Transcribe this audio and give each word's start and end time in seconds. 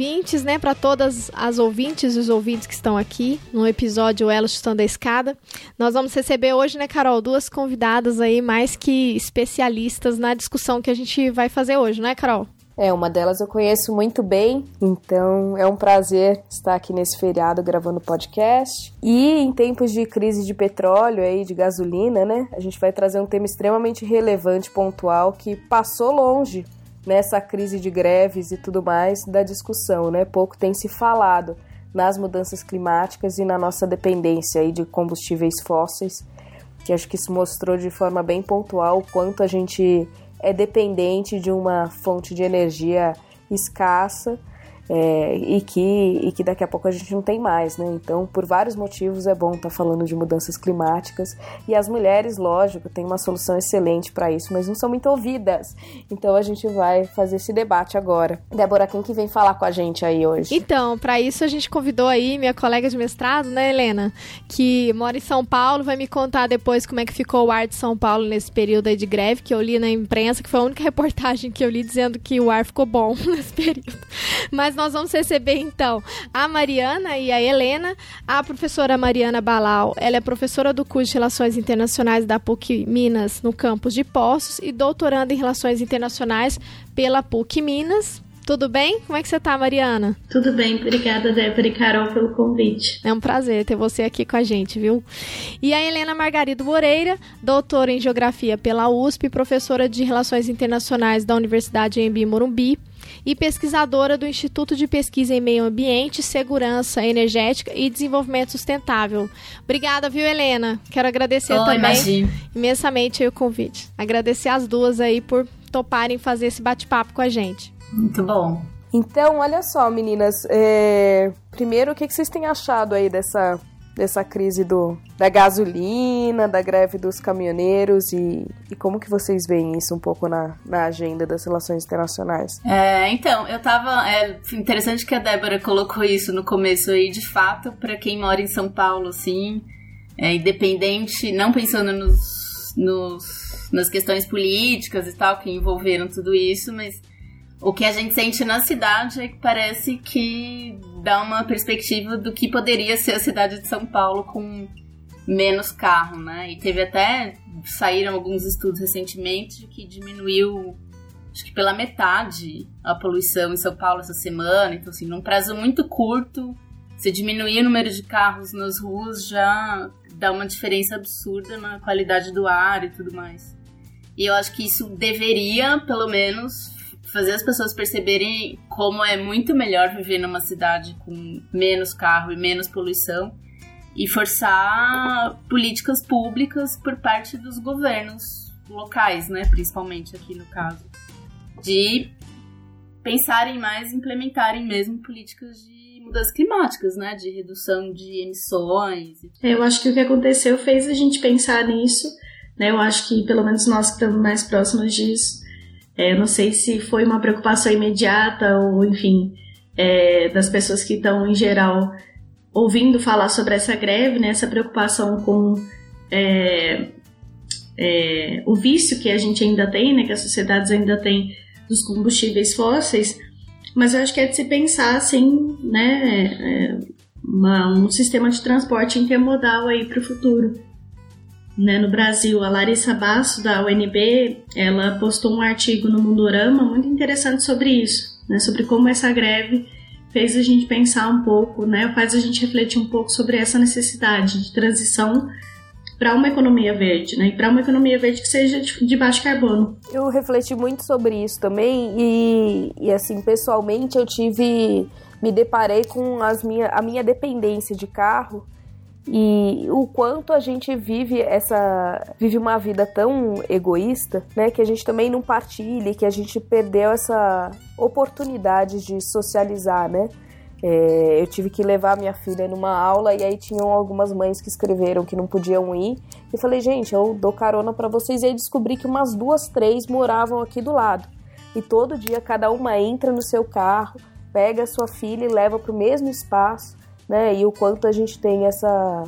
Ouvintes, 0.00 0.42
né, 0.42 0.58
para 0.58 0.74
todas 0.74 1.30
as 1.34 1.58
ouvintes 1.58 2.16
e 2.16 2.18
os 2.18 2.30
ouvintes 2.30 2.66
que 2.66 2.72
estão 2.72 2.96
aqui 2.96 3.38
no 3.52 3.66
episódio 3.66 4.30
Ela 4.30 4.48
Chutando 4.48 4.80
a 4.80 4.84
Escada. 4.84 5.36
Nós 5.78 5.92
vamos 5.92 6.14
receber 6.14 6.54
hoje, 6.54 6.78
né, 6.78 6.88
Carol, 6.88 7.20
duas 7.20 7.50
convidadas 7.50 8.18
aí 8.18 8.40
mais 8.40 8.76
que 8.76 9.14
especialistas 9.14 10.18
na 10.18 10.32
discussão 10.32 10.80
que 10.80 10.90
a 10.90 10.94
gente 10.94 11.28
vai 11.28 11.50
fazer 11.50 11.76
hoje, 11.76 12.00
né, 12.00 12.14
Carol? 12.14 12.46
É, 12.78 12.90
uma 12.90 13.10
delas 13.10 13.40
eu 13.42 13.46
conheço 13.46 13.94
muito 13.94 14.22
bem, 14.22 14.64
então 14.80 15.54
é 15.58 15.66
um 15.66 15.76
prazer 15.76 16.42
estar 16.48 16.74
aqui 16.74 16.94
nesse 16.94 17.18
feriado 17.18 17.62
gravando 17.62 18.00
podcast. 18.00 18.94
E 19.02 19.32
em 19.32 19.52
tempos 19.52 19.92
de 19.92 20.06
crise 20.06 20.46
de 20.46 20.54
petróleo 20.54 21.22
aí, 21.22 21.44
de 21.44 21.52
gasolina, 21.52 22.24
né? 22.24 22.48
A 22.56 22.60
gente 22.60 22.80
vai 22.80 22.90
trazer 22.90 23.20
um 23.20 23.26
tema 23.26 23.44
extremamente 23.44 24.06
relevante, 24.06 24.70
pontual, 24.70 25.34
que 25.34 25.56
passou 25.56 26.10
longe 26.10 26.64
nessa 27.10 27.40
crise 27.40 27.80
de 27.80 27.90
greves 27.90 28.52
e 28.52 28.56
tudo 28.56 28.80
mais 28.80 29.24
da 29.26 29.42
discussão, 29.42 30.12
né? 30.12 30.24
Pouco 30.24 30.56
tem 30.56 30.72
se 30.72 30.88
falado 30.88 31.56
nas 31.92 32.16
mudanças 32.16 32.62
climáticas 32.62 33.36
e 33.36 33.44
na 33.44 33.58
nossa 33.58 33.84
dependência 33.84 34.60
aí 34.60 34.70
de 34.70 34.84
combustíveis 34.84 35.54
fósseis, 35.60 36.24
que 36.84 36.92
acho 36.92 37.08
que 37.08 37.16
isso 37.16 37.32
mostrou 37.32 37.76
de 37.76 37.90
forma 37.90 38.22
bem 38.22 38.40
pontual 38.40 38.98
o 38.98 39.04
quanto 39.10 39.42
a 39.42 39.48
gente 39.48 40.08
é 40.38 40.52
dependente 40.52 41.40
de 41.40 41.50
uma 41.50 41.90
fonte 41.90 42.32
de 42.32 42.44
energia 42.44 43.14
escassa 43.50 44.38
é, 44.92 45.36
e, 45.36 45.60
que, 45.60 46.20
e 46.20 46.32
que 46.32 46.42
daqui 46.42 46.64
a 46.64 46.68
pouco 46.68 46.88
a 46.88 46.90
gente 46.90 47.14
não 47.14 47.22
tem 47.22 47.38
mais, 47.38 47.76
né? 47.76 47.86
Então, 47.94 48.26
por 48.26 48.44
vários 48.44 48.74
motivos 48.74 49.28
é 49.28 49.34
bom 49.34 49.52
estar 49.52 49.68
tá 49.68 49.70
falando 49.70 50.04
de 50.04 50.16
mudanças 50.16 50.56
climáticas 50.56 51.36
e 51.68 51.76
as 51.76 51.88
mulheres, 51.88 52.38
lógico, 52.38 52.88
têm 52.88 53.04
uma 53.04 53.16
solução 53.16 53.56
excelente 53.56 54.10
para 54.10 54.32
isso, 54.32 54.52
mas 54.52 54.66
não 54.66 54.74
são 54.74 54.88
muito 54.88 55.08
ouvidas. 55.08 55.76
Então 56.10 56.34
a 56.34 56.42
gente 56.42 56.66
vai 56.66 57.04
fazer 57.04 57.36
esse 57.36 57.52
debate 57.52 57.96
agora. 57.96 58.40
Débora, 58.50 58.84
quem 58.88 59.00
que 59.00 59.12
vem 59.12 59.28
falar 59.28 59.54
com 59.54 59.64
a 59.64 59.70
gente 59.70 60.04
aí 60.04 60.26
hoje? 60.26 60.52
Então, 60.56 60.98
para 60.98 61.20
isso 61.20 61.44
a 61.44 61.46
gente 61.46 61.70
convidou 61.70 62.08
aí 62.08 62.36
minha 62.36 62.52
colega 62.52 62.90
de 62.90 62.96
mestrado, 62.96 63.48
né, 63.48 63.70
Helena, 63.70 64.12
que 64.48 64.92
mora 64.94 65.16
em 65.16 65.20
São 65.20 65.44
Paulo, 65.44 65.84
vai 65.84 65.94
me 65.94 66.08
contar 66.08 66.48
depois 66.48 66.84
como 66.84 66.98
é 66.98 67.04
que 67.04 67.12
ficou 67.12 67.46
o 67.46 67.52
ar 67.52 67.68
de 67.68 67.76
São 67.76 67.96
Paulo 67.96 68.26
nesse 68.26 68.50
período 68.50 68.88
aí 68.88 68.96
de 68.96 69.06
greve 69.06 69.42
que 69.42 69.54
eu 69.54 69.62
li 69.62 69.78
na 69.78 69.88
imprensa, 69.88 70.42
que 70.42 70.50
foi 70.50 70.58
a 70.58 70.64
única 70.64 70.82
reportagem 70.90 71.52
que 71.52 71.64
eu 71.64 71.70
li 71.70 71.84
dizendo 71.84 72.18
que 72.18 72.40
o 72.40 72.50
ar 72.50 72.64
ficou 72.64 72.84
bom 72.84 73.14
nesse 73.24 73.52
período. 73.52 73.96
Mas 74.50 74.79
nós 74.80 74.94
vamos 74.94 75.12
receber 75.12 75.58
então 75.58 76.02
a 76.32 76.48
Mariana 76.48 77.18
e 77.18 77.30
a 77.30 77.40
Helena. 77.40 77.94
A 78.26 78.42
professora 78.42 78.96
Mariana 78.96 79.38
Balau, 79.42 79.94
ela 79.98 80.16
é 80.16 80.20
professora 80.22 80.72
do 80.72 80.86
curso 80.86 81.12
de 81.12 81.18
Relações 81.18 81.58
Internacionais 81.58 82.24
da 82.24 82.40
PUC 82.40 82.86
Minas 82.86 83.42
no 83.42 83.52
campus 83.52 83.92
de 83.92 84.02
Poços 84.02 84.58
e 84.62 84.72
doutoranda 84.72 85.34
em 85.34 85.36
Relações 85.36 85.82
Internacionais 85.82 86.58
pela 86.94 87.22
PUC 87.22 87.60
Minas. 87.60 88.22
Tudo 88.46 88.70
bem? 88.70 89.00
Como 89.06 89.18
é 89.18 89.22
que 89.22 89.28
você 89.28 89.38
tá, 89.38 89.56
Mariana? 89.58 90.16
Tudo 90.30 90.50
bem, 90.50 90.76
obrigada, 90.76 91.30
Débora 91.30 91.68
e 91.68 91.72
Carol, 91.72 92.12
pelo 92.14 92.30
convite. 92.34 93.00
É 93.04 93.12
um 93.12 93.20
prazer 93.20 93.66
ter 93.66 93.76
você 93.76 94.02
aqui 94.02 94.24
com 94.24 94.36
a 94.36 94.42
gente, 94.42 94.80
viu? 94.80 95.04
E 95.60 95.74
a 95.74 95.84
Helena 95.84 96.14
Margarido 96.14 96.64
Moreira, 96.64 97.18
doutora 97.42 97.92
em 97.92 98.00
Geografia 98.00 98.56
pela 98.56 98.88
USP, 98.88 99.28
professora 99.28 99.86
de 99.86 100.04
Relações 100.04 100.48
Internacionais 100.48 101.24
da 101.24 101.36
Universidade 101.36 102.00
Embi 102.00 102.24
Morumbi, 102.24 102.78
e 103.24 103.34
pesquisadora 103.34 104.16
do 104.16 104.26
Instituto 104.26 104.76
de 104.76 104.86
Pesquisa 104.86 105.34
em 105.34 105.40
Meio 105.40 105.64
Ambiente, 105.64 106.22
Segurança 106.22 107.04
Energética 107.04 107.72
e 107.74 107.90
Desenvolvimento 107.90 108.52
Sustentável. 108.52 109.28
Obrigada, 109.62 110.08
viu, 110.08 110.26
Helena? 110.26 110.80
Quero 110.90 111.08
agradecer 111.08 111.54
oh, 111.54 111.64
também 111.64 111.78
imagine. 111.78 112.30
imensamente 112.54 113.26
o 113.26 113.32
convite. 113.32 113.88
Agradecer 113.96 114.48
as 114.48 114.66
duas 114.66 115.00
aí 115.00 115.20
por 115.20 115.46
toparem 115.70 116.18
fazer 116.18 116.46
esse 116.46 116.60
bate-papo 116.60 117.12
com 117.12 117.20
a 117.20 117.28
gente. 117.28 117.72
Muito 117.92 118.22
bom. 118.22 118.62
Então, 118.92 119.38
olha 119.38 119.62
só, 119.62 119.88
meninas. 119.90 120.44
É... 120.48 121.32
Primeiro, 121.50 121.92
o 121.92 121.94
que 121.94 122.08
vocês 122.08 122.28
têm 122.28 122.46
achado 122.46 122.94
aí 122.94 123.08
dessa 123.08 123.58
dessa 124.00 124.24
crise 124.24 124.64
do, 124.64 124.96
da 125.18 125.28
gasolina, 125.28 126.48
da 126.48 126.62
greve 126.62 126.96
dos 126.96 127.20
caminhoneiros 127.20 128.14
e, 128.14 128.46
e 128.70 128.74
como 128.74 128.98
que 128.98 129.10
vocês 129.10 129.46
veem 129.46 129.76
isso 129.76 129.94
um 129.94 129.98
pouco 129.98 130.26
na, 130.26 130.56
na 130.64 130.86
agenda 130.86 131.26
das 131.26 131.44
relações 131.44 131.84
internacionais? 131.84 132.64
É, 132.64 133.10
então, 133.12 133.46
eu 133.46 133.60
tava. 133.60 134.08
É 134.08 134.40
interessante 134.54 135.04
que 135.04 135.14
a 135.14 135.18
Débora 135.18 135.60
colocou 135.60 136.02
isso 136.02 136.32
no 136.32 136.42
começo 136.42 136.90
aí, 136.90 137.10
de 137.10 137.26
fato, 137.26 137.72
para 137.72 137.94
quem 137.98 138.18
mora 138.18 138.40
em 138.40 138.46
São 138.46 138.70
Paulo, 138.70 139.08
assim, 139.08 139.62
é, 140.16 140.34
independente, 140.34 141.30
não 141.30 141.52
pensando 141.52 141.92
nos, 141.92 142.74
nos, 142.78 143.68
nas 143.70 143.90
questões 143.90 144.24
políticas 144.24 145.06
e 145.08 145.14
tal, 145.14 145.38
que 145.40 145.50
envolveram 145.50 146.08
tudo 146.08 146.34
isso, 146.34 146.72
mas 146.72 146.94
o 147.60 147.74
que 147.74 147.84
a 147.84 147.92
gente 147.92 148.14
sente 148.14 148.46
na 148.46 148.60
cidade 148.60 149.20
é 149.20 149.28
que 149.28 149.36
parece 149.36 149.98
que 149.98 150.80
dá 151.02 151.22
uma 151.22 151.44
perspectiva 151.44 152.16
do 152.16 152.32
que 152.32 152.48
poderia 152.48 152.96
ser 152.96 153.12
a 153.12 153.18
cidade 153.18 153.60
de 153.60 153.66
São 153.66 153.86
Paulo 153.86 154.24
com 154.24 154.68
menos 155.26 155.70
carro, 155.70 156.18
né? 156.18 156.50
E 156.52 156.58
teve 156.58 156.82
até 156.82 157.34
saíram 157.64 158.14
alguns 158.14 158.44
estudos 158.44 158.80
recentemente 158.80 159.66
que 159.66 159.86
diminuiu 159.86 160.76
acho 161.32 161.44
que 161.44 161.52
pela 161.52 161.72
metade 161.72 162.68
a 162.82 162.94
poluição 162.94 163.52
em 163.52 163.56
São 163.56 163.76
Paulo 163.76 164.00
essa 164.00 164.14
semana. 164.14 164.74
Então 164.74 164.90
assim, 164.90 165.06
num 165.06 165.20
prazo 165.20 165.54
muito 165.54 165.86
curto, 165.88 166.56
se 166.96 167.10
diminuir 167.10 167.60
o 167.60 167.64
número 167.64 167.90
de 167.90 168.02
carros 168.02 168.52
nas 168.52 168.80
ruas 168.80 169.26
já 169.26 169.90
dá 170.14 170.32
uma 170.32 170.46
diferença 170.46 170.96
absurda 170.96 171.56
na 171.56 171.80
qualidade 171.80 172.32
do 172.32 172.46
ar 172.46 172.84
e 172.84 172.90
tudo 172.90 173.14
mais. 173.14 173.56
E 174.16 174.26
eu 174.26 174.34
acho 174.34 174.52
que 174.52 174.66
isso 174.66 174.86
deveria, 174.96 175.78
pelo 175.78 176.06
menos, 176.06 176.79
fazer 177.12 177.32
as 177.32 177.42
pessoas 177.42 177.74
perceberem 177.74 178.58
como 178.68 179.04
é 179.04 179.16
muito 179.16 179.54
melhor 179.54 179.94
viver 179.94 180.18
numa 180.18 180.40
cidade 180.40 180.96
com 181.04 181.42
menos 181.52 181.92
carro 181.92 182.32
e 182.32 182.36
menos 182.36 182.68
poluição 182.68 183.34
e 183.96 184.08
forçar 184.08 185.38
políticas 185.48 186.04
públicas 186.06 186.76
por 186.76 186.96
parte 186.96 187.36
dos 187.36 187.58
governos 187.58 188.52
locais, 188.68 189.28
né, 189.28 189.42
principalmente 189.50 190.14
aqui 190.14 190.34
no 190.34 190.46
caso, 190.46 190.84
de 191.62 192.10
pensarem 193.02 193.58
mais, 193.58 193.92
implementarem 193.92 194.64
mesmo 194.64 194.98
políticas 194.98 195.56
de 195.66 196.00
mudanças 196.04 196.32
climáticas, 196.32 196.96
né, 196.96 197.16
de 197.16 197.30
redução 197.30 197.92
de 197.92 198.22
emissões. 198.22 199.18
Eu 199.42 199.62
acho 199.62 199.82
que 199.82 199.88
o 199.88 199.92
que 199.92 200.00
aconteceu 200.00 200.56
fez 200.56 200.88
a 200.88 200.94
gente 200.94 201.18
pensar 201.18 201.66
nisso, 201.66 202.08
né? 202.56 202.70
Eu 202.70 202.78
acho 202.78 203.08
que 203.08 203.24
pelo 203.24 203.44
menos 203.44 203.66
nós 203.66 203.88
que 203.88 203.92
estamos 203.94 204.20
mais 204.20 204.44
próximos 204.44 204.94
disso 204.94 205.40
é, 206.00 206.12
eu 206.14 206.18
não 206.18 206.26
sei 206.26 206.50
se 206.54 206.80
foi 206.80 207.04
uma 207.04 207.20
preocupação 207.20 207.70
imediata 207.70 208.56
ou, 208.56 208.82
enfim, 208.86 209.34
é, 209.76 210.30
das 210.30 210.48
pessoas 210.48 210.82
que 210.82 210.94
estão, 210.94 211.26
em 211.26 211.34
geral, 211.34 211.92
ouvindo 212.54 212.98
falar 212.98 213.28
sobre 213.28 213.54
essa 213.54 213.76
greve, 213.76 214.18
né, 214.18 214.28
essa 214.28 214.46
preocupação 214.46 215.20
com 215.20 215.62
é, 216.10 216.88
é, 217.78 218.42
o 218.46 218.56
vício 218.56 218.98
que 218.98 219.10
a 219.10 219.18
gente 219.18 219.44
ainda 219.44 219.70
tem, 219.70 219.94
né, 219.94 220.04
que 220.04 220.12
as 220.12 220.20
sociedades 220.20 220.70
ainda 220.70 220.96
têm 220.96 221.36
dos 221.68 221.82
combustíveis 221.82 222.54
fósseis, 222.54 223.20
mas 223.76 223.92
eu 223.92 224.00
acho 224.00 224.14
que 224.14 224.20
é 224.20 224.26
de 224.26 224.34
se 224.34 224.46
pensar, 224.46 224.96
assim, 224.96 225.54
né, 225.62 226.24
é, 226.40 226.78
uma, 227.22 227.78
um 227.78 227.90
sistema 227.90 228.30
de 228.30 228.40
transporte 228.40 228.98
intermodal 228.98 229.68
aí 229.68 229.84
para 229.84 229.98
o 229.98 230.02
futuro 230.02 230.69
né, 231.60 231.78
no 231.78 231.90
Brasil, 231.90 232.42
a 232.42 232.48
Larissa 232.48 232.94
Basso, 232.94 233.42
da 233.42 233.62
UNB, 233.62 234.44
ela 234.56 234.98
postou 234.98 235.36
um 235.36 235.42
artigo 235.42 235.88
no 235.88 236.00
Mundorama 236.00 236.64
muito 236.64 236.88
interessante 236.88 237.42
sobre 237.42 237.68
isso, 237.68 238.18
né, 238.26 238.38
sobre 238.38 238.64
como 238.64 238.88
essa 238.88 239.12
greve 239.12 239.68
fez 240.10 240.34
a 240.36 240.42
gente 240.42 240.64
pensar 240.64 241.08
um 241.08 241.22
pouco, 241.22 241.66
né, 241.66 241.92
faz 241.94 242.14
a 242.14 242.18
gente 242.18 242.40
refletir 242.40 242.80
um 242.80 242.88
pouco 242.88 243.10
sobre 243.10 243.36
essa 243.36 243.58
necessidade 243.58 244.42
de 244.42 244.54
transição 244.54 245.28
para 245.98 246.14
uma 246.14 246.28
economia 246.28 246.72
verde, 246.72 247.18
né, 247.18 247.26
e 247.26 247.32
para 247.36 247.50
uma 247.50 247.60
economia 247.60 247.98
verde 247.98 248.22
que 248.22 248.28
seja 248.28 248.58
de, 248.58 248.96
baixo 248.96 249.22
carbono. 249.22 249.76
Eu 249.92 250.08
refleti 250.08 250.54
muito 250.54 250.82
sobre 250.82 251.22
isso 251.22 251.38
também 251.38 251.94
e, 251.98 252.72
e 252.80 252.90
assim, 252.90 253.20
pessoalmente 253.20 253.98
eu 253.98 254.06
tive, 254.06 254.88
me 255.22 255.30
deparei 255.30 255.84
com 255.84 256.22
as 256.22 256.42
minha, 256.42 256.68
a 256.68 256.80
minha 256.80 257.04
dependência 257.04 257.76
de 257.76 257.86
carro 257.86 258.46
e 259.12 259.68
o 259.68 259.88
quanto 259.88 260.32
a 260.32 260.38
gente 260.38 260.76
vive 260.76 261.20
essa 261.20 262.14
vive 262.16 262.38
uma 262.38 262.56
vida 262.58 262.86
tão 262.86 263.42
egoísta, 263.48 264.24
né, 264.36 264.52
que 264.52 264.62
a 264.62 264.64
gente 264.64 264.84
também 264.84 265.10
não 265.10 265.20
partilha, 265.20 265.92
que 265.92 266.06
a 266.06 266.10
gente 266.10 266.38
perdeu 266.38 266.92
essa 266.92 267.50
oportunidade 267.76 268.78
de 268.86 269.00
socializar, 269.00 269.90
né? 269.90 270.08
É, 270.62 271.22
eu 271.22 271.26
tive 271.26 271.50
que 271.50 271.60
levar 271.60 271.96
minha 271.96 272.14
filha 272.14 272.46
numa 272.46 272.70
aula 272.70 273.12
e 273.12 273.24
aí 273.24 273.36
tinham 273.36 273.68
algumas 273.72 274.12
mães 274.12 274.40
que 274.40 274.48
escreveram 274.48 275.04
que 275.04 275.16
não 275.16 275.26
podiam 275.26 275.74
ir. 275.74 275.98
E 276.32 276.38
falei, 276.38 276.60
gente, 276.60 276.94
eu 276.94 277.12
dou 277.18 277.32
carona 277.32 277.72
para 277.72 277.88
vocês. 277.88 278.22
E 278.22 278.26
aí 278.26 278.34
descobri 278.34 278.76
que 278.76 278.86
umas 278.86 279.14
duas, 279.14 279.48
três 279.48 279.88
moravam 279.88 280.40
aqui 280.40 280.60
do 280.60 280.70
lado. 280.70 281.08
E 281.56 281.62
todo 281.62 281.98
dia 281.98 282.20
cada 282.20 282.50
uma 282.50 282.78
entra 282.78 283.10
no 283.10 283.22
seu 283.22 283.42
carro, 283.42 283.98
pega 284.32 284.62
a 284.62 284.66
sua 284.66 284.86
filha 284.86 285.24
e 285.24 285.28
leva 285.28 285.58
para 285.58 285.72
o 285.72 285.76
mesmo 285.76 286.08
espaço 286.08 286.78
né? 287.10 287.34
E 287.34 287.44
o 287.44 287.50
quanto 287.50 287.88
a 287.88 287.92
gente 287.92 288.20
tem 288.20 288.46
essa 288.46 289.02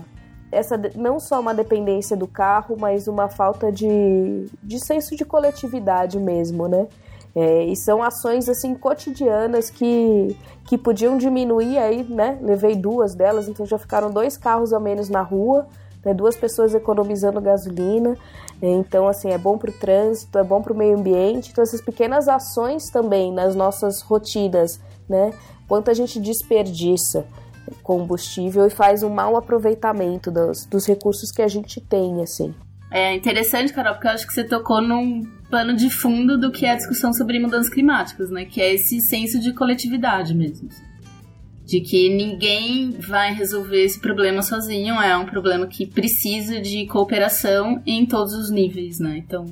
essa 0.50 0.76
não 0.96 1.18
só 1.18 1.40
uma 1.40 1.54
dependência 1.54 2.14
do 2.14 2.26
carro, 2.26 2.76
mas 2.78 3.06
uma 3.06 3.28
falta 3.28 3.72
de, 3.72 4.46
de 4.62 4.84
senso 4.84 5.16
de 5.16 5.24
coletividade 5.24 6.18
mesmo, 6.18 6.66
né? 6.68 6.88
É, 7.34 7.64
e 7.64 7.74
são 7.76 8.02
ações 8.02 8.48
assim 8.48 8.74
cotidianas 8.74 9.70
que, 9.70 10.36
que 10.66 10.76
podiam 10.76 11.16
diminuir 11.16 11.78
aí, 11.78 12.02
né? 12.02 12.38
Levei 12.42 12.74
duas 12.74 13.14
delas, 13.14 13.48
então 13.48 13.64
já 13.64 13.78
ficaram 13.78 14.10
dois 14.10 14.36
carros 14.36 14.74
a 14.74 14.80
menos 14.80 15.08
na 15.08 15.22
rua, 15.22 15.66
né? 16.04 16.12
duas 16.12 16.36
pessoas 16.36 16.74
economizando 16.74 17.40
gasolina. 17.40 18.18
É, 18.60 18.68
então, 18.68 19.08
assim, 19.08 19.30
é 19.30 19.38
bom 19.38 19.56
para 19.56 19.70
o 19.70 19.72
trânsito, 19.72 20.36
é 20.38 20.44
bom 20.44 20.60
para 20.60 20.72
o 20.72 20.76
meio 20.76 20.98
ambiente. 20.98 21.52
Então, 21.52 21.62
essas 21.62 21.80
pequenas 21.80 22.28
ações 22.28 22.90
também 22.90 23.32
nas 23.32 23.54
nossas 23.54 24.02
rotinas, 24.02 24.78
né? 25.08 25.32
Quanto 25.66 25.90
a 25.90 25.94
gente 25.94 26.20
desperdiça 26.20 27.24
combustível 27.82 28.66
e 28.66 28.70
faz 28.70 29.02
um 29.02 29.10
mau 29.10 29.36
aproveitamento 29.36 30.30
dos, 30.30 30.66
dos 30.66 30.86
recursos 30.86 31.30
que 31.30 31.42
a 31.42 31.48
gente 31.48 31.80
tem, 31.80 32.22
assim. 32.22 32.54
É 32.90 33.14
interessante, 33.14 33.72
Carol, 33.72 33.94
porque 33.94 34.06
eu 34.06 34.12
acho 34.12 34.26
que 34.26 34.34
você 34.34 34.44
tocou 34.44 34.82
num 34.82 35.22
pano 35.50 35.74
de 35.74 35.88
fundo 35.88 36.38
do 36.38 36.52
que 36.52 36.66
é 36.66 36.72
a 36.72 36.76
discussão 36.76 37.12
sobre 37.12 37.38
mudanças 37.38 37.72
climáticas, 37.72 38.30
né? 38.30 38.44
Que 38.44 38.60
é 38.60 38.74
esse 38.74 39.00
senso 39.08 39.40
de 39.40 39.54
coletividade 39.54 40.34
mesmo. 40.34 40.68
De 41.64 41.80
que 41.80 42.10
ninguém 42.10 42.90
vai 42.90 43.32
resolver 43.32 43.82
esse 43.82 43.98
problema 43.98 44.42
sozinho, 44.42 45.00
é 45.00 45.16
um 45.16 45.24
problema 45.24 45.66
que 45.66 45.86
precisa 45.86 46.60
de 46.60 46.86
cooperação 46.86 47.82
em 47.86 48.04
todos 48.04 48.34
os 48.34 48.50
níveis, 48.50 48.98
né? 48.98 49.16
Então, 49.16 49.46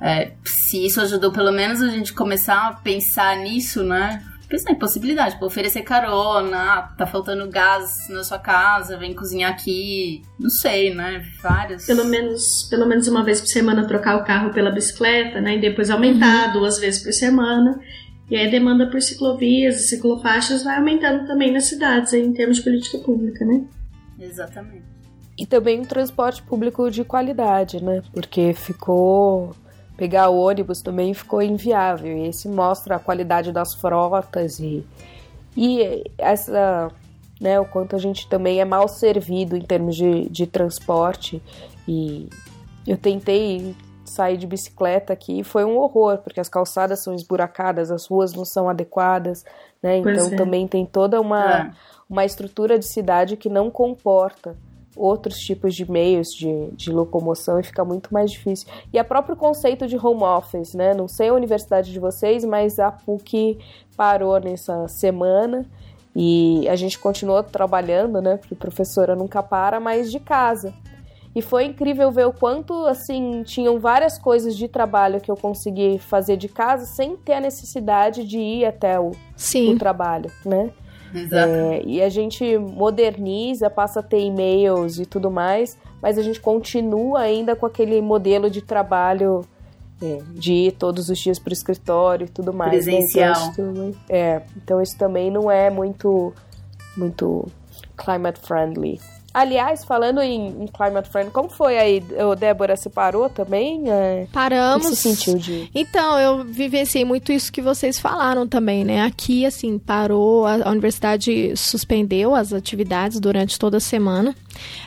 é, 0.00 0.32
se 0.44 0.84
isso 0.84 1.00
ajudou 1.00 1.30
pelo 1.30 1.52
menos 1.52 1.80
a 1.80 1.88
gente 1.88 2.12
começar 2.12 2.66
a 2.66 2.72
pensar 2.72 3.36
nisso, 3.36 3.84
né? 3.84 4.20
Pensar 4.52 4.70
em 4.70 4.78
possibilidade, 4.78 5.32
tipo, 5.32 5.46
oferecer 5.46 5.80
carona, 5.80 6.58
ah, 6.58 6.82
tá 6.82 7.06
faltando 7.06 7.48
gás 7.48 8.06
na 8.10 8.22
sua 8.22 8.38
casa, 8.38 8.98
vem 8.98 9.14
cozinhar 9.14 9.50
aqui, 9.50 10.20
não 10.38 10.50
sei, 10.50 10.94
né? 10.94 11.24
Várias. 11.42 11.86
Pelo 11.86 12.04
menos, 12.04 12.64
pelo 12.68 12.86
menos 12.86 13.08
uma 13.08 13.24
vez 13.24 13.40
por 13.40 13.46
semana 13.46 13.86
trocar 13.86 14.16
o 14.16 14.24
carro 14.24 14.52
pela 14.52 14.70
bicicleta, 14.70 15.40
né? 15.40 15.56
E 15.56 15.60
depois 15.60 15.88
aumentar 15.88 16.48
uhum. 16.48 16.52
duas 16.52 16.78
vezes 16.78 17.02
por 17.02 17.14
semana. 17.14 17.80
E 18.30 18.36
aí 18.36 18.46
a 18.46 18.50
demanda 18.50 18.90
por 18.90 19.00
ciclovias 19.00 19.76
e 19.80 19.88
ciclofaixas 19.88 20.62
vai 20.62 20.76
aumentando 20.76 21.26
também 21.26 21.50
nas 21.50 21.64
cidades, 21.64 22.12
em 22.12 22.30
termos 22.34 22.58
de 22.58 22.62
política 22.62 22.98
pública, 22.98 23.46
né? 23.46 23.64
Exatamente. 24.20 24.84
E 25.38 25.46
também 25.46 25.80
um 25.80 25.84
transporte 25.84 26.42
público 26.42 26.90
de 26.90 27.04
qualidade, 27.04 27.82
né? 27.82 28.02
Porque 28.12 28.52
ficou 28.52 29.54
pegar 29.96 30.28
o 30.28 30.38
ônibus 30.38 30.80
também 30.82 31.14
ficou 31.14 31.42
inviável. 31.42 32.16
E 32.16 32.28
esse 32.28 32.48
mostra 32.48 32.96
a 32.96 32.98
qualidade 32.98 33.52
das 33.52 33.74
frotas 33.74 34.58
e, 34.58 34.84
e 35.56 36.04
essa, 36.18 36.90
né, 37.40 37.60
o 37.60 37.64
quanto 37.64 37.96
a 37.96 37.98
gente 37.98 38.28
também 38.28 38.60
é 38.60 38.64
mal 38.64 38.88
servido 38.88 39.56
em 39.56 39.62
termos 39.62 39.96
de, 39.96 40.28
de 40.28 40.46
transporte. 40.46 41.42
E 41.86 42.28
eu 42.86 42.96
tentei 42.96 43.74
sair 44.04 44.36
de 44.36 44.46
bicicleta 44.46 45.12
aqui 45.12 45.40
e 45.40 45.44
foi 45.44 45.64
um 45.64 45.78
horror, 45.78 46.18
porque 46.18 46.40
as 46.40 46.48
calçadas 46.48 47.02
são 47.02 47.14
esburacadas, 47.14 47.90
as 47.90 48.06
ruas 48.06 48.34
não 48.34 48.44
são 48.44 48.68
adequadas, 48.68 49.44
né? 49.82 49.98
Então 49.98 50.26
é. 50.32 50.36
também 50.36 50.68
tem 50.68 50.84
toda 50.84 51.20
uma, 51.20 51.60
é. 51.60 51.70
uma 52.08 52.24
estrutura 52.24 52.78
de 52.78 52.86
cidade 52.86 53.36
que 53.36 53.48
não 53.48 53.70
comporta 53.70 54.54
outros 54.96 55.36
tipos 55.38 55.74
de 55.74 55.90
meios 55.90 56.28
de, 56.28 56.70
de 56.72 56.90
locomoção 56.90 57.58
e 57.58 57.62
fica 57.62 57.84
muito 57.84 58.12
mais 58.12 58.30
difícil. 58.30 58.68
E 58.92 58.98
a 58.98 59.04
próprio 59.04 59.36
conceito 59.36 59.86
de 59.86 59.96
home 59.96 60.22
office, 60.22 60.74
né? 60.74 60.94
Não 60.94 61.08
sei 61.08 61.28
a 61.28 61.34
universidade 61.34 61.92
de 61.92 61.98
vocês, 61.98 62.44
mas 62.44 62.78
a 62.78 62.90
PUC 62.90 63.58
parou 63.96 64.38
nessa 64.38 64.86
semana 64.88 65.66
e 66.14 66.68
a 66.68 66.76
gente 66.76 66.98
continuou 66.98 67.42
trabalhando, 67.42 68.20
né? 68.20 68.36
Porque 68.36 68.54
professora 68.54 69.16
nunca 69.16 69.42
para, 69.42 69.80
mas 69.80 70.10
de 70.10 70.20
casa. 70.20 70.74
E 71.34 71.40
foi 71.40 71.64
incrível 71.64 72.10
ver 72.10 72.26
o 72.26 72.32
quanto, 72.32 72.84
assim, 72.86 73.42
tinham 73.42 73.80
várias 73.80 74.18
coisas 74.18 74.54
de 74.54 74.68
trabalho 74.68 75.20
que 75.20 75.30
eu 75.30 75.36
consegui 75.36 75.98
fazer 75.98 76.36
de 76.36 76.48
casa 76.48 76.84
sem 76.84 77.16
ter 77.16 77.34
a 77.34 77.40
necessidade 77.40 78.24
de 78.24 78.38
ir 78.38 78.66
até 78.66 79.00
o, 79.00 79.12
o 79.72 79.78
trabalho, 79.78 80.30
né? 80.44 80.70
É, 81.14 81.82
e 81.84 82.02
a 82.02 82.08
gente 82.08 82.58
moderniza, 82.58 83.68
passa 83.68 84.00
a 84.00 84.02
ter 84.02 84.20
e-mails 84.20 84.98
e 84.98 85.06
tudo 85.06 85.30
mais, 85.30 85.78
mas 86.00 86.18
a 86.18 86.22
gente 86.22 86.40
continua 86.40 87.20
ainda 87.20 87.54
com 87.54 87.66
aquele 87.66 88.00
modelo 88.00 88.50
de 88.50 88.62
trabalho 88.62 89.44
é, 90.02 90.18
de 90.34 90.52
ir 90.52 90.72
todos 90.72 91.08
os 91.08 91.18
dias 91.18 91.38
para 91.38 91.50
o 91.50 91.52
escritório 91.52 92.24
e 92.24 92.28
tudo 92.28 92.52
mais. 92.52 92.70
Presencial. 92.70 93.34
Né? 93.34 93.52
Então, 93.52 93.88
isso, 93.90 93.98
é, 94.08 94.42
então 94.56 94.82
isso 94.82 94.98
também 94.98 95.30
não 95.30 95.50
é 95.50 95.70
muito, 95.70 96.32
muito 96.96 97.46
climate 97.96 98.40
friendly. 98.40 99.00
Aliás, 99.34 99.84
falando 99.84 100.20
em, 100.20 100.48
em, 100.48 100.66
climate 100.66 101.08
friend, 101.08 101.30
como 101.30 101.48
foi 101.48 101.78
aí? 101.78 102.02
O 102.30 102.34
Débora 102.34 102.76
se 102.76 102.90
parou 102.90 103.28
também? 103.30 103.84
É, 103.90 104.26
Paramos. 104.32 104.86
Se 104.88 104.96
sentiu 104.96 105.38
de... 105.38 105.70
Então, 105.74 106.18
eu 106.18 106.44
vivenciei 106.44 107.04
muito 107.04 107.32
isso 107.32 107.50
que 107.50 107.62
vocês 107.62 107.98
falaram 107.98 108.46
também, 108.46 108.84
né? 108.84 109.02
Aqui, 109.02 109.46
assim, 109.46 109.78
parou, 109.78 110.46
a, 110.46 110.68
a 110.68 110.70
universidade 110.70 111.56
suspendeu 111.56 112.34
as 112.34 112.52
atividades 112.52 113.18
durante 113.18 113.58
toda 113.58 113.78
a 113.78 113.80
semana. 113.80 114.34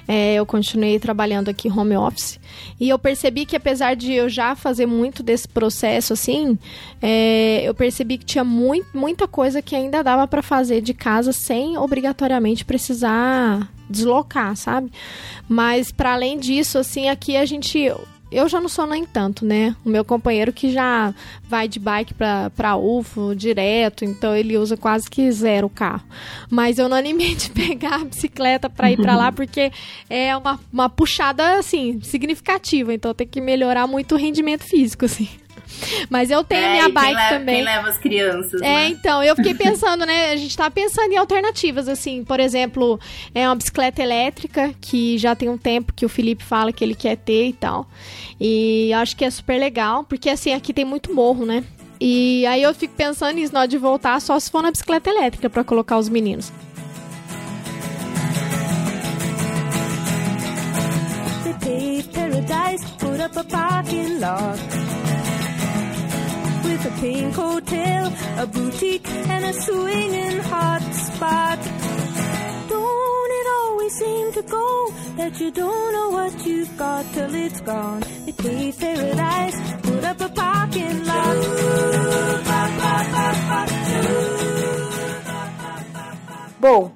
É, 0.08 0.36
eu 0.36 0.46
continuei 0.46 1.00
trabalhando 1.00 1.50
aqui 1.50 1.68
home 1.68 1.98
office. 1.98 2.40
E 2.80 2.90
eu 2.90 3.00
percebi 3.00 3.46
que 3.46 3.56
apesar 3.56 3.96
de 3.96 4.14
eu 4.14 4.30
já 4.30 4.56
fazer 4.56 4.86
muito 4.86 5.24
desse 5.24 5.48
processo, 5.48 6.14
assim, 6.14 6.58
é, 7.02 7.64
eu 7.64 7.74
percebi 7.74 8.18
que 8.18 8.25
tinha 8.25 8.44
muito, 8.44 8.88
muita 8.94 9.28
coisa 9.28 9.62
que 9.62 9.75
ainda 9.75 10.04
dava 10.04 10.28
para 10.28 10.42
fazer 10.42 10.82
de 10.82 10.94
casa 10.94 11.34
sem 11.34 11.78
obrigatoriamente 11.78 12.64
precisar 12.64 13.70
deslocar, 13.89 14.56
sabe? 14.56 14.92
Mas 15.48 15.92
para 15.92 16.13
além 16.13 16.39
disso, 16.39 16.77
assim, 16.77 17.10
aqui 17.10 17.36
a 17.38 17.46
gente 17.46 17.92
eu 18.32 18.50
já 18.50 18.60
não 18.60 18.68
sou 18.68 18.88
nem 18.88 19.06
tanto, 19.06 19.46
né? 19.46 19.75
O 19.86 19.89
meu 19.89 20.04
companheiro 20.04 20.51
que 20.51 20.72
já 20.72 21.13
vai 21.48 21.68
de 21.68 21.80
bike 21.80 22.13
pra, 22.13 22.50
pra 22.50 22.75
UFO 22.75 23.36
direto, 23.36 24.04
então 24.04 24.36
ele 24.36 24.58
usa 24.58 24.75
quase 24.75 25.10
que 25.10 25.32
zero 25.32 25.68
o 25.68 25.70
carro. 25.70 26.04
Mas 26.50 26.77
eu 26.77 26.89
não 26.89 26.98
animei 26.98 27.36
de 27.36 27.50
pegar 27.56 28.01
a 28.01 28.06
bicicleta 28.06 28.70
pra 28.70 28.92
ir 28.92 28.98
pra 28.98 29.15
lá, 29.15 29.32
porque 29.34 29.72
é 30.10 30.36
uma, 30.36 30.60
uma 30.74 30.89
puxada, 30.89 31.60
assim, 31.60 32.01
significativa. 32.01 32.94
Então 32.94 33.13
tem 33.13 33.27
que 33.27 33.39
melhorar 33.39 33.88
muito 33.88 34.15
o 34.15 34.18
rendimento 34.18 34.63
físico, 34.63 35.06
assim. 35.06 35.30
Mas 36.10 36.32
eu 36.32 36.44
tenho 36.44 36.62
é, 36.62 36.66
a 36.66 36.72
minha 36.72 36.90
bike 36.90 37.16
leva, 37.16 37.30
também. 37.30 37.56
Quem 37.56 37.64
leva 37.66 37.90
as 37.90 37.98
crianças. 37.98 38.62
É, 38.62 38.66
né? 38.66 38.88
então, 38.90 39.24
eu 39.24 39.36
fiquei 39.36 39.54
pensando, 39.56 40.06
né? 40.06 40.32
A 40.32 40.36
gente 40.36 40.56
tá 40.56 40.70
pensando 40.70 41.12
em 41.12 41.18
alternativas, 41.18 41.88
assim, 41.88 42.24
por 42.24 42.40
exemplo, 42.40 43.00
é 43.34 43.48
uma 43.48 43.56
bicicleta 43.56 44.02
elétrica, 44.02 44.74
que 44.80 45.18
já 45.18 45.36
tem 45.36 45.50
um 45.50 45.58
tempo 45.58 45.94
que 45.94 46.06
o 46.06 46.10
Felipe 46.10 46.44
fala 46.44 46.72
que 46.72 46.84
ele 46.84 46.96
quer 46.96 47.18
ter 47.18 47.48
e 47.48 47.54
tal. 47.54 47.88
E 48.40 48.92
acho 48.94 49.16
que 49.16 49.26
é 49.26 49.30
super 49.30 49.60
legal, 49.60 50.04
porque 50.04 50.30
assim, 50.30 50.54
aqui 50.54 50.74
tem 50.74 50.86
muito 50.86 51.14
morro, 51.14 51.46
né? 51.46 51.64
E 52.00 52.46
aí 52.46 52.62
eu 52.62 52.74
fico 52.74 52.94
pensando 52.94 53.36
nisso, 53.36 53.54
na 53.54 53.62
hora 53.62 53.68
de 53.68 53.78
voltar, 53.78 54.20
só 54.20 54.40
se 54.40 54.52
for 54.52 54.62
na 54.62 54.72
bicicleta 54.72 55.10
elétrica 55.10 55.50
para 55.50 55.64
colocar 55.64 55.98
os 55.98 56.10
meninos. 56.10 56.52
paradise, 62.46 62.84
put 63.00 63.20
up 63.20 63.36
a 63.38 63.44
parking 63.44 64.20
lot. 64.20 65.15
With 66.75 66.94
a 66.94 67.00
pink 67.00 67.34
hotel, 67.34 68.12
a 68.38 68.46
boutique, 68.46 69.08
and 69.08 69.46
a 69.46 69.53
swinging 69.53 70.39
hot 70.51 70.84
spot. 70.94 71.60
Don't 72.70 73.32
it 73.39 73.48
always 73.60 73.94
seem 73.94 74.34
to 74.34 74.41
go 74.41 74.91
that 75.15 75.39
you 75.39 75.51
don't 75.51 75.94
know 75.94 76.10
what 76.10 76.34
you've 76.46 76.77
got 76.77 77.05
till 77.13 77.34
it's 77.34 77.62
gone? 77.62 78.01
They 78.25 78.34
paved 78.34 78.79
paradise, 78.79 79.58
put 79.84 80.03
up 80.03 80.20
a 80.20 80.29
parking 80.29 81.05
lot. 81.05 81.38
Bom, 86.60 86.91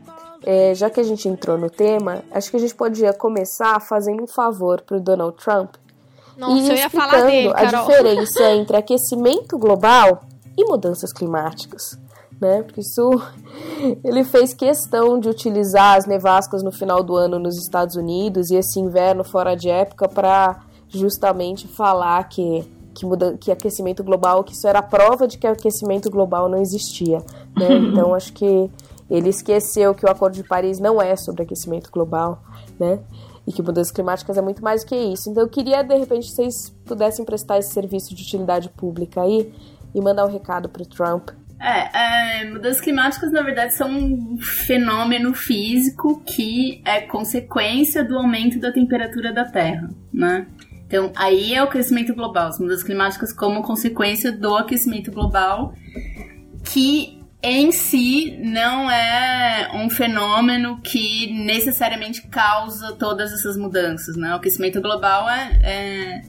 é, 0.45 0.73
já 0.73 0.89
que 0.89 0.99
a 0.99 1.03
gente 1.03 1.29
entrou 1.29 1.57
no 1.57 1.69
tema, 1.69 2.23
acho 2.31 2.49
que 2.51 2.57
a 2.57 2.59
gente 2.59 2.75
podia 2.75 3.13
começar 3.13 3.79
fazendo 3.79 4.23
um 4.23 4.27
favor 4.27 4.81
pro 4.81 4.99
Donald 4.99 5.37
Trump 5.37 5.75
nossa, 6.39 6.61
e 6.61 6.69
eu 6.69 6.75
ia 6.75 6.89
falar 6.89 7.21
dele, 7.25 7.51
a 7.53 7.65
diferença 7.65 8.51
entre 8.51 8.77
aquecimento 8.77 9.57
global 9.57 10.21
e 10.57 10.63
mudanças 10.65 11.11
climáticas. 11.11 11.99
Né? 12.39 12.63
Porque 12.63 12.79
isso 12.79 13.09
ele 14.03 14.23
fez 14.23 14.53
questão 14.53 15.19
de 15.19 15.27
utilizar 15.27 15.97
as 15.97 16.05
nevascas 16.05 16.63
no 16.63 16.71
final 16.71 17.03
do 17.03 17.15
ano 17.15 17.37
nos 17.37 17.57
Estados 17.57 17.95
Unidos 17.95 18.49
e 18.49 18.55
esse 18.55 18.79
inverno 18.79 19.25
fora 19.25 19.55
de 19.55 19.69
época 19.69 20.07
para 20.07 20.61
justamente 20.87 21.67
falar 21.67 22.23
que 22.29 22.65
que, 22.93 23.05
muda, 23.05 23.37
que 23.37 23.49
aquecimento 23.49 24.03
global, 24.03 24.43
que 24.43 24.53
isso 24.53 24.67
era 24.67 24.81
prova 24.81 25.25
de 25.25 25.37
que 25.37 25.47
aquecimento 25.47 26.09
global 26.09 26.49
não 26.49 26.61
existia. 26.61 27.19
Né? 27.55 27.69
Então 27.89 28.13
acho 28.13 28.33
que 28.33 28.69
ele 29.09 29.29
esqueceu 29.29 29.95
que 29.95 30.05
o 30.05 30.09
Acordo 30.09 30.35
de 30.35 30.43
Paris 30.43 30.79
não 30.79 31.01
é 31.01 31.15
sobre 31.15 31.43
aquecimento 31.43 31.89
global, 31.91 32.41
né? 32.79 32.99
E 33.49 33.51
que 33.51 33.63
mudanças 33.63 33.91
climáticas 33.91 34.37
é 34.37 34.41
muito 34.43 34.63
mais 34.63 34.83
do 34.83 34.89
que 34.89 34.95
isso. 34.95 35.27
Então 35.27 35.41
eu 35.41 35.49
queria, 35.49 35.81
de 35.81 35.97
repente, 35.97 36.29
vocês 36.29 36.69
pudessem 36.85 37.25
prestar 37.25 37.57
esse 37.57 37.73
serviço 37.73 38.13
de 38.13 38.21
utilidade 38.21 38.69
pública 38.69 39.23
aí 39.23 39.51
e 39.93 39.99
mandar 39.99 40.27
um 40.27 40.31
recado 40.31 40.69
para 40.69 40.83
o 40.83 40.85
Trump. 40.85 41.31
É, 41.59 42.43
é, 42.43 42.49
mudanças 42.51 42.79
climáticas, 42.79 43.31
na 43.31 43.41
verdade, 43.41 43.73
são 43.73 43.89
um 43.89 44.37
fenômeno 44.39 45.33
físico 45.33 46.21
que 46.23 46.79
é 46.85 47.01
consequência 47.01 48.03
do 48.03 48.17
aumento 48.17 48.59
da 48.59 48.71
temperatura 48.71 49.33
da 49.33 49.45
Terra, 49.45 49.89
né? 50.13 50.45
Então, 50.85 51.11
aí 51.15 51.53
é 51.55 51.61
o 51.61 51.65
aquecimento 51.65 52.13
global, 52.13 52.47
as 52.47 52.59
mudanças 52.59 52.83
climáticas 52.83 53.33
como 53.33 53.63
consequência 53.63 54.31
do 54.31 54.55
aquecimento 54.55 55.11
global, 55.11 55.73
que 56.63 57.18
em 57.41 57.71
si 57.71 58.37
não 58.43 58.91
é 58.91 59.71
um 59.73 59.89
fenômeno 59.89 60.81
que 60.81 61.31
necessariamente 61.31 62.27
causa 62.27 62.93
todas 62.93 63.31
essas 63.31 63.55
mudanças, 63.55 64.17
né? 64.17 64.33
O 64.33 64.35
aquecimento 64.35 64.81
global 64.81 65.29
é, 65.29 65.59
é, 65.63 66.21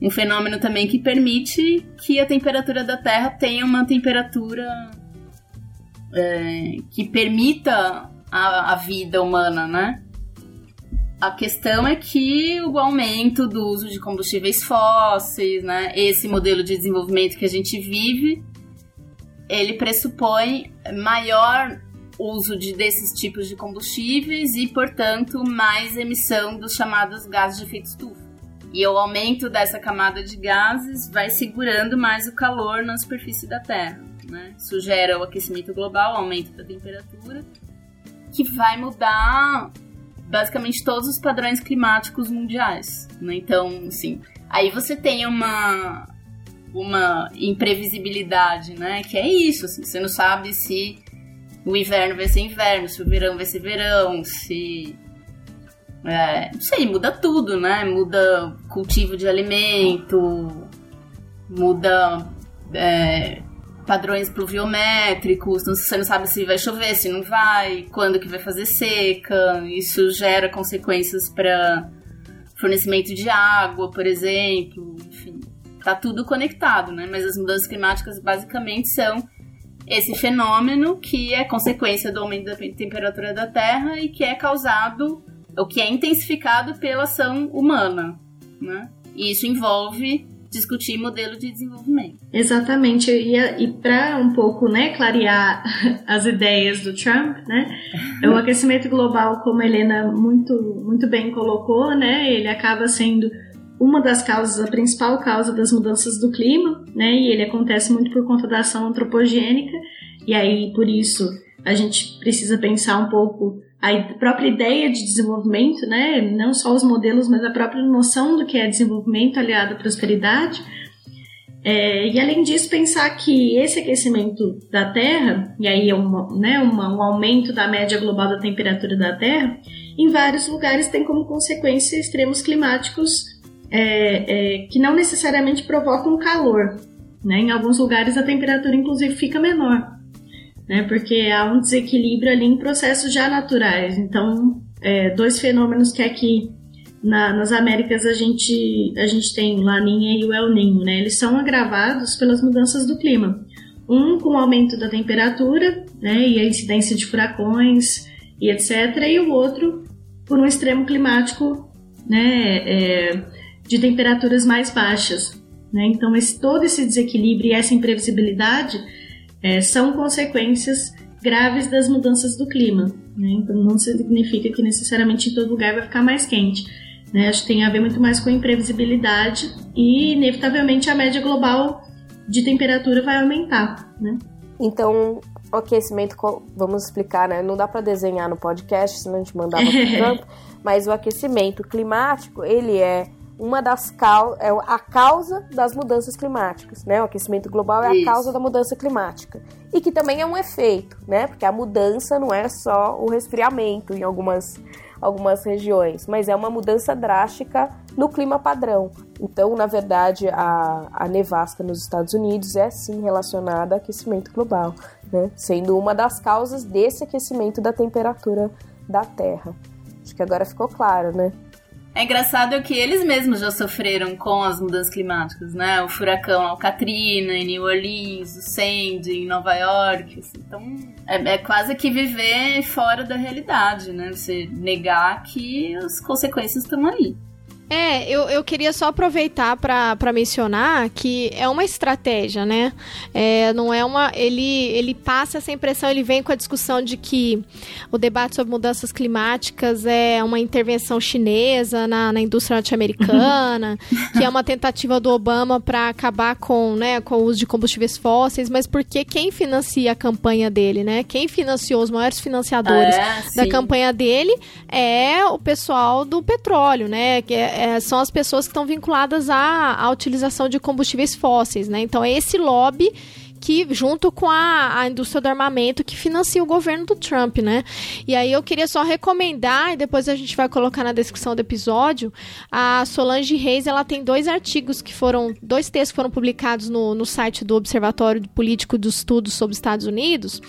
um 0.00 0.08
fenômeno 0.08 0.60
também 0.60 0.86
que 0.86 1.00
permite 1.00 1.84
que 2.00 2.20
a 2.20 2.26
temperatura 2.26 2.84
da 2.84 2.96
Terra 2.96 3.30
tenha 3.30 3.64
uma 3.64 3.84
temperatura 3.84 4.68
é, 6.14 6.76
que 6.92 7.08
permita 7.08 8.08
a, 8.30 8.72
a 8.72 8.76
vida 8.76 9.20
humana, 9.20 9.66
né? 9.66 10.00
A 11.20 11.32
questão 11.32 11.86
é 11.86 11.96
que 11.96 12.60
o 12.62 12.78
aumento 12.78 13.48
do 13.48 13.66
uso 13.66 13.88
de 13.88 13.98
combustíveis 13.98 14.62
fósseis, 14.62 15.64
né? 15.64 15.92
Esse 15.96 16.28
modelo 16.28 16.62
de 16.62 16.76
desenvolvimento 16.76 17.36
que 17.36 17.44
a 17.44 17.48
gente 17.48 17.80
vive 17.80 18.44
ele 19.52 19.74
pressupõe 19.74 20.72
maior 20.94 21.78
uso 22.18 22.58
de, 22.58 22.74
desses 22.74 23.12
tipos 23.12 23.46
de 23.48 23.54
combustíveis 23.54 24.54
e, 24.54 24.66
portanto, 24.68 25.44
mais 25.44 25.96
emissão 25.96 26.58
dos 26.58 26.72
chamados 26.72 27.26
gases 27.26 27.58
de 27.58 27.66
efeito 27.66 27.86
estufa. 27.86 28.22
E 28.72 28.86
o 28.86 28.96
aumento 28.96 29.50
dessa 29.50 29.78
camada 29.78 30.24
de 30.24 30.36
gases 30.36 31.10
vai 31.10 31.28
segurando 31.28 31.98
mais 31.98 32.26
o 32.26 32.34
calor 32.34 32.82
na 32.82 32.96
superfície 32.96 33.46
da 33.46 33.60
Terra. 33.60 34.02
Né? 34.26 34.54
Isso 34.56 34.80
gera 34.80 35.18
o 35.18 35.22
aquecimento 35.22 35.74
global, 35.74 36.14
o 36.14 36.16
aumento 36.16 36.52
da 36.52 36.64
temperatura, 36.64 37.44
que 38.32 38.44
vai 38.44 38.78
mudar 38.78 39.70
basicamente 40.28 40.82
todos 40.82 41.06
os 41.06 41.18
padrões 41.18 41.60
climáticos 41.60 42.30
mundiais. 42.30 43.06
Né? 43.20 43.34
Então, 43.34 43.84
assim, 43.86 44.22
aí 44.48 44.70
você 44.70 44.96
tem 44.96 45.26
uma, 45.26 46.06
uma 46.74 47.30
imprevisibilidade, 47.34 48.78
né? 48.78 49.02
Que 49.02 49.18
é 49.18 49.26
isso, 49.26 49.66
assim, 49.66 49.84
você 49.84 50.00
não 50.00 50.08
sabe 50.08 50.52
se 50.52 50.98
o 51.64 51.76
inverno 51.76 52.16
vai 52.16 52.28
ser 52.28 52.40
inverno, 52.40 52.88
se 52.88 53.02
o 53.02 53.08
verão 53.08 53.36
vai 53.36 53.44
ser 53.44 53.60
verão, 53.60 54.24
se. 54.24 54.96
É, 56.04 56.50
não 56.52 56.60
sei, 56.60 56.86
muda 56.86 57.12
tudo, 57.12 57.60
né? 57.60 57.84
Muda 57.84 58.56
cultivo 58.68 59.16
de 59.16 59.28
alimento, 59.28 60.68
muda 61.48 62.26
é, 62.74 63.42
padrões 63.86 64.28
pluviométricos, 64.28 65.64
você 65.64 65.96
não 65.96 66.04
sabe 66.04 66.28
se 66.28 66.44
vai 66.44 66.58
chover, 66.58 66.94
se 66.94 67.08
não 67.08 67.22
vai, 67.22 67.86
quando 67.92 68.18
que 68.18 68.28
vai 68.28 68.40
fazer 68.40 68.66
seca, 68.66 69.62
isso 69.66 70.10
gera 70.10 70.48
consequências 70.48 71.28
para 71.28 71.90
fornecimento 72.56 73.14
de 73.14 73.28
água, 73.28 73.90
por 73.90 74.06
exemplo, 74.06 74.96
enfim, 75.06 75.40
tá 75.82 75.94
tudo 75.94 76.24
conectado, 76.24 76.92
né? 76.92 77.06
Mas 77.10 77.24
as 77.24 77.36
mudanças 77.36 77.66
climáticas 77.66 78.20
basicamente 78.20 78.88
são 78.88 79.22
esse 79.86 80.14
fenômeno 80.14 80.96
que 80.98 81.34
é 81.34 81.44
consequência 81.44 82.12
do 82.12 82.20
aumento 82.20 82.44
da 82.44 82.56
temperatura 82.56 83.34
da 83.34 83.46
Terra 83.46 83.98
e 83.98 84.08
que 84.08 84.24
é 84.24 84.34
causado, 84.34 85.22
ou 85.56 85.66
que 85.66 85.80
é 85.80 85.90
intensificado 85.90 86.78
pela 86.78 87.02
ação 87.02 87.46
humana, 87.48 88.18
né? 88.60 88.88
E 89.14 89.30
isso 89.30 89.46
envolve 89.46 90.26
discutir 90.52 90.98
modelo 90.98 91.36
de 91.36 91.50
desenvolvimento. 91.50 92.18
Exatamente, 92.32 93.10
e, 93.10 93.36
e 93.36 93.72
para 93.72 94.18
um 94.18 94.32
pouco 94.34 94.68
né, 94.68 94.94
clarear 94.94 95.64
as 96.06 96.26
ideias 96.26 96.80
do 96.80 96.94
Trump, 96.94 97.38
né, 97.48 97.66
o 98.24 98.36
aquecimento 98.36 98.88
global, 98.88 99.40
como 99.40 99.62
a 99.62 99.66
Helena 99.66 100.12
muito, 100.12 100.52
muito 100.84 101.08
bem 101.08 101.32
colocou, 101.32 101.96
né, 101.96 102.30
ele 102.30 102.48
acaba 102.48 102.86
sendo 102.86 103.30
uma 103.80 104.00
das 104.00 104.22
causas, 104.22 104.64
a 104.64 104.70
principal 104.70 105.18
causa 105.18 105.52
das 105.52 105.72
mudanças 105.72 106.20
do 106.20 106.30
clima, 106.30 106.84
né, 106.94 107.12
e 107.12 107.28
ele 107.28 107.42
acontece 107.42 107.92
muito 107.92 108.10
por 108.12 108.26
conta 108.26 108.46
da 108.46 108.60
ação 108.60 108.86
antropogênica, 108.86 109.76
e 110.26 110.34
aí 110.34 110.72
por 110.72 110.88
isso 110.88 111.28
a 111.64 111.74
gente 111.74 112.18
precisa 112.18 112.58
pensar 112.58 112.98
um 112.98 113.08
pouco 113.08 113.60
a 113.82 114.00
própria 114.14 114.46
ideia 114.46 114.90
de 114.90 115.04
desenvolvimento, 115.04 115.86
né? 115.86 116.20
não 116.20 116.54
só 116.54 116.72
os 116.72 116.84
modelos, 116.84 117.28
mas 117.28 117.42
a 117.42 117.50
própria 117.50 117.82
noção 117.82 118.36
do 118.36 118.46
que 118.46 118.56
é 118.56 118.68
desenvolvimento 118.68 119.38
aliado 119.38 119.74
à 119.74 119.76
prosperidade. 119.76 120.62
É, 121.64 122.08
e 122.08 122.18
além 122.18 122.44
disso, 122.44 122.70
pensar 122.70 123.10
que 123.16 123.56
esse 123.56 123.80
aquecimento 123.80 124.58
da 124.70 124.92
Terra, 124.92 125.56
e 125.58 125.66
aí 125.66 125.90
é 125.90 125.94
uma, 125.94 126.28
né, 126.36 126.60
uma, 126.60 126.94
um 126.94 127.02
aumento 127.02 127.52
da 127.52 127.66
média 127.66 127.98
global 127.98 128.28
da 128.28 128.38
temperatura 128.38 128.96
da 128.96 129.16
Terra, 129.16 129.58
em 129.98 130.08
vários 130.08 130.46
lugares 130.48 130.88
tem 130.88 131.04
como 131.04 131.26
consequência 131.26 131.98
extremos 131.98 132.40
climáticos 132.40 133.31
é, 133.72 134.64
é, 134.64 134.66
que 134.66 134.78
não 134.78 134.94
necessariamente 134.94 135.64
provocam 135.64 136.18
calor. 136.18 136.76
Né? 137.24 137.38
Em 137.40 137.50
alguns 137.50 137.78
lugares 137.78 138.16
a 138.16 138.22
temperatura, 138.22 138.76
inclusive, 138.76 139.14
fica 139.14 139.40
menor 139.40 139.92
né? 140.72 140.84
Porque 140.84 141.30
há 141.30 141.52
um 141.52 141.60
desequilíbrio 141.60 142.32
ali 142.32 142.44
em 142.44 142.56
processos 142.56 143.12
já 143.12 143.28
naturais. 143.28 143.98
Então, 143.98 144.62
é, 144.80 145.10
dois 145.10 145.38
fenômenos 145.38 145.92
que 145.92 146.02
aqui 146.02 146.50
na, 147.02 147.32
nas 147.34 147.52
Américas 147.52 148.06
a 148.06 148.12
gente, 148.12 148.94
a 148.96 149.06
gente 149.06 149.34
tem 149.34 149.58
o 149.58 149.62
Laninha 149.62 150.18
e 150.18 150.24
o 150.24 150.32
El 150.32 150.54
Ninho, 150.54 150.82
né? 150.84 151.00
Eles 151.00 151.18
são 151.18 151.36
agravados 151.36 152.16
pelas 152.16 152.42
mudanças 152.42 152.86
do 152.86 152.98
clima. 152.98 153.44
Um 153.88 154.18
com 154.18 154.30
o 154.30 154.38
aumento 154.38 154.78
da 154.78 154.88
temperatura, 154.88 155.84
né? 156.00 156.26
E 156.26 156.38
a 156.38 156.44
incidência 156.44 156.96
de 156.96 157.04
furacões 157.04 158.06
e 158.40 158.50
etc. 158.50 158.96
E 159.08 159.20
o 159.20 159.30
outro 159.30 159.84
por 160.24 160.38
um 160.38 160.46
extremo 160.46 160.86
climático, 160.86 161.70
né? 162.08 162.56
É, 162.64 163.24
de 163.72 163.78
temperaturas 163.78 164.44
mais 164.44 164.70
baixas, 164.70 165.42
né? 165.72 165.86
Então, 165.86 166.14
esse, 166.14 166.38
todo 166.38 166.62
esse 166.62 166.84
desequilíbrio 166.84 167.48
e 167.48 167.52
essa 167.54 167.72
imprevisibilidade 167.72 168.78
é, 169.42 169.62
são 169.62 169.94
consequências 169.94 170.92
graves 171.22 171.70
das 171.70 171.88
mudanças 171.88 172.36
do 172.36 172.46
clima. 172.46 172.92
Né? 173.16 173.30
Então 173.30 173.56
não 173.56 173.78
significa 173.78 174.54
que 174.54 174.62
necessariamente 174.62 175.30
em 175.30 175.34
todo 175.34 175.48
lugar 175.48 175.72
vai 175.72 175.84
ficar 175.84 176.02
mais 176.02 176.26
quente. 176.26 176.66
Né? 177.14 177.28
Acho 177.28 177.42
que 177.42 177.48
tem 177.48 177.64
a 177.64 177.70
ver 177.70 177.80
muito 177.80 177.98
mais 177.98 178.20
com 178.20 178.28
imprevisibilidade 178.28 179.50
e, 179.74 180.12
inevitavelmente, 180.12 180.90
a 180.90 180.94
média 180.94 181.22
global 181.22 181.82
de 182.28 182.44
temperatura 182.44 183.00
vai 183.00 183.22
aumentar. 183.22 183.94
Né? 183.98 184.18
Então, 184.60 185.18
o 185.50 185.56
aquecimento, 185.56 186.14
vamos 186.54 186.84
explicar, 186.84 187.26
né? 187.26 187.42
Não 187.42 187.56
dá 187.56 187.66
para 187.66 187.80
desenhar 187.80 188.28
no 188.28 188.36
podcast, 188.36 188.98
senão 188.98 189.16
a 189.16 189.18
gente 189.18 189.34
mandava 189.34 189.64
pro 189.64 189.72
campo, 189.98 190.26
mas 190.62 190.86
o 190.86 190.92
aquecimento 190.92 191.62
climático, 191.62 192.44
ele 192.44 192.76
é 192.76 193.06
uma 193.42 193.60
das 193.60 193.90
causas, 193.90 194.38
é 194.38 194.50
a 194.50 194.78
causa 194.78 195.44
das 195.52 195.74
mudanças 195.74 196.14
climáticas, 196.14 196.84
né? 196.84 197.02
O 197.02 197.06
aquecimento 197.06 197.50
global 197.50 197.82
é 197.82 197.92
Isso. 197.92 198.08
a 198.08 198.12
causa 198.12 198.32
da 198.32 198.38
mudança 198.38 198.76
climática. 198.76 199.42
E 199.74 199.80
que 199.80 199.90
também 199.90 200.20
é 200.20 200.26
um 200.26 200.36
efeito, 200.36 200.96
né? 201.08 201.26
Porque 201.26 201.44
a 201.44 201.50
mudança 201.50 202.20
não 202.20 202.32
é 202.32 202.48
só 202.48 202.96
o 202.96 203.10
resfriamento 203.10 203.94
em 203.94 204.04
algumas, 204.04 204.60
algumas 205.00 205.44
regiões, 205.44 206.06
mas 206.06 206.28
é 206.28 206.36
uma 206.36 206.48
mudança 206.48 206.94
drástica 206.94 207.68
no 207.96 208.08
clima 208.08 208.38
padrão. 208.38 208.92
Então, 209.20 209.56
na 209.56 209.66
verdade, 209.66 210.28
a, 210.28 210.86
a 210.92 211.08
nevasca 211.08 211.64
nos 211.64 211.82
Estados 211.82 212.14
Unidos 212.14 212.54
é 212.54 212.70
sim 212.70 213.00
relacionada 213.00 213.74
ao 213.74 213.80
aquecimento 213.80 214.32
global, 214.32 214.72
né? 215.12 215.32
Sendo 215.34 215.76
uma 215.76 215.96
das 215.96 216.20
causas 216.20 216.62
desse 216.62 217.02
aquecimento 217.02 217.60
da 217.60 217.72
temperatura 217.72 218.52
da 218.88 219.04
Terra. 219.04 219.52
Acho 220.00 220.14
que 220.14 220.22
agora 220.22 220.44
ficou 220.44 220.68
claro, 220.68 221.16
né? 221.16 221.32
É 221.94 222.04
engraçado 222.04 222.60
que 222.62 222.72
eles 222.72 223.04
mesmos 223.04 223.40
já 223.40 223.50
sofreram 223.50 224.16
com 224.16 224.42
as 224.42 224.60
mudanças 224.60 224.92
climáticas, 224.92 225.52
né? 225.52 225.82
O 225.82 225.88
furacão 225.88 226.42
Al-Katrina 226.42 227.34
em 227.34 227.44
New 227.44 227.64
Orleans, 227.64 228.34
o 228.34 228.40
Sandy 228.40 229.12
em 229.12 229.26
Nova 229.26 229.54
York. 229.54 230.20
Assim. 230.20 230.38
Então, 230.38 230.62
é, 231.06 231.34
é, 231.34 231.38
quase 231.38 231.74
que 231.74 231.90
viver 231.90 232.62
fora 232.62 233.04
da 233.04 233.14
realidade, 233.14 233.92
né? 233.92 234.10
Você 234.10 234.48
negar 234.50 235.22
que 235.22 235.76
as 235.76 236.00
consequências 236.00 236.64
estão 236.64 236.86
ali. 236.86 237.14
É, 237.72 238.06
eu, 238.06 238.28
eu 238.28 238.44
queria 238.44 238.70
só 238.70 238.88
aproveitar 238.88 239.56
para 239.56 240.12
mencionar 240.12 240.90
que 240.90 241.30
é 241.32 241.48
uma 241.48 241.64
estratégia, 241.64 242.44
né? 242.44 242.70
É, 243.14 243.50
não 243.54 243.72
é 243.72 243.82
uma. 243.82 244.12
Ele, 244.14 244.66
ele 244.66 244.94
passa 244.94 245.38
essa 245.38 245.50
impressão, 245.50 245.88
ele 245.88 246.02
vem 246.02 246.22
com 246.22 246.30
a 246.30 246.34
discussão 246.34 246.82
de 246.82 246.98
que 246.98 247.42
o 247.90 247.96
debate 247.96 248.36
sobre 248.36 248.50
mudanças 248.50 248.92
climáticas 248.92 249.86
é 249.86 250.22
uma 250.22 250.38
intervenção 250.38 251.00
chinesa 251.00 251.86
na, 251.86 252.12
na 252.12 252.20
indústria 252.20 252.56
norte-americana, 252.56 253.78
que 254.12 254.22
é 254.22 254.28
uma 254.28 254.44
tentativa 254.44 255.00
do 255.00 255.08
Obama 255.08 255.58
para 255.58 255.88
acabar 255.88 256.36
com, 256.36 256.76
né, 256.76 257.00
com 257.00 257.14
o 257.14 257.24
uso 257.24 257.38
de 257.38 257.46
combustíveis 257.46 257.96
fósseis, 257.96 258.50
mas 258.50 258.66
porque 258.66 259.02
quem 259.02 259.32
financia 259.32 259.92
a 259.92 259.94
campanha 259.94 260.50
dele, 260.50 260.84
né? 260.84 261.04
Quem 261.04 261.26
financiou 261.26 261.82
os 261.82 261.90
maiores 261.90 262.20
financiadores 262.20 262.94
é, 262.94 263.22
da 263.34 263.48
campanha 263.48 263.94
dele 263.94 264.36
é 264.68 265.24
o 265.24 265.38
pessoal 265.38 266.04
do 266.04 266.22
petróleo, 266.22 266.86
né? 266.86 267.22
Que 267.22 267.32
é, 267.32 267.61
é, 267.62 267.78
são 267.78 268.00
as 268.00 268.10
pessoas 268.10 268.46
que 268.46 268.50
estão 268.50 268.66
vinculadas 268.66 269.30
à, 269.30 269.76
à 269.76 269.88
utilização 269.88 270.48
de 270.48 270.58
combustíveis 270.58 271.14
fósseis, 271.14 271.68
né? 271.68 271.78
Então 271.78 272.02
é 272.02 272.10
esse 272.10 272.36
lobby 272.36 272.92
que, 273.42 273.66
junto 273.74 274.12
com 274.12 274.30
a, 274.30 274.78
a 274.78 274.88
indústria 274.88 275.20
do 275.20 275.26
armamento, 275.26 275.82
que 275.82 275.96
financia 275.96 276.40
o 276.40 276.46
governo 276.46 276.86
do 276.86 276.94
Trump, 276.94 277.38
né? 277.38 277.64
E 278.06 278.14
aí 278.14 278.30
eu 278.30 278.40
queria 278.40 278.68
só 278.68 278.84
recomendar, 278.84 279.72
e 279.72 279.76
depois 279.76 280.08
a 280.08 280.14
gente 280.14 280.36
vai 280.36 280.48
colocar 280.48 280.84
na 280.84 280.92
descrição 280.92 281.34
do 281.34 281.40
episódio, 281.40 282.12
a 282.52 282.84
Solange 282.86 283.34
Reis, 283.34 283.66
ela 283.66 283.82
tem 283.82 284.04
dois 284.04 284.28
artigos 284.28 284.80
que 284.80 284.94
foram, 284.94 285.34
dois 285.42 285.68
textos 285.68 285.90
que 285.90 285.96
foram 285.96 286.10
publicados 286.10 286.68
no, 286.68 286.94
no 286.94 287.04
site 287.04 287.44
do 287.44 287.56
Observatório 287.56 288.22
Político 288.28 288.78
dos 288.78 288.98
Estudos 288.98 289.34
sobre 289.34 289.52
os 289.52 289.58
Estados 289.58 289.86
Unidos, 289.86 290.40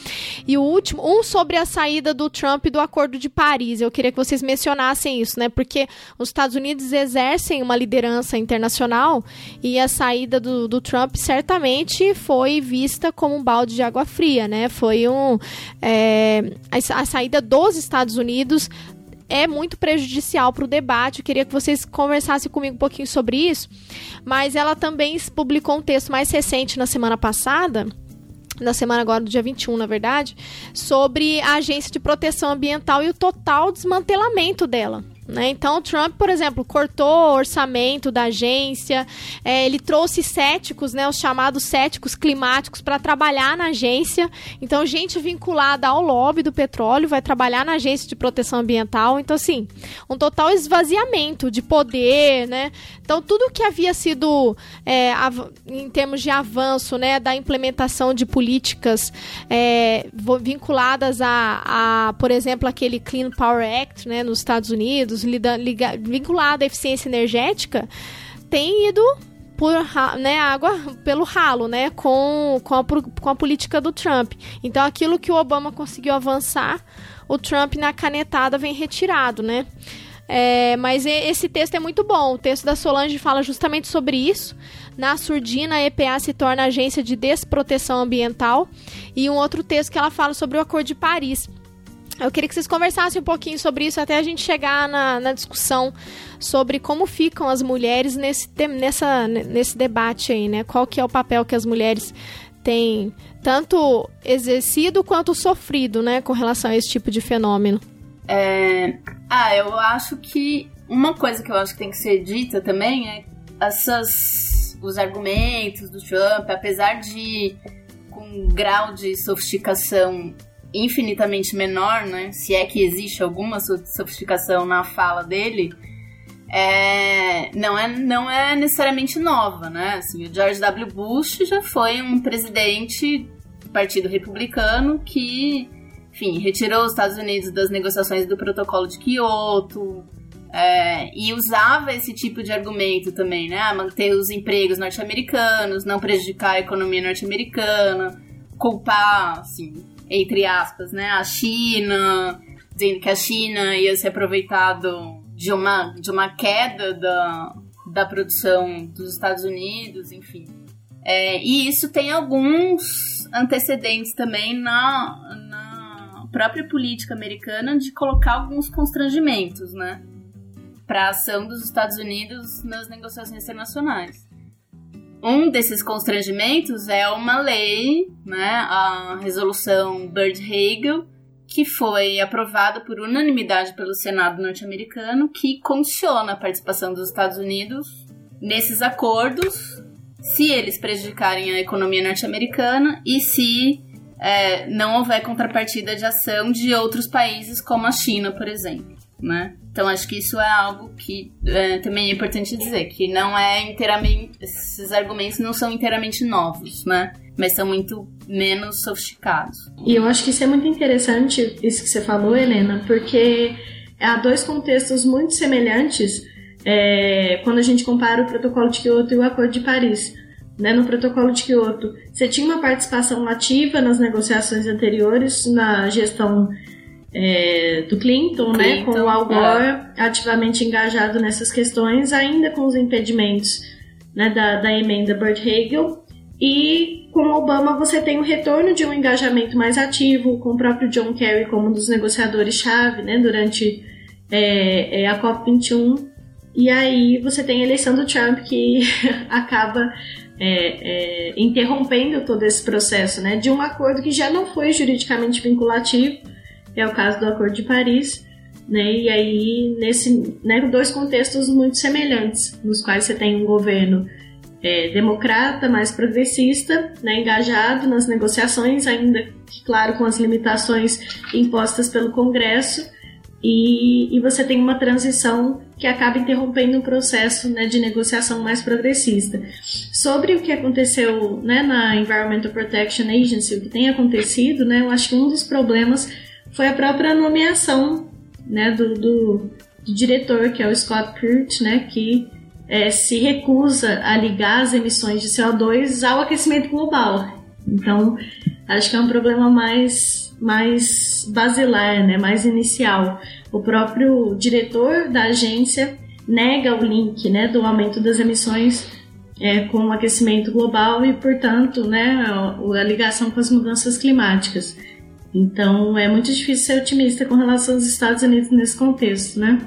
e 0.47 0.55
o 0.55 0.61
último, 0.61 1.01
um 1.03 1.23
sobre 1.23 1.57
a 1.57 1.65
saída 1.65 2.13
do 2.13 2.29
Trump 2.29 2.67
do 2.67 2.79
Acordo 2.79 3.17
de 3.17 3.27
Paris. 3.27 3.81
Eu 3.81 3.89
queria 3.89 4.11
que 4.11 4.17
vocês 4.17 4.43
mencionassem 4.43 5.19
isso, 5.19 5.39
né? 5.39 5.49
Porque 5.49 5.87
os 6.19 6.29
Estados 6.29 6.55
Unidos 6.55 6.93
exercem 6.93 7.63
uma 7.63 7.75
liderança 7.75 8.37
internacional 8.37 9.25
e 9.63 9.79
a 9.79 9.87
saída 9.87 10.39
do, 10.39 10.67
do 10.67 10.79
Trump 10.79 11.15
certamente 11.15 12.13
foi 12.13 12.61
vista 12.61 12.82
vista 12.83 13.13
como 13.13 13.35
um 13.35 13.43
balde 13.43 13.75
de 13.75 13.81
água 13.81 14.03
fria, 14.05 14.47
né? 14.47 14.67
Foi 14.67 15.07
um 15.07 15.39
é, 15.81 16.53
a, 16.69 17.05
saída 17.05 17.41
dos 17.41 17.77
Estados 17.77 18.17
Unidos 18.17 18.69
é 19.29 19.47
muito 19.47 19.77
prejudicial 19.77 20.51
para 20.51 20.65
o 20.65 20.67
debate. 20.67 21.19
Eu 21.19 21.25
queria 21.25 21.45
que 21.45 21.51
vocês 21.51 21.85
conversassem 21.85 22.51
comigo 22.51 22.75
um 22.75 22.77
pouquinho 22.77 23.07
sobre 23.07 23.37
isso. 23.37 23.69
Mas 24.25 24.55
ela 24.55 24.75
também 24.75 25.17
publicou 25.33 25.77
um 25.77 25.81
texto 25.81 26.11
mais 26.11 26.29
recente 26.29 26.77
na 26.77 26.85
semana 26.85 27.17
passada. 27.17 27.87
Na 28.59 28.73
semana 28.73 29.01
agora, 29.01 29.23
do 29.23 29.29
dia 29.29 29.41
21, 29.41 29.77
na 29.77 29.87
verdade, 29.87 30.35
sobre 30.73 31.41
a 31.41 31.55
Agência 31.55 31.89
de 31.89 31.99
Proteção 31.99 32.51
Ambiental 32.51 33.01
e 33.01 33.09
o 33.09 33.13
total 33.13 33.71
desmantelamento 33.71 34.67
dela 34.67 35.03
Né? 35.27 35.49
Então, 35.49 35.81
Trump, 35.81 36.15
por 36.17 36.29
exemplo, 36.29 36.65
cortou 36.65 37.07
o 37.07 37.33
orçamento 37.33 38.11
da 38.11 38.23
agência, 38.23 39.07
é, 39.43 39.65
ele 39.65 39.79
trouxe 39.79 40.21
céticos, 40.21 40.93
né, 40.93 41.07
os 41.07 41.17
chamados 41.17 41.63
céticos 41.63 42.15
climáticos, 42.15 42.81
para 42.81 42.99
trabalhar 42.99 43.55
na 43.57 43.67
agência. 43.67 44.29
Então, 44.61 44.85
gente 44.85 45.19
vinculada 45.19 45.87
ao 45.87 46.01
lobby 46.01 46.43
do 46.43 46.51
petróleo 46.51 47.07
vai 47.07 47.21
trabalhar 47.21 47.65
na 47.65 47.73
agência 47.73 48.07
de 48.07 48.15
proteção 48.15 48.59
ambiental. 48.59 49.19
Então, 49.19 49.35
assim, 49.35 49.67
um 50.09 50.17
total 50.17 50.51
esvaziamento 50.51 51.49
de 51.49 51.61
poder, 51.61 52.47
né? 52.47 52.71
Então, 53.01 53.21
tudo 53.21 53.51
que 53.51 53.61
havia 53.61 53.93
sido, 53.93 54.55
é, 54.85 55.13
em 55.67 55.89
termos 55.89 56.21
de 56.21 56.29
avanço, 56.29 56.97
né, 56.97 57.19
da 57.19 57.35
implementação 57.35 58.13
de 58.13 58.25
políticas 58.25 59.11
é, 59.49 60.07
vinculadas 60.41 61.21
a, 61.21 61.61
a, 62.09 62.13
por 62.13 62.31
exemplo, 62.31 62.67
aquele 62.67 62.99
Clean 62.99 63.29
Power 63.29 63.67
Act, 63.81 64.07
né, 64.07 64.23
nos 64.23 64.39
Estados 64.39 64.69
Unidos, 64.69 65.12
vinculado 66.01 66.63
à 66.63 66.67
eficiência 66.67 67.09
energética, 67.09 67.87
tem 68.49 68.89
ido 68.89 69.01
por 69.57 69.73
né, 70.19 70.39
água 70.39 70.77
pelo 71.03 71.23
ralo, 71.23 71.67
né, 71.67 71.89
com, 71.91 72.59
com, 72.63 72.75
a, 72.75 72.83
com 72.83 73.29
a 73.29 73.35
política 73.35 73.79
do 73.79 73.91
Trump. 73.91 74.33
Então, 74.63 74.83
aquilo 74.85 75.19
que 75.19 75.31
o 75.31 75.35
Obama 75.35 75.71
conseguiu 75.71 76.13
avançar, 76.13 76.83
o 77.27 77.37
Trump 77.37 77.75
na 77.75 77.93
canetada 77.93 78.57
vem 78.57 78.73
retirado, 78.73 79.41
né? 79.41 79.65
É, 80.27 80.77
mas 80.77 81.05
esse 81.05 81.49
texto 81.49 81.75
é 81.75 81.79
muito 81.79 82.03
bom. 82.03 82.33
O 82.33 82.37
texto 82.37 82.63
da 82.65 82.75
Solange 82.75 83.19
fala 83.19 83.43
justamente 83.43 83.87
sobre 83.87 84.17
isso. 84.17 84.55
Na 84.97 85.17
surdina, 85.17 85.75
a 85.75 85.83
EPA 85.83 86.19
se 86.19 86.33
torna 86.33 86.63
agência 86.63 87.03
de 87.03 87.15
desproteção 87.15 88.01
ambiental. 88.01 88.67
E 89.15 89.29
um 89.29 89.35
outro 89.35 89.63
texto 89.63 89.91
que 89.91 89.97
ela 89.97 90.09
fala 90.09 90.33
sobre 90.33 90.57
o 90.57 90.61
Acordo 90.61 90.87
de 90.87 90.95
Paris. 90.95 91.49
Eu 92.19 92.31
queria 92.31 92.47
que 92.47 92.53
vocês 92.53 92.67
conversassem 92.67 93.21
um 93.21 93.25
pouquinho 93.25 93.57
sobre 93.57 93.85
isso 93.85 93.99
até 93.99 94.17
a 94.17 94.23
gente 94.23 94.41
chegar 94.41 94.87
na, 94.87 95.19
na 95.19 95.33
discussão 95.33 95.93
sobre 96.39 96.79
como 96.79 97.05
ficam 97.05 97.49
as 97.49 97.61
mulheres 97.61 98.15
nesse, 98.15 98.47
nessa, 98.67 99.27
nesse 99.27 99.77
debate 99.77 100.31
aí, 100.31 100.47
né? 100.47 100.63
Qual 100.63 100.85
que 100.85 100.99
é 100.99 101.03
o 101.03 101.09
papel 101.09 101.43
que 101.43 101.55
as 101.55 101.65
mulheres 101.65 102.13
têm 102.63 103.13
tanto 103.43 104.09
exercido 104.23 105.03
quanto 105.03 105.35
sofrido, 105.35 106.01
né, 106.01 106.21
com 106.21 106.31
relação 106.31 106.71
a 106.71 106.75
esse 106.75 106.89
tipo 106.89 107.11
de 107.11 107.19
fenômeno. 107.19 107.79
É... 108.27 108.97
Ah, 109.29 109.55
eu 109.55 109.77
acho 109.77 110.15
que 110.17 110.71
uma 110.87 111.13
coisa 111.13 111.43
que 111.43 111.51
eu 111.51 111.55
acho 111.55 111.73
que 111.73 111.79
tem 111.79 111.89
que 111.89 111.97
ser 111.97 112.23
dita 112.23 112.61
também 112.61 113.09
é 113.09 113.25
essas 113.59 114.77
os 114.81 114.97
argumentos 114.97 115.89
do 115.89 115.99
Trump, 115.99 116.49
apesar 116.49 116.99
de 116.99 117.55
com 118.09 118.21
um 118.21 118.47
grau 118.49 118.93
de 118.93 119.15
sofisticação 119.15 120.33
infinitamente 120.73 121.55
menor, 121.55 122.05
né? 122.05 122.31
Se 122.31 122.55
é 122.55 122.65
que 122.65 122.83
existe 122.83 123.21
alguma 123.21 123.59
sofisticação 123.59 124.65
na 124.65 124.83
fala 124.83 125.23
dele, 125.23 125.73
é, 126.49 127.51
não, 127.55 127.77
é, 127.77 127.87
não 127.87 128.29
é 128.29 128.55
necessariamente 128.55 129.19
nova, 129.19 129.69
né? 129.69 129.95
Assim, 129.95 130.25
o 130.25 130.33
George 130.33 130.59
W. 130.59 130.87
Bush 130.87 131.39
já 131.47 131.61
foi 131.61 132.01
um 132.01 132.19
presidente 132.21 133.27
do 133.61 133.69
Partido 133.69 134.07
Republicano 134.07 134.99
que, 134.99 135.69
enfim, 136.11 136.39
retirou 136.39 136.83
os 136.83 136.91
Estados 136.91 137.17
Unidos 137.17 137.51
das 137.51 137.69
negociações 137.69 138.27
do 138.27 138.37
Protocolo 138.37 138.87
de 138.87 138.99
Kyoto, 138.99 140.03
é, 140.53 141.09
e 141.17 141.33
usava 141.33 141.91
esse 141.91 142.13
tipo 142.13 142.43
de 142.43 142.51
argumento 142.51 143.11
também, 143.11 143.49
né? 143.49 143.73
Manter 143.73 144.13
os 144.13 144.29
empregos 144.29 144.77
norte-americanos, 144.77 145.83
não 145.83 145.99
prejudicar 145.99 146.51
a 146.51 146.59
economia 146.59 147.01
norte-americana, 147.01 148.21
culpar, 148.59 149.39
assim, 149.39 149.73
entre 150.09 150.45
aspas, 150.45 150.91
né, 150.91 151.09
a 151.11 151.23
China, 151.23 152.41
dizendo 152.75 152.99
que 152.99 153.09
a 153.09 153.15
China 153.15 153.75
ia 153.75 153.95
ser 153.95 154.09
aproveitado 154.09 155.23
de 155.35 155.51
uma, 155.51 155.93
de 155.93 156.11
uma 156.11 156.35
queda 156.35 156.93
da, 156.93 157.55
da 157.91 158.05
produção 158.05 158.85
dos 158.85 159.13
Estados 159.13 159.43
Unidos, 159.43 160.11
enfim. 160.11 160.45
É, 161.05 161.43
e 161.43 161.67
isso 161.67 161.91
tem 161.91 162.11
alguns 162.11 163.27
antecedentes 163.33 164.13
também 164.13 164.57
na, 164.57 165.35
na 165.49 166.27
própria 166.31 166.67
política 166.67 167.13
americana 167.13 167.77
de 167.77 167.91
colocar 167.91 168.33
alguns 168.33 168.69
constrangimentos, 168.69 169.73
né? 169.73 170.01
Para 170.87 171.07
a 171.07 171.09
ação 171.09 171.47
dos 171.47 171.63
Estados 171.63 171.97
Unidos 171.97 172.63
nas 172.63 172.87
negociações 172.89 173.43
internacionais. 173.43 174.22
Um 175.23 175.49
desses 175.49 175.81
constrangimentos 175.81 176.89
é 176.89 177.07
uma 177.07 177.39
lei, 177.39 178.07
né, 178.25 178.67
a 178.69 179.17
resolução 179.21 180.07
Bird-Hagel, 180.09 181.05
que 181.47 181.63
foi 181.63 182.19
aprovada 182.19 182.81
por 182.81 182.99
unanimidade 182.99 183.73
pelo 183.73 183.93
Senado 183.93 184.41
norte-americano, 184.41 185.29
que 185.29 185.59
condiciona 185.61 186.33
a 186.33 186.35
participação 186.35 186.93
dos 186.93 187.07
Estados 187.07 187.37
Unidos 187.37 187.87
nesses 188.41 188.81
acordos, 188.81 189.81
se 190.19 190.51
eles 190.51 190.77
prejudicarem 190.77 191.53
a 191.53 191.59
economia 191.59 192.03
norte-americana 192.03 193.01
e 193.05 193.21
se 193.21 193.81
é, 194.19 194.67
não 194.69 194.97
houver 194.97 195.21
contrapartida 195.21 195.95
de 195.95 196.03
ação 196.03 196.51
de 196.51 196.73
outros 196.73 197.07
países, 197.07 197.61
como 197.61 197.85
a 197.87 197.91
China, 197.91 198.31
por 198.31 198.47
exemplo 198.47 198.93
né? 199.23 199.55
Então 199.73 199.87
acho 199.87 200.07
que 200.07 200.19
isso 200.19 200.39
é 200.39 200.49
algo 200.51 200.93
que 200.95 201.33
é, 201.43 201.79
também 201.79 202.11
é 202.11 202.13
importante 202.13 202.55
dizer, 202.55 202.85
que 202.85 203.11
não 203.11 203.35
é 203.35 203.71
inteiramente. 203.71 204.37
Esses 204.39 204.91
argumentos 204.91 205.39
não 205.39 205.51
são 205.51 205.71
inteiramente 205.71 206.23
novos, 206.23 206.85
né? 206.85 207.11
Mas 207.35 207.55
são 207.55 207.65
muito 207.65 208.07
menos 208.27 208.83
sofisticados. 208.83 209.57
E 209.83 209.95
eu 209.95 210.05
acho 210.05 210.23
que 210.23 210.29
isso 210.29 210.43
é 210.43 210.47
muito 210.47 210.67
interessante, 210.67 211.57
isso 211.63 211.81
que 211.81 211.89
você 211.89 212.01
falou, 212.01 212.37
Helena, 212.37 212.83
porque 212.85 213.55
há 213.99 214.17
dois 214.17 214.43
contextos 214.43 215.03
muito 215.03 215.33
semelhantes 215.33 216.21
é, 216.63 217.41
quando 217.43 217.57
a 217.57 217.63
gente 217.63 217.83
compara 217.83 218.21
o 218.21 218.27
protocolo 218.27 218.69
de 218.69 218.79
Kyoto 218.79 219.11
e 219.11 219.17
o 219.17 219.23
Acordo 219.23 219.53
de 219.53 219.61
Paris. 219.61 220.13
Né, 220.55 220.71
no 220.71 220.85
protocolo 220.85 221.31
de 221.31 221.41
Kyoto, 221.45 221.95
você 222.11 222.27
tinha 222.27 222.45
uma 222.45 222.61
participação 222.61 223.27
ativa 223.27 223.81
nas 223.81 223.97
negociações 223.97 224.67
anteriores, 224.67 225.51
na 225.51 225.89
gestão 225.89 226.47
é, 227.13 227.85
do 227.87 227.97
Clinton, 227.97 228.53
Clinton, 228.53 228.57
né, 228.57 228.83
com 228.83 228.91
o 228.91 229.07
Al 229.07 229.25
Gore 229.25 229.63
é. 229.63 229.91
ativamente 229.97 230.63
engajado 230.63 231.19
nessas 231.19 231.51
questões, 231.51 232.11
ainda 232.11 232.49
com 232.49 232.65
os 232.65 232.75
impedimentos 232.75 233.61
né, 234.15 234.29
da, 234.29 234.61
da 234.61 234.71
emenda 234.71 235.13
Burt-Hagel. 235.13 236.03
E 236.41 237.09
com 237.11 237.29
Obama 237.29 237.77
você 237.77 238.01
tem 238.01 238.17
o 238.19 238.23
retorno 238.23 238.73
de 238.73 238.85
um 238.85 238.93
engajamento 238.93 239.55
mais 239.55 239.77
ativo, 239.77 240.39
com 240.39 240.51
o 240.51 240.57
próprio 240.57 240.89
John 240.89 241.13
Kerry 241.13 241.45
como 241.49 241.67
um 241.67 241.71
dos 241.71 241.87
negociadores-chave 241.87 243.03
né, 243.03 243.19
durante 243.19 243.85
é, 244.31 245.03
é 245.03 245.07
a 245.07 245.21
COP21. 245.21 246.07
E 246.55 246.69
aí 246.69 247.19
você 247.19 247.43
tem 247.43 247.61
a 247.61 247.65
eleição 247.65 247.95
do 247.95 248.05
Trump 248.05 248.39
que 248.39 248.81
acaba 249.29 249.93
é, 250.39 251.29
é, 251.29 251.33
interrompendo 251.37 252.25
todo 252.25 252.43
esse 252.43 252.63
processo 252.63 253.21
né, 253.21 253.37
de 253.37 253.49
um 253.49 253.61
acordo 253.61 254.01
que 254.01 254.11
já 254.11 254.29
não 254.29 254.47
foi 254.47 254.73
juridicamente 254.73 255.41
vinculativo, 255.41 256.17
é 256.75 256.85
o 256.85 256.93
caso 256.93 257.19
do 257.19 257.27
Acordo 257.27 257.53
de 257.53 257.63
Paris, 257.63 258.25
né? 258.67 258.93
E 258.93 259.09
aí, 259.09 259.75
nesse, 259.79 260.39
né, 260.43 260.61
dois 260.69 260.91
contextos 260.91 261.49
muito 261.49 261.77
semelhantes, 261.77 262.59
nos 262.63 262.81
quais 262.81 263.05
você 263.05 263.13
tem 263.13 263.35
um 263.35 263.45
governo 263.45 264.07
é, 264.61 264.89
democrata, 264.89 265.67
mais 265.67 265.91
progressista, 265.91 266.93
né, 267.03 267.19
engajado 267.19 267.87
nas 267.87 268.07
negociações, 268.07 268.87
ainda 268.87 269.21
que, 269.45 269.63
claro, 269.65 269.97
com 269.97 270.05
as 270.05 270.19
limitações 270.19 270.99
impostas 271.33 271.89
pelo 271.89 272.11
Congresso, 272.11 272.89
e, 273.43 274.15
e 274.15 274.21
você 274.21 274.41
tem 274.45 274.57
uma 274.57 274.79
transição 274.79 275.61
que 275.77 275.85
acaba 275.85 276.17
interrompendo 276.17 276.77
um 276.77 276.81
processo 276.81 277.49
né, 277.49 277.65
de 277.65 277.77
negociação 277.77 278.41
mais 278.41 278.61
progressista. 278.61 279.41
Sobre 279.91 280.33
o 280.35 280.39
que 280.39 280.53
aconteceu 280.53 281.41
né, 281.43 281.61
na 281.61 281.97
Environmental 281.97 282.53
Protection 282.53 283.09
Agency, 283.09 283.55
o 283.55 283.61
que 283.61 283.67
tem 283.67 283.89
acontecido, 283.89 284.63
né, 284.63 284.79
eu 284.79 284.89
acho 284.89 285.09
que 285.09 285.15
um 285.15 285.27
dos 285.27 285.43
problemas 285.43 286.09
foi 286.53 286.67
a 286.67 286.73
própria 286.73 287.13
nomeação 287.13 288.07
né, 288.45 288.71
do, 288.71 288.93
do, 288.93 289.51
do 289.85 289.93
diretor, 289.93 290.51
que 290.51 290.63
é 290.63 290.67
o 290.67 290.75
Scott 290.75 291.19
Pruitt, 291.19 291.63
né, 291.63 291.87
que 291.91 292.27
é, 292.67 292.89
se 292.89 293.19
recusa 293.19 294.01
a 294.03 294.17
ligar 294.17 294.61
as 294.61 294.73
emissões 294.73 295.21
de 295.21 295.27
CO2 295.27 296.07
ao 296.07 296.21
aquecimento 296.21 296.69
global. 296.69 297.43
Então, 297.67 298.17
acho 298.67 298.89
que 298.89 298.95
é 298.95 298.99
um 298.99 299.07
problema 299.07 299.49
mais, 299.49 300.35
mais 300.39 301.25
basilar, 301.29 302.05
né, 302.05 302.17
mais 302.17 302.45
inicial. 302.45 303.21
O 303.51 303.61
próprio 303.61 304.35
diretor 304.35 305.09
da 305.09 305.23
agência 305.23 305.97
nega 306.27 306.75
o 306.75 306.83
link 306.83 307.29
né, 307.29 307.47
do 307.47 307.61
aumento 307.65 307.99
das 307.99 308.19
emissões 308.19 308.89
é, 309.39 309.61
com 309.65 309.87
o 309.87 309.91
aquecimento 309.91 310.51
global 310.51 311.03
e, 311.05 311.13
portanto, 311.13 311.85
né, 311.87 312.25
a 312.25 312.83
ligação 312.83 313.31
com 313.31 313.39
as 313.39 313.51
mudanças 313.51 313.97
climáticas. 313.97 314.77
Então 315.33 315.97
é 315.97 316.07
muito 316.07 316.31
difícil 316.31 316.65
ser 316.65 316.81
otimista 316.81 317.25
com 317.25 317.35
relação 317.35 317.75
aos 317.75 317.85
Estados 317.85 318.21
Unidos 318.23 318.51
nesse 318.51 318.75
contexto, 318.75 319.39
né? 319.39 319.59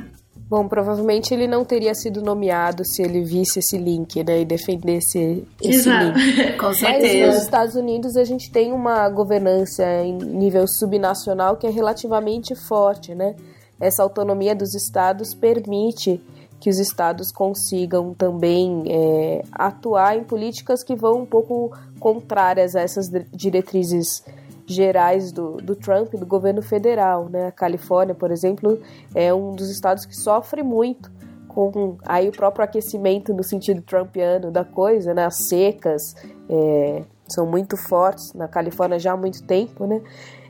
Bom, 0.48 0.68
provavelmente 0.68 1.34
ele 1.34 1.48
não 1.48 1.64
teria 1.64 1.92
sido 1.92 2.22
nomeado 2.22 2.84
se 2.84 3.02
ele 3.02 3.24
visse 3.24 3.58
esse 3.58 3.76
link, 3.76 4.22
né, 4.22 4.42
e 4.42 4.44
defendesse 4.44 5.44
esse 5.60 5.80
Exato. 5.80 6.16
link. 6.16 6.52
Com 6.56 6.72
certeza. 6.72 7.26
Mas 7.26 7.34
nos 7.34 7.44
Estados 7.44 7.74
Unidos 7.74 8.16
a 8.16 8.22
gente 8.22 8.48
tem 8.52 8.72
uma 8.72 9.08
governança 9.08 9.84
em 10.04 10.16
nível 10.16 10.64
subnacional 10.68 11.56
que 11.56 11.66
é 11.66 11.70
relativamente 11.70 12.54
forte, 12.54 13.12
né? 13.12 13.34
essa 13.80 14.02
autonomia 14.02 14.54
dos 14.54 14.74
estados 14.74 15.34
permite 15.34 16.20
que 16.58 16.70
os 16.70 16.78
estados 16.78 17.30
consigam 17.30 18.14
também 18.14 18.84
é, 18.88 19.42
atuar 19.52 20.16
em 20.16 20.24
políticas 20.24 20.82
que 20.82 20.96
vão 20.96 21.22
um 21.22 21.26
pouco 21.26 21.70
contrárias 22.00 22.74
a 22.74 22.80
essas 22.80 23.10
diretrizes 23.32 24.24
gerais 24.66 25.32
do, 25.32 25.56
do 25.58 25.74
Trump 25.74 26.12
do 26.14 26.26
governo 26.26 26.62
federal. 26.62 27.28
Né? 27.28 27.46
A 27.46 27.52
Califórnia, 27.52 28.14
por 28.14 28.30
exemplo, 28.30 28.80
é 29.14 29.32
um 29.32 29.54
dos 29.54 29.70
estados 29.70 30.04
que 30.04 30.16
sofre 30.16 30.62
muito 30.62 31.10
com 31.48 31.96
aí 32.04 32.28
o 32.28 32.32
próprio 32.32 32.64
aquecimento 32.64 33.32
no 33.32 33.42
sentido 33.42 33.80
trumpiano 33.80 34.50
da 34.50 34.62
coisa, 34.62 35.14
né? 35.14 35.24
As 35.24 35.48
secas 35.48 36.14
é, 36.50 37.02
são 37.26 37.46
muito 37.46 37.78
fortes 37.78 38.34
na 38.34 38.46
Califórnia 38.46 38.98
já 38.98 39.12
há 39.12 39.16
muito 39.16 39.42
tempo, 39.42 39.86
né? 39.86 40.02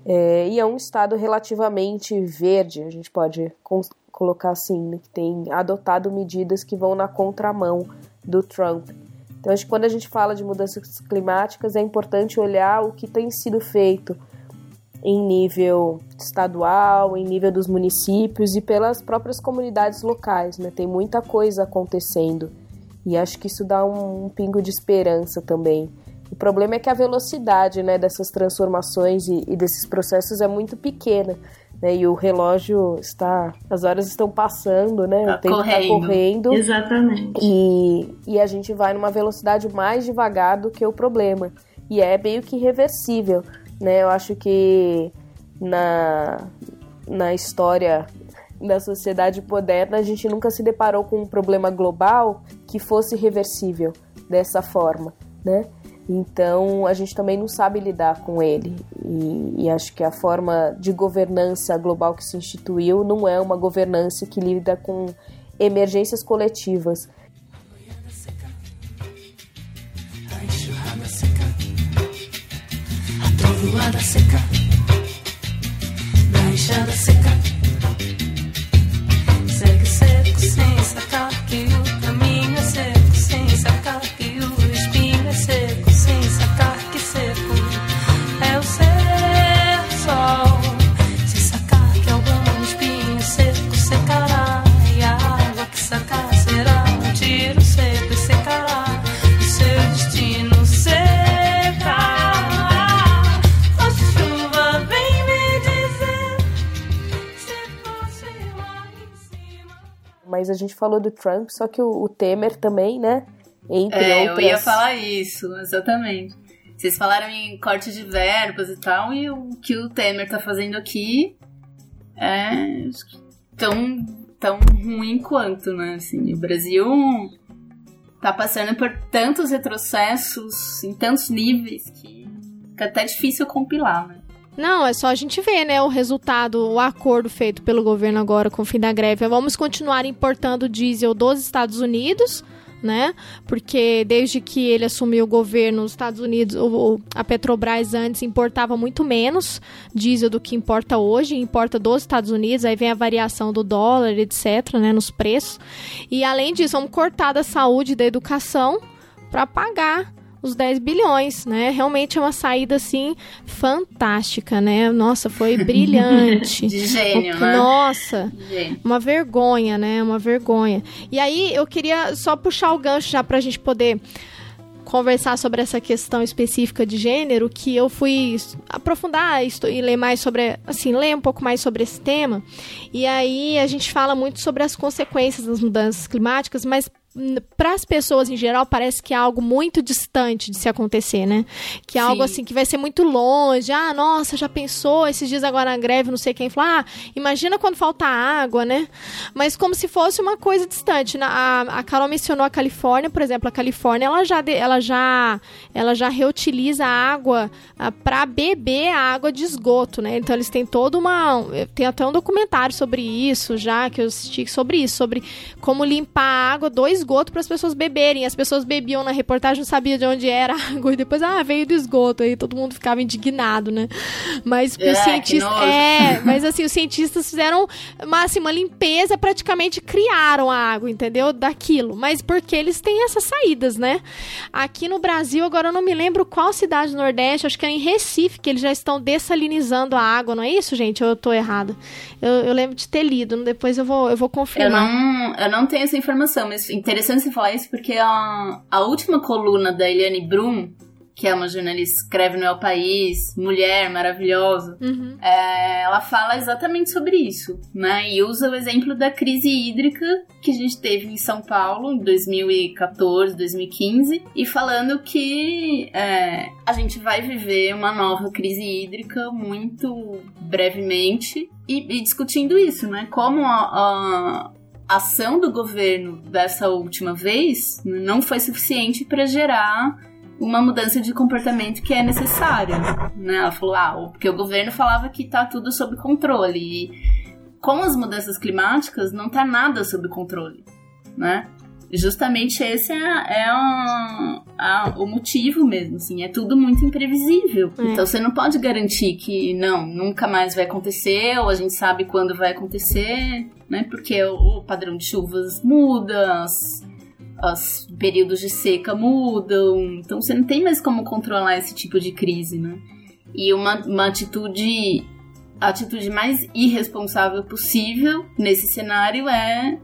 É, 0.05 0.49
e 0.49 0.59
é 0.59 0.67
um 0.67 0.77
estado 0.77 1.15
relativamente 1.15 2.19
verde, 2.25 2.83
a 2.83 2.91
gente 2.91 3.09
pode 3.11 3.53
colocar 4.11 4.51
assim, 4.51 4.81
né? 4.81 4.99
que 4.99 5.09
tem 5.09 5.45
adotado 5.53 6.11
medidas 6.11 6.65
que 6.65 6.75
vão 6.75 6.95
na 6.95 7.07
contramão 7.07 7.87
do 8.25 8.43
Trump. 8.43 8.89
Então, 9.47 9.55
acho 9.55 9.63
que 9.63 9.71
quando 9.71 9.85
a 9.85 9.89
gente 9.89 10.09
fala 10.09 10.35
de 10.35 10.43
mudanças 10.43 10.99
climáticas, 11.09 11.77
é 11.77 11.81
importante 11.81 12.41
olhar 12.41 12.83
o 12.83 12.91
que 12.91 13.07
tem 13.07 13.31
sido 13.31 13.61
feito 13.61 14.17
em 15.05 15.25
nível 15.25 16.01
estadual, 16.19 17.17
em 17.17 17.23
nível 17.23 17.53
dos 17.53 17.69
municípios 17.69 18.57
e 18.57 18.61
pelas 18.61 19.01
próprias 19.01 19.39
comunidades 19.39 20.03
locais. 20.03 20.59
Né? 20.59 20.73
Tem 20.75 20.85
muita 20.85 21.23
coisa 21.23 21.63
acontecendo 21.63 22.51
e 23.07 23.17
acho 23.17 23.39
que 23.39 23.47
isso 23.47 23.65
dá 23.65 23.85
um, 23.85 24.25
um 24.25 24.29
pingo 24.29 24.61
de 24.61 24.71
esperança 24.71 25.41
também. 25.41 25.89
O 26.29 26.35
problema 26.35 26.75
é 26.75 26.81
que 26.81 26.91
a 26.91 26.95
velocidade 26.95 27.85
né, 27.85 27.99
dessas 27.99 28.31
transformações 28.33 29.29
e, 29.29 29.45
e 29.47 29.55
desses 29.55 29.87
processos 29.87 30.41
é 30.41 30.49
muito 30.49 30.77
pequena. 30.77 31.39
Né, 31.81 31.97
e 31.97 32.07
o 32.07 32.15
relógio 32.15 32.97
está. 32.99 33.53
As 33.69 33.85
horas 33.85 34.07
estão 34.07 34.31
passando, 34.31 35.07
né? 35.07 35.25
Tá 35.25 35.35
o 35.35 35.39
tempo 35.39 35.57
correndo. 35.57 35.83
está 35.83 35.89
correndo. 35.89 36.55
Exatamente. 36.55 37.41
E, 37.43 38.15
e 38.27 38.41
a 38.41 38.47
gente 38.47 38.73
vai 38.73 38.95
numa 38.95 39.11
velocidade 39.11 39.69
mais 39.69 40.05
devagar 40.05 40.59
do 40.59 40.71
que 40.71 40.87
o 40.87 40.93
problema. 40.93 41.53
E 41.91 42.01
é 42.01 42.17
meio 42.17 42.41
que 42.43 42.57
irreversível. 42.57 43.43
Né? 43.81 44.03
Eu 44.03 44.09
acho 44.09 44.35
que 44.35 45.13
na, 45.61 46.47
na 47.07 47.35
história 47.35 48.07
da 48.61 48.81
sociedade 48.81 49.43
moderna 49.47 49.99
a 49.99 50.03
gente 50.03 50.29
nunca 50.29 50.51
se 50.51 50.63
deparou 50.63 51.05
com 51.05 51.23
um 51.23 51.27
problema 51.27 51.71
global 51.71 52.43
que 52.67 52.79
fosse 52.79 53.17
reversível 53.17 53.93
dessa 54.29 54.63
forma, 54.63 55.13
né? 55.45 55.67
Então 56.09 56.87
a 56.87 56.95
gente 56.95 57.15
também 57.15 57.37
não 57.37 57.49
sabe 57.49 57.81
lidar 57.81 58.23
com 58.23 58.41
ele 58.41 58.77
e, 59.05 59.65
e, 59.65 59.71
acho 59.71 59.93
que 59.93 60.05
a 60.05 60.13
forma 60.13 60.77
de 60.79 60.93
governança 60.93 61.77
global 61.77 62.15
que 62.15 62.25
se 62.25 62.37
instituiu 62.37 63.03
não 63.03 63.27
é 63.27 63.41
uma 63.41 63.57
governança 63.57 64.25
que 64.25 64.41
lida 64.41 64.77
com 64.77 65.07
emergências 65.59 66.23
coletivas. 66.23 67.09
seca, 74.07 74.39
enxada 76.53 76.93
seca. 76.93 77.31
Segue 79.49 79.87
seco 79.87 80.39
sem 80.39 80.79
sacar 80.85 81.47
que 81.47 81.96
Mas 110.37 110.51
a 110.51 110.55
gente 110.55 110.75
falou 110.75 111.01
do 111.01 111.11
Trump, 111.11 111.49
só 111.51 111.67
que 111.67 111.81
o, 111.81 111.89
o 112.03 112.09
Temer 112.11 112.57
também, 112.57 113.01
né? 113.01 113.25
Entre 113.71 113.99
É, 113.99 114.27
eu 114.27 114.31
outras. 114.33 114.47
ia 114.47 114.59
falar 114.59 114.95
isso, 114.95 115.47
exatamente. 115.57 116.35
Vocês 116.77 116.99
falaram 116.99 117.31
em 117.31 117.59
corte 117.59 117.91
de 117.91 118.03
verbas 118.03 118.69
e 118.69 118.79
tal, 118.79 119.15
e 119.15 119.31
o 119.31 119.49
que 119.63 119.75
o 119.79 119.89
Temer 119.89 120.29
tá 120.29 120.39
fazendo 120.39 120.77
aqui 120.77 121.35
é 122.15 122.87
tão, 123.57 124.05
tão 124.39 124.59
ruim 124.59 125.19
quanto, 125.23 125.73
né? 125.73 125.95
Assim, 125.95 126.35
o 126.35 126.37
Brasil 126.37 126.85
tá 128.21 128.31
passando 128.31 128.75
por 128.77 128.91
tantos 129.11 129.51
retrocessos 129.51 130.85
em 130.85 130.93
tantos 130.93 131.31
níveis 131.31 131.89
que 131.89 132.29
fica 132.73 132.85
até 132.85 133.07
difícil 133.07 133.47
compilar, 133.47 134.07
né? 134.07 134.16
Não, 134.57 134.87
é 134.87 134.93
só 134.95 135.09
a 135.09 135.15
gente 135.15 135.41
ver, 135.41 135.65
né, 135.67 135.83
o 135.83 135.89
resultado, 135.89 136.71
o 136.71 136.81
acordo 136.81 137.29
feito 137.29 137.63
pelo 137.63 137.83
governo 137.83 138.19
agora 138.19 138.51
com 138.51 138.63
o 138.63 138.65
fim 138.65 138.81
da 138.81 138.93
greve. 138.93 139.29
Vamos 139.29 139.55
continuar 139.55 140.07
importando 140.07 140.69
diesel 140.69 141.13
dos 141.13 141.39
Estados 141.41 141.81
Unidos, 141.81 142.43
né? 142.83 143.15
Porque 143.47 144.03
desde 144.07 144.41
que 144.41 144.67
ele 144.69 144.85
assumiu 144.87 145.25
o 145.25 145.27
governo, 145.29 145.83
os 145.83 145.93
Estados 145.93 146.21
Unidos, 146.21 146.57
o- 146.57 146.99
a 147.15 147.23
Petrobras 147.23 147.93
antes 147.95 148.23
importava 148.23 148.77
muito 148.79 149.05
menos 149.05 149.61
diesel 149.95 150.31
do 150.31 150.41
que 150.41 150.55
importa 150.57 150.97
hoje, 150.97 151.37
importa 151.37 151.79
dos 151.79 152.03
Estados 152.03 152.31
Unidos, 152.31 152.65
aí 152.65 152.77
vem 152.77 152.91
a 152.91 152.95
variação 152.95 153.53
do 153.53 153.63
dólar, 153.63 154.13
etc, 154.19 154.75
né, 154.75 154.93
nos 154.93 155.11
preços. 155.11 155.59
E 156.11 156.25
além 156.25 156.55
disso, 156.55 156.73
vamos 156.73 156.91
cortar 156.91 157.33
da 157.35 157.43
saúde 157.43 157.95
da 157.95 158.05
educação 158.05 158.81
para 159.31 159.47
pagar 159.47 160.15
os 160.43 160.55
10 160.55 160.79
bilhões, 160.79 161.47
né? 161.47 161.71
Realmente 161.71 162.19
é 162.19 162.21
uma 162.21 162.33
saída 162.33 162.77
assim 162.77 163.15
fantástica, 163.45 164.61
né? 164.61 164.91
Nossa, 164.91 165.29
foi 165.29 165.57
brilhante. 165.65 166.67
De 166.67 166.87
gênio, 166.87 167.39
né? 167.39 167.57
Nossa, 167.57 168.33
Gente, 168.49 168.81
uma 168.85 168.99
vergonha, 168.99 169.77
né? 169.79 170.03
Uma 170.03 170.19
vergonha. 170.19 170.83
E 171.11 171.19
aí 171.19 171.55
eu 171.55 171.67
queria 171.67 172.15
só 172.15 172.37
puxar 172.37 172.73
o 172.73 172.79
gancho 172.79 173.11
já 173.11 173.25
pra 173.25 173.41
gente 173.41 173.59
poder 173.59 174.01
conversar 174.87 175.37
sobre 175.37 175.61
essa 175.61 175.81
questão 175.81 176.23
específica 176.23 176.87
de 176.87 176.97
gênero, 176.97 177.51
que 177.51 177.75
eu 177.75 177.89
fui 177.89 178.37
aprofundar 178.69 179.45
e 179.45 179.83
ler 179.83 179.97
mais 179.97 180.21
sobre, 180.21 180.57
assim, 180.65 180.95
ler 180.95 181.15
um 181.17 181.21
pouco 181.21 181.43
mais 181.43 181.61
sobre 181.61 181.83
esse 181.83 182.01
tema. 182.01 182.41
E 182.93 183.05
aí 183.05 183.59
a 183.59 183.67
gente 183.67 183.93
fala 183.93 184.15
muito 184.15 184.41
sobre 184.41 184.63
as 184.63 184.77
consequências 184.77 185.45
das 185.45 185.61
mudanças 185.61 186.07
climáticas, 186.07 186.65
mas 186.65 186.89
para 187.57 187.73
as 187.75 187.85
pessoas 187.85 188.29
em 188.29 188.37
geral 188.37 188.67
parece 188.67 189.03
que 189.03 189.15
é 189.15 189.17
algo 189.17 189.41
muito 189.41 189.83
distante 189.83 190.51
de 190.51 190.57
se 190.59 190.69
acontecer, 190.69 191.25
né? 191.27 191.45
Que 191.87 191.99
é 191.99 192.03
Sim. 192.03 192.09
algo 192.09 192.23
assim 192.23 192.45
que 192.45 192.53
vai 192.55 192.65
ser 192.67 192.77
muito 192.77 193.03
longe. 193.03 193.73
Ah, 193.73 193.95
nossa, 193.95 194.37
já 194.37 194.49
pensou 194.49 195.07
esses 195.09 195.29
dias 195.29 195.43
agora 195.45 195.71
na 195.71 195.79
greve, 195.79 196.11
não 196.11 196.19
sei 196.19 196.35
quem 196.35 196.51
falou. 196.51 196.71
Ah, 196.71 196.85
imagina 197.15 197.59
quando 197.59 197.77
falta 197.77 198.07
água, 198.07 198.65
né? 198.65 198.89
Mas 199.35 199.57
como 199.57 199.75
se 199.75 199.89
fosse 199.89 200.21
uma 200.21 200.37
coisa 200.37 200.67
distante. 200.67 201.17
Na- 201.17 201.27
A, 201.29 201.61
a 201.79 201.83
Carol 201.83 202.09
mencionou 202.09 202.45
a 202.45 202.51
Califórnia, 202.51 203.09
por 203.11 203.23
exemplo, 203.23 203.49
a 203.49 203.53
Califórnia 203.53 204.07
ela 204.07 204.25
já 204.25 204.43
ela 204.47 204.81
já 204.81 205.41
ela 205.75 205.95
já 205.95 206.09
reutiliza 206.09 206.85
a 206.85 206.89
água 207.13 207.51
para 208.05 208.27
beber 208.27 208.89
a 208.91 208.99
água 209.15 209.33
de 209.33 209.45
esgoto, 209.45 210.01
né? 210.03 210.17
Então 210.19 210.35
eles 210.35 210.49
têm 210.51 210.65
toda 210.67 210.99
uma 210.99 211.45
tem 211.75 211.87
até 211.87 212.07
um 212.07 212.13
documentário 212.13 212.75
sobre 212.75 213.03
isso 213.03 213.57
já 213.57 213.89
que 213.91 214.01
eu 214.03 214.07
assisti 214.07 214.47
sobre 214.47 214.79
isso, 214.79 214.97
sobre 214.97 215.23
como 215.61 215.85
limpar 215.85 216.23
a 216.23 216.53
água 216.53 216.71
do 216.71 216.87
esgoto 217.07 217.31
para 217.31 217.41
as 217.41 217.47
pessoas 217.49 217.73
beberem. 217.73 218.27
As 218.27 218.35
pessoas 218.35 218.65
bebiam 218.65 219.05
na 219.05 219.13
reportagem, 219.13 219.61
não 219.61 219.65
sabia 219.67 219.97
de 219.97 220.05
onde 220.05 220.29
era 220.29 220.55
a 220.55 220.69
água 220.77 220.93
e 220.93 220.97
depois 220.97 221.23
ah, 221.23 221.43
veio 221.43 221.65
do 221.65 221.73
esgoto, 221.73 222.23
aí 222.25 222.37
todo 222.37 222.57
mundo 222.57 222.75
ficava 222.75 223.01
indignado, 223.01 223.71
né? 223.71 223.89
Mas 224.45 224.77
É, 224.79 224.91
os 224.93 224.99
cientistas 224.99 225.53
é, 225.63 226.21
mas 226.27 226.45
assim, 226.45 226.65
os 226.65 226.73
cientistas 226.73 227.31
fizeram 227.31 227.67
uma, 228.03 228.25
assim, 228.25 228.41
uma 228.41 228.51
limpeza, 228.51 229.17
praticamente 229.17 229.81
criaram 229.81 230.51
a 230.51 230.57
água, 230.57 230.91
entendeu? 230.91 231.33
Daquilo. 231.33 231.95
Mas 231.97 232.21
porque 232.21 232.57
eles 232.57 232.81
têm 232.81 233.05
essas 233.05 233.25
saídas, 233.25 233.77
né? 233.77 234.01
Aqui 234.53 234.89
no 234.89 234.99
Brasil, 234.99 235.45
agora 235.45 235.69
eu 235.69 235.73
não 235.73 235.83
me 235.83 235.95
lembro 235.95 236.27
qual 236.27 236.53
cidade 236.53 236.91
do 236.93 236.99
Nordeste, 236.99 237.47
acho 237.47 237.59
que 237.59 237.67
é 237.67 237.71
em 237.71 237.79
Recife, 237.79 238.41
que 238.41 238.51
eles 238.51 238.63
já 238.63 238.73
estão 238.73 239.01
dessalinizando 239.01 239.95
a 239.95 240.01
água, 240.01 240.35
não 240.35 240.43
é 240.43 240.51
isso, 240.51 240.75
gente? 240.75 241.03
Ou 241.05 241.11
eu 241.11 241.17
tô 241.17 241.33
errada? 241.33 241.77
Eu, 242.21 242.31
eu 242.47 242.53
lembro 242.53 242.75
de 242.75 242.89
ter 242.89 243.03
lido, 243.03 243.37
depois 243.45 243.79
eu 243.79 243.85
vou, 243.85 244.11
eu 244.11 244.17
vou 244.17 244.27
Eu 244.27 244.31
confirmar. 244.31 244.71
não, 244.71 245.35
eu 245.37 245.51
não 245.51 245.67
tenho 245.67 245.85
essa 245.85 245.97
informação, 245.97 246.49
mas 246.49 246.69
interessante 246.71 246.96
você 247.03 247.31
falar 247.33 247.53
isso 247.55 247.71
porque 247.71 247.95
a, 247.95 248.63
a 248.71 248.81
última 248.83 249.21
coluna 249.21 249.73
da 249.73 249.89
Eliane 249.91 250.27
Brum, 250.27 250.71
que 251.15 251.27
é 251.27 251.35
uma 251.35 251.49
jornalista 251.49 251.95
que 251.95 252.05
escreve 252.05 252.37
no 252.37 252.45
El 252.45 252.59
País, 252.59 253.35
mulher 253.39 253.89
maravilhosa, 253.89 254.77
Uhum. 254.83 255.17
é, 255.23 255.83
ela 255.85 256.01
fala 256.03 256.37
exatamente 256.37 256.91
sobre 256.91 257.17
isso, 257.17 257.59
né? 257.75 258.11
E 258.13 258.23
usa 258.23 258.51
o 258.51 258.55
exemplo 258.55 258.95
da 258.95 259.11
crise 259.11 259.49
hídrica 259.49 260.05
que 260.43 260.51
a 260.51 260.55
gente 260.55 260.79
teve 260.79 261.07
em 261.07 261.17
São 261.17 261.41
Paulo 261.41 261.91
em 261.91 261.99
2014, 262.01 263.35
2015, 263.35 264.23
e 264.35 264.45
falando 264.45 264.99
que 264.99 265.89
é, 265.95 266.49
a 266.67 266.75
gente 266.75 266.99
vai 266.99 267.23
viver 267.23 267.75
uma 267.75 267.93
nova 267.95 268.31
crise 268.31 268.63
hídrica 268.63 269.31
muito 269.33 270.21
brevemente 270.39 271.49
e, 271.67 271.79
e 271.99 272.01
discutindo 272.03 272.59
isso, 272.59 272.89
né? 272.89 273.07
Como 273.11 273.41
a, 273.45 273.55
a 273.55 274.51
ação 274.89 275.41
do 275.41 275.53
governo 275.53 276.19
dessa 276.23 276.69
última 276.69 277.15
vez 277.15 277.83
não 277.85 278.23
foi 278.23 278.39
suficiente 278.41 279.05
para 279.05 279.27
gerar 279.27 279.99
uma 280.39 280.61
mudança 280.61 281.01
de 281.01 281.13
comportamento 281.15 281.83
que 281.83 281.95
é 281.95 282.03
necessária, 282.03 282.79
né? 283.17 283.37
Ela 283.37 283.53
falou, 283.53 283.75
ah, 283.75 284.09
porque 284.11 284.29
o 284.29 284.37
governo 284.37 284.71
falava 284.71 285.09
que 285.09 285.25
tá 285.25 285.47
tudo 285.47 285.73
sob 285.73 285.97
controle 285.97 286.59
e 286.59 286.91
com 287.61 287.83
as 287.83 287.97
mudanças 287.97 288.39
climáticas 288.39 289.13
não 289.13 289.29
tá 289.29 289.45
nada 289.45 289.83
sob 289.83 290.09
controle, 290.09 290.65
né? 291.17 291.49
Justamente 291.93 292.63
esse 292.63 292.93
é, 292.93 292.97
é 292.97 293.45
a- 293.49 294.43
a- 294.59 294.95
o 294.99 295.07
motivo 295.07 295.65
mesmo, 295.67 295.97
assim, 295.97 296.23
é 296.23 296.29
tudo 296.29 296.57
muito 296.57 296.85
imprevisível. 296.85 297.71
É. 297.79 297.83
Então 297.93 298.05
você 298.07 298.19
não 298.19 298.33
pode 298.33 298.59
garantir 298.59 299.15
que 299.15 299.55
não, 299.55 299.87
nunca 299.87 300.27
mais 300.27 300.55
vai 300.55 300.65
acontecer, 300.65 301.39
ou 301.39 301.49
a 301.49 301.55
gente 301.55 301.75
sabe 301.75 302.05
quando 302.05 302.35
vai 302.37 302.51
acontecer, 302.53 303.47
né? 303.69 303.85
Porque 303.91 304.23
o, 304.25 304.35
o 304.59 304.65
padrão 304.65 304.97
de 304.97 305.05
chuvas 305.05 305.63
muda, 305.63 306.43
as, 306.43 306.83
os 307.53 307.87
períodos 307.99 308.41
de 308.41 308.49
seca 308.51 308.95
mudam, 308.95 309.79
então 310.01 310.21
você 310.21 310.35
não 310.35 310.45
tem 310.45 310.63
mais 310.65 310.81
como 310.81 311.05
controlar 311.05 311.57
esse 311.59 311.75
tipo 311.75 312.01
de 312.01 312.11
crise, 312.13 312.59
né? 312.59 312.77
E 313.35 313.53
uma, 313.55 313.77
uma 313.87 314.07
atitude, 314.07 315.05
a 315.61 315.69
atitude 315.69 316.11
mais 316.11 316.49
irresponsável 316.55 317.45
possível 317.45 318.25
nesse 318.39 318.67
cenário 318.73 319.29
é 319.29 319.79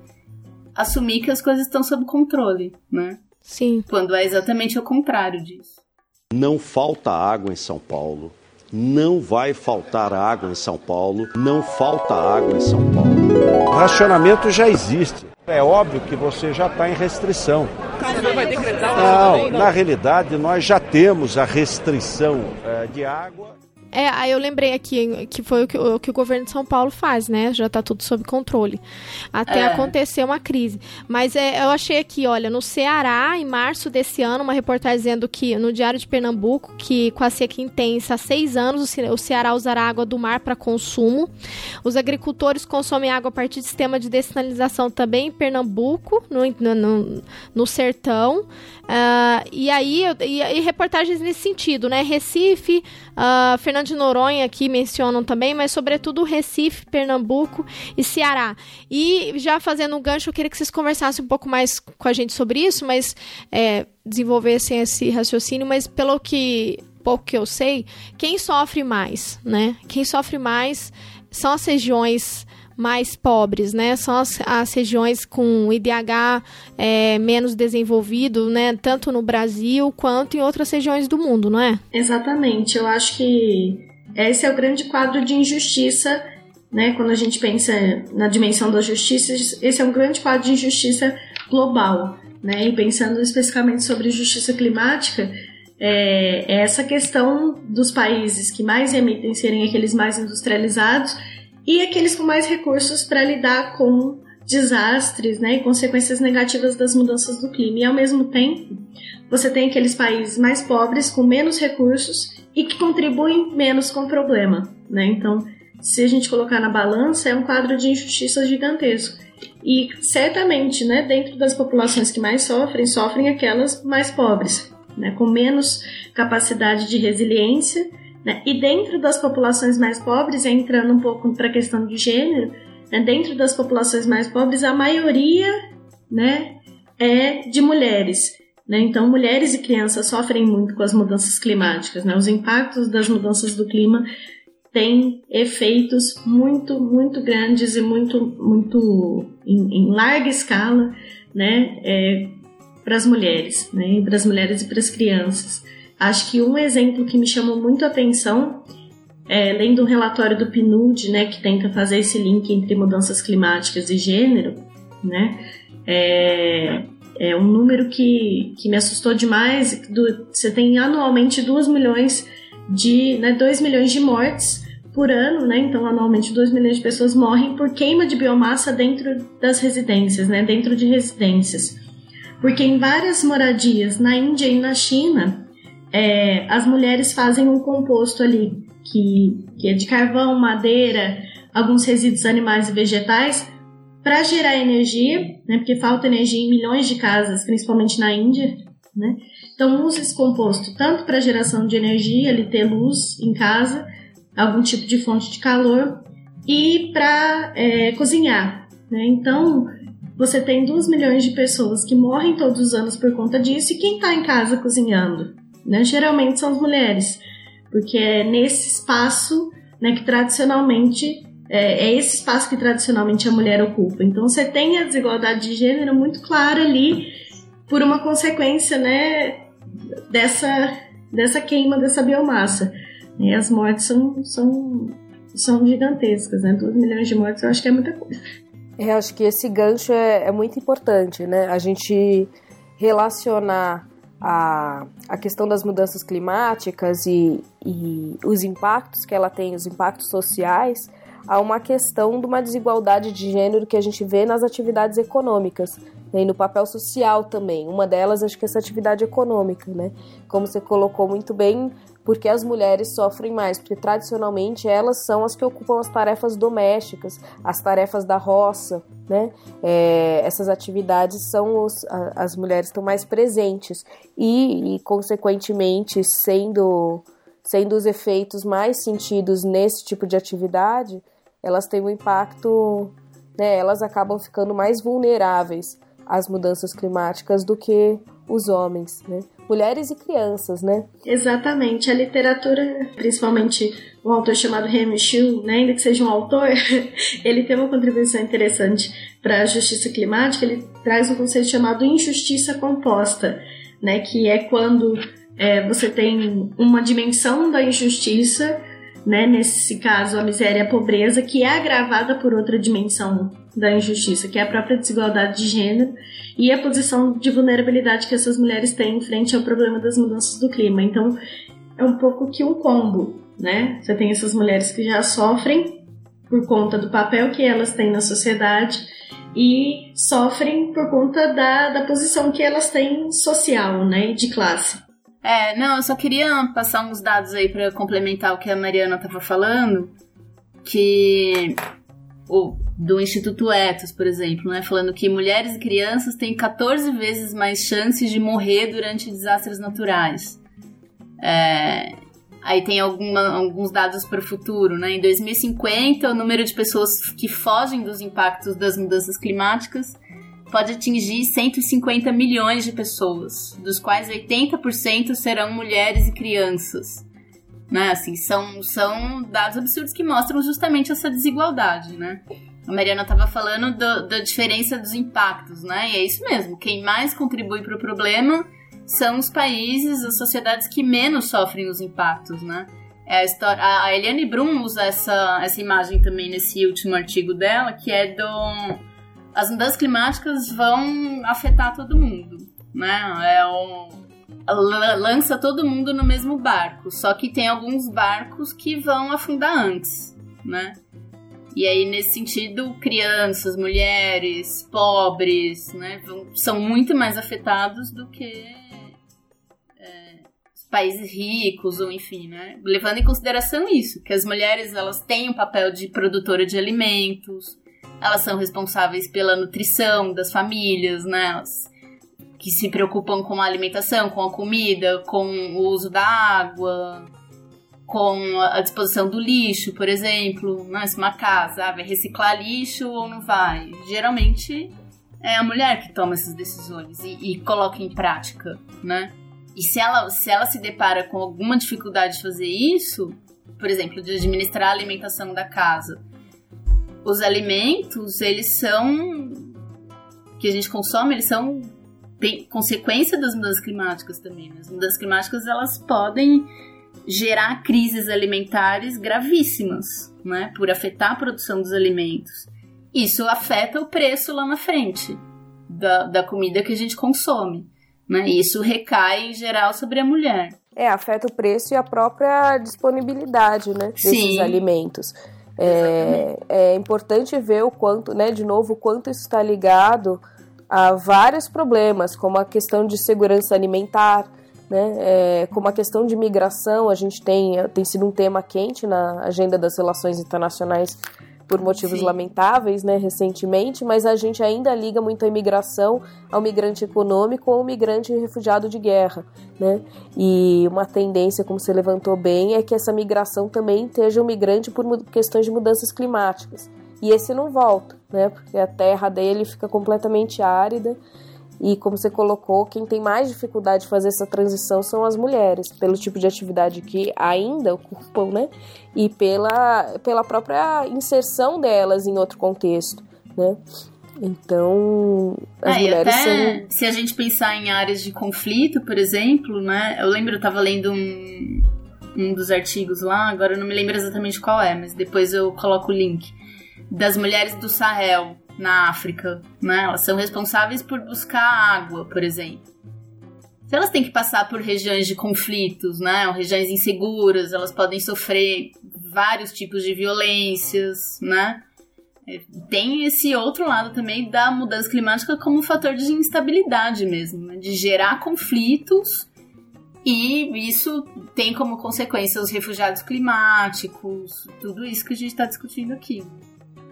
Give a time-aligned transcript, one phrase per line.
[0.74, 3.18] assumir que as coisas estão sob controle, né?
[3.40, 3.82] Sim.
[3.88, 5.80] Quando é exatamente o contrário disso.
[6.32, 8.32] Não falta água em São Paulo.
[8.72, 11.28] Não vai faltar água em São Paulo.
[11.36, 13.10] Não falta água em São Paulo.
[13.66, 15.26] O racionamento já existe.
[15.46, 17.68] É óbvio que você já está em restrição.
[18.96, 23.56] Não, na realidade nós já temos a restrição eh, de água.
[23.92, 26.64] É, aí eu lembrei aqui que foi o que, o que o governo de São
[26.64, 27.52] Paulo faz, né?
[27.52, 28.80] Já tá tudo sob controle.
[29.30, 29.66] Até É.
[29.66, 30.80] acontecer uma crise.
[31.06, 35.28] Mas é, eu achei aqui, olha, no Ceará, em março desse ano, uma reportagem dizendo
[35.28, 39.02] que no Diário de Pernambuco, que com a seca intensa há seis anos, o Ce-
[39.10, 41.28] o Ceará usará água do mar para consumo.
[41.84, 47.22] Os agricultores consomem água a partir de sistema de dessalinização também em Pernambuco, no, no,
[47.54, 48.46] no- sertão.
[48.88, 52.02] Ah, e aí, e, e reportagens nesse sentido, né?
[52.02, 52.82] Recife,
[53.16, 57.64] ah, Fernando de Noronha aqui mencionam também, mas sobretudo Recife, Pernambuco
[57.96, 58.56] e Ceará.
[58.90, 62.12] E já fazendo um gancho, eu queria que vocês conversassem um pouco mais com a
[62.12, 63.14] gente sobre isso, mas
[63.50, 67.84] é, desenvolvessem esse raciocínio, mas pelo que pouco que eu sei,
[68.16, 69.76] quem sofre mais, né?
[69.88, 70.92] Quem sofre mais
[71.30, 73.96] são as regiões mais pobres, né?
[73.96, 76.42] São as, as regiões com IDH
[76.76, 78.76] é, menos desenvolvido, né?
[78.80, 81.78] Tanto no Brasil quanto em outras regiões do mundo, não é?
[81.92, 82.76] Exatamente.
[82.76, 83.78] Eu acho que
[84.14, 86.22] esse é o grande quadro de injustiça,
[86.70, 86.92] né?
[86.94, 87.72] Quando a gente pensa
[88.12, 91.16] na dimensão da justiça, esse é um grande quadro de injustiça
[91.50, 92.66] global, né?
[92.66, 95.30] E pensando especificamente sobre justiça climática,
[95.84, 101.16] é, é essa questão dos países que mais emitem serem aqueles mais industrializados
[101.66, 107.40] e aqueles com mais recursos para lidar com desastres né, e consequências negativas das mudanças
[107.40, 107.78] do clima.
[107.78, 108.76] E ao mesmo tempo,
[109.30, 114.08] você tem aqueles países mais pobres, com menos recursos e que contribuem menos com o
[114.08, 114.68] problema.
[114.90, 115.06] Né?
[115.06, 115.46] Então,
[115.80, 119.22] se a gente colocar na balança, é um quadro de injustiça gigantesco.
[119.64, 125.26] E certamente, né, dentro das populações que mais sofrem, sofrem aquelas mais pobres, né, com
[125.26, 125.82] menos
[126.14, 127.88] capacidade de resiliência
[128.24, 128.42] né?
[128.46, 132.52] E dentro das populações mais pobres, entrando um pouco para a questão de gênero,
[132.90, 133.00] né?
[133.00, 135.50] dentro das populações mais pobres, a maioria
[136.10, 136.56] né,
[136.98, 138.32] é de mulheres.
[138.68, 138.80] Né?
[138.80, 142.04] Então, mulheres e crianças sofrem muito com as mudanças climáticas.
[142.04, 142.16] Né?
[142.16, 144.04] Os impactos das mudanças do clima
[144.72, 150.94] têm efeitos muito, muito grandes e muito, muito em, em larga escala
[151.34, 151.78] né?
[151.82, 152.28] É,
[152.84, 154.00] para as mulheres, né?
[154.04, 155.64] para as mulheres e para as crianças.
[156.02, 158.64] Acho que um exemplo que me chamou muito a atenção,
[159.28, 163.88] é, lendo um relatório do PNUD, né, que tenta fazer esse link entre mudanças climáticas
[163.88, 164.56] e gênero,
[165.04, 165.38] né,
[165.86, 166.82] é,
[167.20, 169.80] é um número que, que me assustou demais.
[169.88, 172.28] Do, você tem anualmente 2 milhões
[172.68, 177.14] de, né, 2 milhões de mortes por ano, né, então anualmente 2 milhões de pessoas
[177.14, 181.78] morrem por queima de biomassa dentro das residências, né, dentro de residências.
[182.40, 185.41] Porque em várias moradias na Índia e na China,
[185.92, 192.24] é, as mulheres fazem um composto ali, que, que é de carvão, madeira, alguns resíduos
[192.24, 193.50] animais e vegetais,
[194.02, 198.56] para gerar energia, né, porque falta energia em milhões de casas, principalmente na Índia.
[198.96, 199.16] Né?
[199.54, 203.86] Então, usa esse composto tanto para geração de energia, ali ter luz em casa,
[204.36, 206.02] algum tipo de fonte de calor,
[206.48, 208.68] e para é, cozinhar.
[208.90, 209.06] Né?
[209.06, 209.66] Então,
[210.16, 213.78] você tem 2 milhões de pessoas que morrem todos os anos por conta disso, e
[213.78, 215.41] quem está em casa cozinhando?
[215.64, 215.84] Né?
[215.84, 217.20] Geralmente são as mulheres,
[217.70, 223.62] porque é nesse espaço né, que tradicionalmente é, é, esse espaço que tradicionalmente a mulher
[223.62, 224.02] ocupa.
[224.02, 227.12] Então você tem a desigualdade de gênero muito clara ali
[227.68, 229.46] por uma consequência né,
[230.10, 230.78] dessa
[231.12, 232.72] dessa queima dessa biomassa.
[233.18, 234.86] E as mortes são, são,
[235.34, 236.54] são gigantescas, né?
[236.54, 238.20] 2 milhões de mortes eu acho que é muita coisa.
[238.78, 241.46] Eu acho que esse gancho é, é muito importante, né?
[241.46, 242.26] A gente
[242.78, 243.86] relacionar
[244.22, 250.08] a, a questão das mudanças climáticas e, e os impactos que ela tem, os impactos
[250.08, 250.88] sociais,
[251.26, 255.76] a uma questão de uma desigualdade de gênero que a gente vê nas atividades econômicas
[256.12, 257.66] né, e no papel social também.
[257.66, 259.90] Uma delas, acho que é essa atividade econômica, né?
[260.28, 261.72] Como você colocou muito bem,
[262.04, 267.20] porque as mulheres sofrem mais, porque tradicionalmente elas são as que ocupam as tarefas domésticas,
[267.44, 269.30] as tarefas da roça, né?
[269.62, 271.84] É, essas atividades são os,
[272.16, 273.84] as mulheres estão mais presentes
[274.16, 277.02] e, e, consequentemente, sendo
[277.44, 281.02] sendo os efeitos mais sentidos nesse tipo de atividade,
[281.42, 282.90] elas têm um impacto,
[283.36, 283.56] né?
[283.56, 287.98] Elas acabam ficando mais vulneráveis às mudanças climáticas do que
[288.28, 289.20] os homens, né?
[289.48, 290.84] Mulheres e crianças, né?
[291.04, 291.90] Exatamente.
[291.90, 293.72] A literatura, principalmente
[294.04, 296.48] um autor chamado Remy Schill, né, ainda que seja um autor,
[297.24, 300.44] ele tem uma contribuição interessante para a justiça climática.
[300.44, 303.40] Ele traz um conceito chamado injustiça composta,
[303.80, 304.94] né, que é quando
[305.36, 308.60] é, você tem uma dimensão da injustiça
[309.04, 313.72] né, nesse caso a miséria e a pobreza, que é agravada por outra dimensão da
[313.72, 315.94] injustiça, que é a própria desigualdade de gênero
[316.38, 320.48] e a posição de vulnerabilidade que essas mulheres têm frente ao problema das mudanças do
[320.48, 320.82] clima.
[320.82, 321.18] Então,
[321.76, 323.80] é um pouco que um combo, né?
[323.82, 325.82] Você tem essas mulheres que já sofrem
[326.28, 328.78] por conta do papel que elas têm na sociedade
[329.36, 334.82] e sofrem por conta da, da posição que elas têm social, né, de classe.
[335.22, 338.96] É, não, eu só queria passar uns dados aí para complementar o que a Mariana
[338.96, 339.90] estava falando,
[340.64, 341.54] que
[342.28, 347.32] o do Instituto Etos, por exemplo, né, falando que mulheres e crianças têm 14 vezes
[347.32, 350.40] mais chances de morrer durante desastres naturais.
[351.22, 351.92] É,
[352.42, 354.92] aí tem alguma, alguns dados para o futuro, né?
[354.92, 359.94] Em 2050, o número de pessoas que fogem dos impactos das mudanças climáticas
[360.52, 367.04] pode atingir 150 milhões de pessoas, dos quais 80% serão mulheres e crianças.
[367.70, 367.90] Né?
[367.90, 372.20] Assim, são, são dados absurdos que mostram justamente essa desigualdade, né?
[372.68, 375.90] A Mariana estava falando do, da diferença dos impactos, né?
[375.90, 376.58] E é isso mesmo.
[376.58, 378.46] Quem mais contribui para o problema
[378.86, 382.66] são os países, as sociedades que menos sofrem os impactos, né?
[383.06, 387.72] É a, história, a Eliane Brum usa essa, essa imagem também nesse último artigo dela,
[387.72, 388.91] que é do
[389.34, 392.36] as mudanças climáticas vão afetar todo mundo,
[392.74, 393.36] né?
[393.36, 393.88] É um,
[394.98, 400.16] lança todo mundo no mesmo barco, só que tem alguns barcos que vão afundar antes,
[400.44, 400.74] né?
[401.54, 406.00] E aí, nesse sentido, crianças, mulheres, pobres, né,
[406.34, 408.24] são muito mais afetados do que
[409.78, 410.20] é,
[410.54, 412.58] os países ricos, ou enfim, né?
[412.64, 417.58] Levando em consideração isso, que as mulheres elas têm um papel de produtora de alimentos,
[418.02, 421.26] elas são responsáveis pela nutrição das famílias, né?
[421.26, 421.70] Elas
[422.38, 425.24] que se preocupam com a alimentação, com a comida, com
[425.54, 427.06] o uso da água,
[427.86, 430.64] com a disposição do lixo, por exemplo.
[430.64, 430.84] Né?
[430.88, 433.70] Se uma casa ah, vai reciclar lixo ou não vai.
[433.86, 434.74] Geralmente
[435.22, 439.12] é a mulher que toma essas decisões e, e coloca em prática, né?
[439.54, 443.14] E se ela, se ela se depara com alguma dificuldade de fazer isso,
[443.56, 446.02] por exemplo, de administrar a alimentação da casa,
[447.04, 449.32] os alimentos, eles são
[450.38, 451.60] que a gente consome, eles são
[452.18, 454.50] tem consequência das mudanças climáticas também.
[454.50, 454.56] Né?
[454.60, 456.46] As mudanças climáticas elas podem
[457.06, 460.52] gerar crises alimentares gravíssimas, né?
[460.56, 462.46] Por afetar a produção dos alimentos.
[462.94, 465.18] Isso afeta o preço lá na frente
[465.68, 467.66] da, da comida que a gente consome.
[468.08, 468.28] Né?
[468.28, 470.50] Isso recai em geral sobre a mulher.
[470.76, 474.40] É, afeta o preço e a própria disponibilidade né, desses Sim.
[474.40, 475.12] alimentos.
[475.64, 480.20] É, é, importante ver o quanto, né, de novo, o quanto isso está ligado
[480.68, 484.26] a vários problemas, como a questão de segurança alimentar,
[484.68, 488.86] né, é, como a questão de migração, a gente tem, tem sido um tema quente
[488.86, 490.98] na agenda das relações internacionais
[491.52, 492.04] por motivos Sim.
[492.06, 496.00] lamentáveis, né, recentemente, mas a gente ainda liga muito a imigração
[496.30, 499.22] ao migrante econômico ou ao migrante refugiado de guerra,
[499.60, 499.82] né?
[500.16, 504.70] E uma tendência, como você levantou bem, é que essa migração também esteja um migrante
[504.70, 506.70] por questões de mudanças climáticas.
[507.02, 508.30] E esse não volta, né?
[508.30, 510.96] Porque a terra dele fica completamente árida
[511.62, 515.68] e como você colocou, quem tem mais dificuldade de fazer essa transição são as mulheres,
[515.68, 518.48] pelo tipo de atividade que ainda ocupam, né?
[518.96, 523.02] E pela, pela própria inserção delas em outro contexto,
[523.36, 523.56] né?
[524.20, 526.70] Então, as É, mulheres até são.
[526.70, 529.96] se a gente pensar em áreas de conflito, por exemplo, né?
[530.00, 531.62] Eu lembro, eu tava lendo um,
[532.16, 535.52] um dos artigos lá, agora eu não me lembro exatamente qual é, mas depois eu
[535.52, 536.26] coloco o link.
[536.90, 539.84] Das mulheres do Sahel, na África, né?
[539.84, 542.72] Elas são responsáveis por buscar água, por exemplo.
[543.66, 546.28] Se elas têm que passar por regiões de conflitos, né?
[546.28, 548.72] Ou regiões inseguras, elas podem sofrer
[549.10, 551.62] vários tipos de violências, né?
[552.28, 552.40] É,
[552.70, 557.56] Tem esse outro lado também da mudança climática como um fator de instabilidade mesmo, né?
[557.56, 559.26] de gerar conflitos
[560.04, 561.02] e isso
[561.34, 566.22] tem como consequência os refugiados climáticos, tudo isso que a gente está discutindo aqui.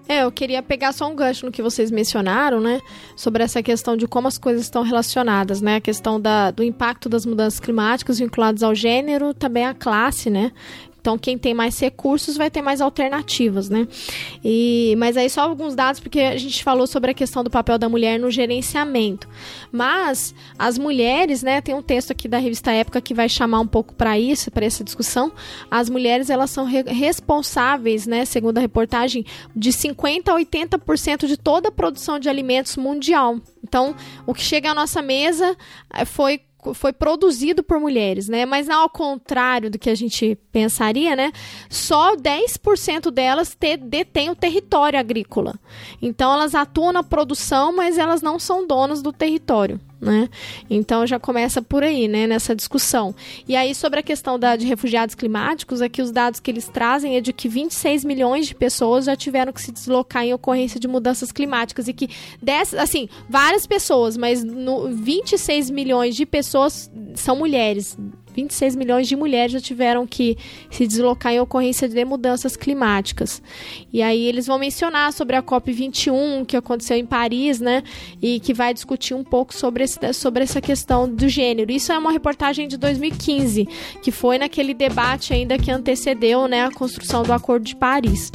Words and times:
É, 0.08 0.24
eu 0.24 0.32
queria 0.32 0.62
pegar 0.62 0.92
só 0.92 1.08
um 1.08 1.14
gancho 1.14 1.46
no 1.46 1.52
que 1.52 1.62
vocês 1.62 1.90
mencionaram, 1.90 2.60
né? 2.60 2.80
Sobre 3.14 3.44
essa 3.44 3.62
questão 3.62 3.96
de 3.96 4.08
como 4.08 4.26
as 4.26 4.38
coisas 4.38 4.62
estão 4.62 4.82
relacionadas, 4.82 5.60
né? 5.60 5.76
A 5.76 5.80
questão 5.80 6.20
da, 6.20 6.50
do 6.50 6.64
impacto 6.64 7.08
das 7.08 7.24
mudanças 7.24 7.60
climáticas 7.60 8.18
vinculadas 8.18 8.62
ao 8.62 8.74
gênero, 8.74 9.32
também 9.32 9.64
à 9.64 9.72
classe, 9.72 10.28
né? 10.28 10.50
Então, 11.00 11.16
quem 11.18 11.38
tem 11.38 11.54
mais 11.54 11.78
recursos 11.80 12.36
vai 12.36 12.50
ter 12.50 12.60
mais 12.62 12.80
alternativas, 12.80 13.68
né? 13.70 13.88
E, 14.44 14.94
mas 14.98 15.16
aí 15.16 15.30
só 15.30 15.42
alguns 15.42 15.74
dados, 15.74 16.00
porque 16.00 16.20
a 16.20 16.36
gente 16.36 16.62
falou 16.62 16.86
sobre 16.86 17.10
a 17.10 17.14
questão 17.14 17.42
do 17.42 17.50
papel 17.50 17.78
da 17.78 17.88
mulher 17.88 18.18
no 18.18 18.30
gerenciamento. 18.30 19.28
Mas 19.72 20.34
as 20.58 20.76
mulheres, 20.78 21.42
né? 21.42 21.60
Tem 21.60 21.74
um 21.74 21.82
texto 21.82 22.10
aqui 22.10 22.28
da 22.28 22.38
revista 22.38 22.70
Época 22.70 23.00
que 23.00 23.14
vai 23.14 23.28
chamar 23.28 23.60
um 23.60 23.66
pouco 23.66 23.94
para 23.94 24.18
isso, 24.18 24.50
para 24.50 24.66
essa 24.66 24.84
discussão. 24.84 25.32
As 25.70 25.88
mulheres, 25.88 26.28
elas 26.30 26.50
são 26.50 26.64
re- 26.64 26.82
responsáveis, 26.82 28.06
né? 28.06 28.24
Segundo 28.24 28.58
a 28.58 28.60
reportagem, 28.60 29.24
de 29.56 29.70
50% 29.70 30.28
a 30.28 30.34
80% 30.34 31.26
de 31.26 31.36
toda 31.36 31.68
a 31.68 31.72
produção 31.72 32.18
de 32.18 32.28
alimentos 32.28 32.76
mundial. 32.76 33.38
Então, 33.62 33.94
o 34.26 34.34
que 34.34 34.42
chega 34.42 34.70
à 34.70 34.74
nossa 34.74 35.00
mesa 35.00 35.56
eh, 35.94 36.04
foi 36.04 36.40
foi 36.74 36.92
produzido 36.92 37.62
por 37.62 37.80
mulheres, 37.80 38.28
né? 38.28 38.46
Mas 38.46 38.68
ao 38.68 38.88
contrário 38.88 39.70
do 39.70 39.78
que 39.78 39.90
a 39.90 39.94
gente 39.94 40.36
pensaria, 40.52 41.16
né? 41.16 41.32
Só 41.68 42.16
10% 42.16 43.10
delas 43.10 43.54
te, 43.54 43.76
detêm 43.76 44.30
o 44.30 44.36
território 44.36 44.98
agrícola. 44.98 45.54
Então 46.00 46.32
elas 46.32 46.54
atuam 46.54 46.92
na 46.92 47.02
produção, 47.02 47.74
mas 47.74 47.98
elas 47.98 48.22
não 48.22 48.38
são 48.38 48.66
donas 48.66 49.02
do 49.02 49.12
território. 49.12 49.80
Né? 50.00 50.30
Então 50.70 51.06
já 51.06 51.20
começa 51.20 51.60
por 51.60 51.82
aí, 51.82 52.08
né, 52.08 52.26
nessa 52.26 52.56
discussão. 52.56 53.14
E 53.46 53.54
aí 53.54 53.74
sobre 53.74 54.00
a 54.00 54.02
questão 54.02 54.38
da, 54.38 54.56
de 54.56 54.66
refugiados 54.66 55.14
climáticos, 55.14 55.82
aqui 55.82 56.00
os 56.00 56.10
dados 56.10 56.40
que 56.40 56.50
eles 56.50 56.66
trazem 56.68 57.16
é 57.16 57.20
de 57.20 57.34
que 57.34 57.48
26 57.48 58.04
milhões 58.04 58.46
de 58.46 58.54
pessoas 58.54 59.04
já 59.04 59.14
tiveram 59.14 59.52
que 59.52 59.60
se 59.60 59.70
deslocar 59.70 60.24
em 60.24 60.32
ocorrência 60.32 60.80
de 60.80 60.88
mudanças 60.88 61.30
climáticas 61.30 61.86
e 61.86 61.92
que 61.92 62.08
dessas, 62.42 62.80
assim, 62.80 63.10
várias 63.28 63.66
pessoas, 63.66 64.16
mas 64.16 64.42
no, 64.42 64.88
26 64.88 65.68
milhões 65.68 66.16
de 66.16 66.24
pessoas 66.24 66.90
são 67.14 67.36
mulheres. 67.36 67.98
26 68.34 68.76
milhões 68.76 69.08
de 69.08 69.16
mulheres 69.16 69.52
já 69.52 69.60
tiveram 69.60 70.06
que 70.06 70.36
se 70.70 70.86
deslocar 70.86 71.32
em 71.32 71.40
ocorrência 71.40 71.88
de 71.88 72.04
mudanças 72.04 72.56
climáticas. 72.56 73.42
E 73.92 74.02
aí 74.02 74.26
eles 74.26 74.46
vão 74.46 74.58
mencionar 74.58 75.12
sobre 75.12 75.36
a 75.36 75.42
COP21 75.42 76.46
que 76.46 76.56
aconteceu 76.56 76.96
em 76.96 77.06
Paris, 77.06 77.60
né? 77.60 77.82
E 78.20 78.40
que 78.40 78.54
vai 78.54 78.72
discutir 78.72 79.14
um 79.14 79.24
pouco 79.24 79.54
sobre, 79.54 79.84
esse, 79.84 80.12
sobre 80.12 80.44
essa 80.44 80.60
questão 80.60 81.08
do 81.08 81.28
gênero. 81.28 81.70
Isso 81.70 81.92
é 81.92 81.98
uma 81.98 82.12
reportagem 82.12 82.68
de 82.68 82.76
2015, 82.76 83.68
que 84.02 84.10
foi 84.10 84.38
naquele 84.38 84.74
debate 84.74 85.32
ainda 85.32 85.58
que 85.58 85.70
antecedeu 85.70 86.46
né, 86.48 86.64
a 86.64 86.70
construção 86.70 87.22
do 87.22 87.32
Acordo 87.32 87.64
de 87.64 87.76
Paris. 87.76 88.30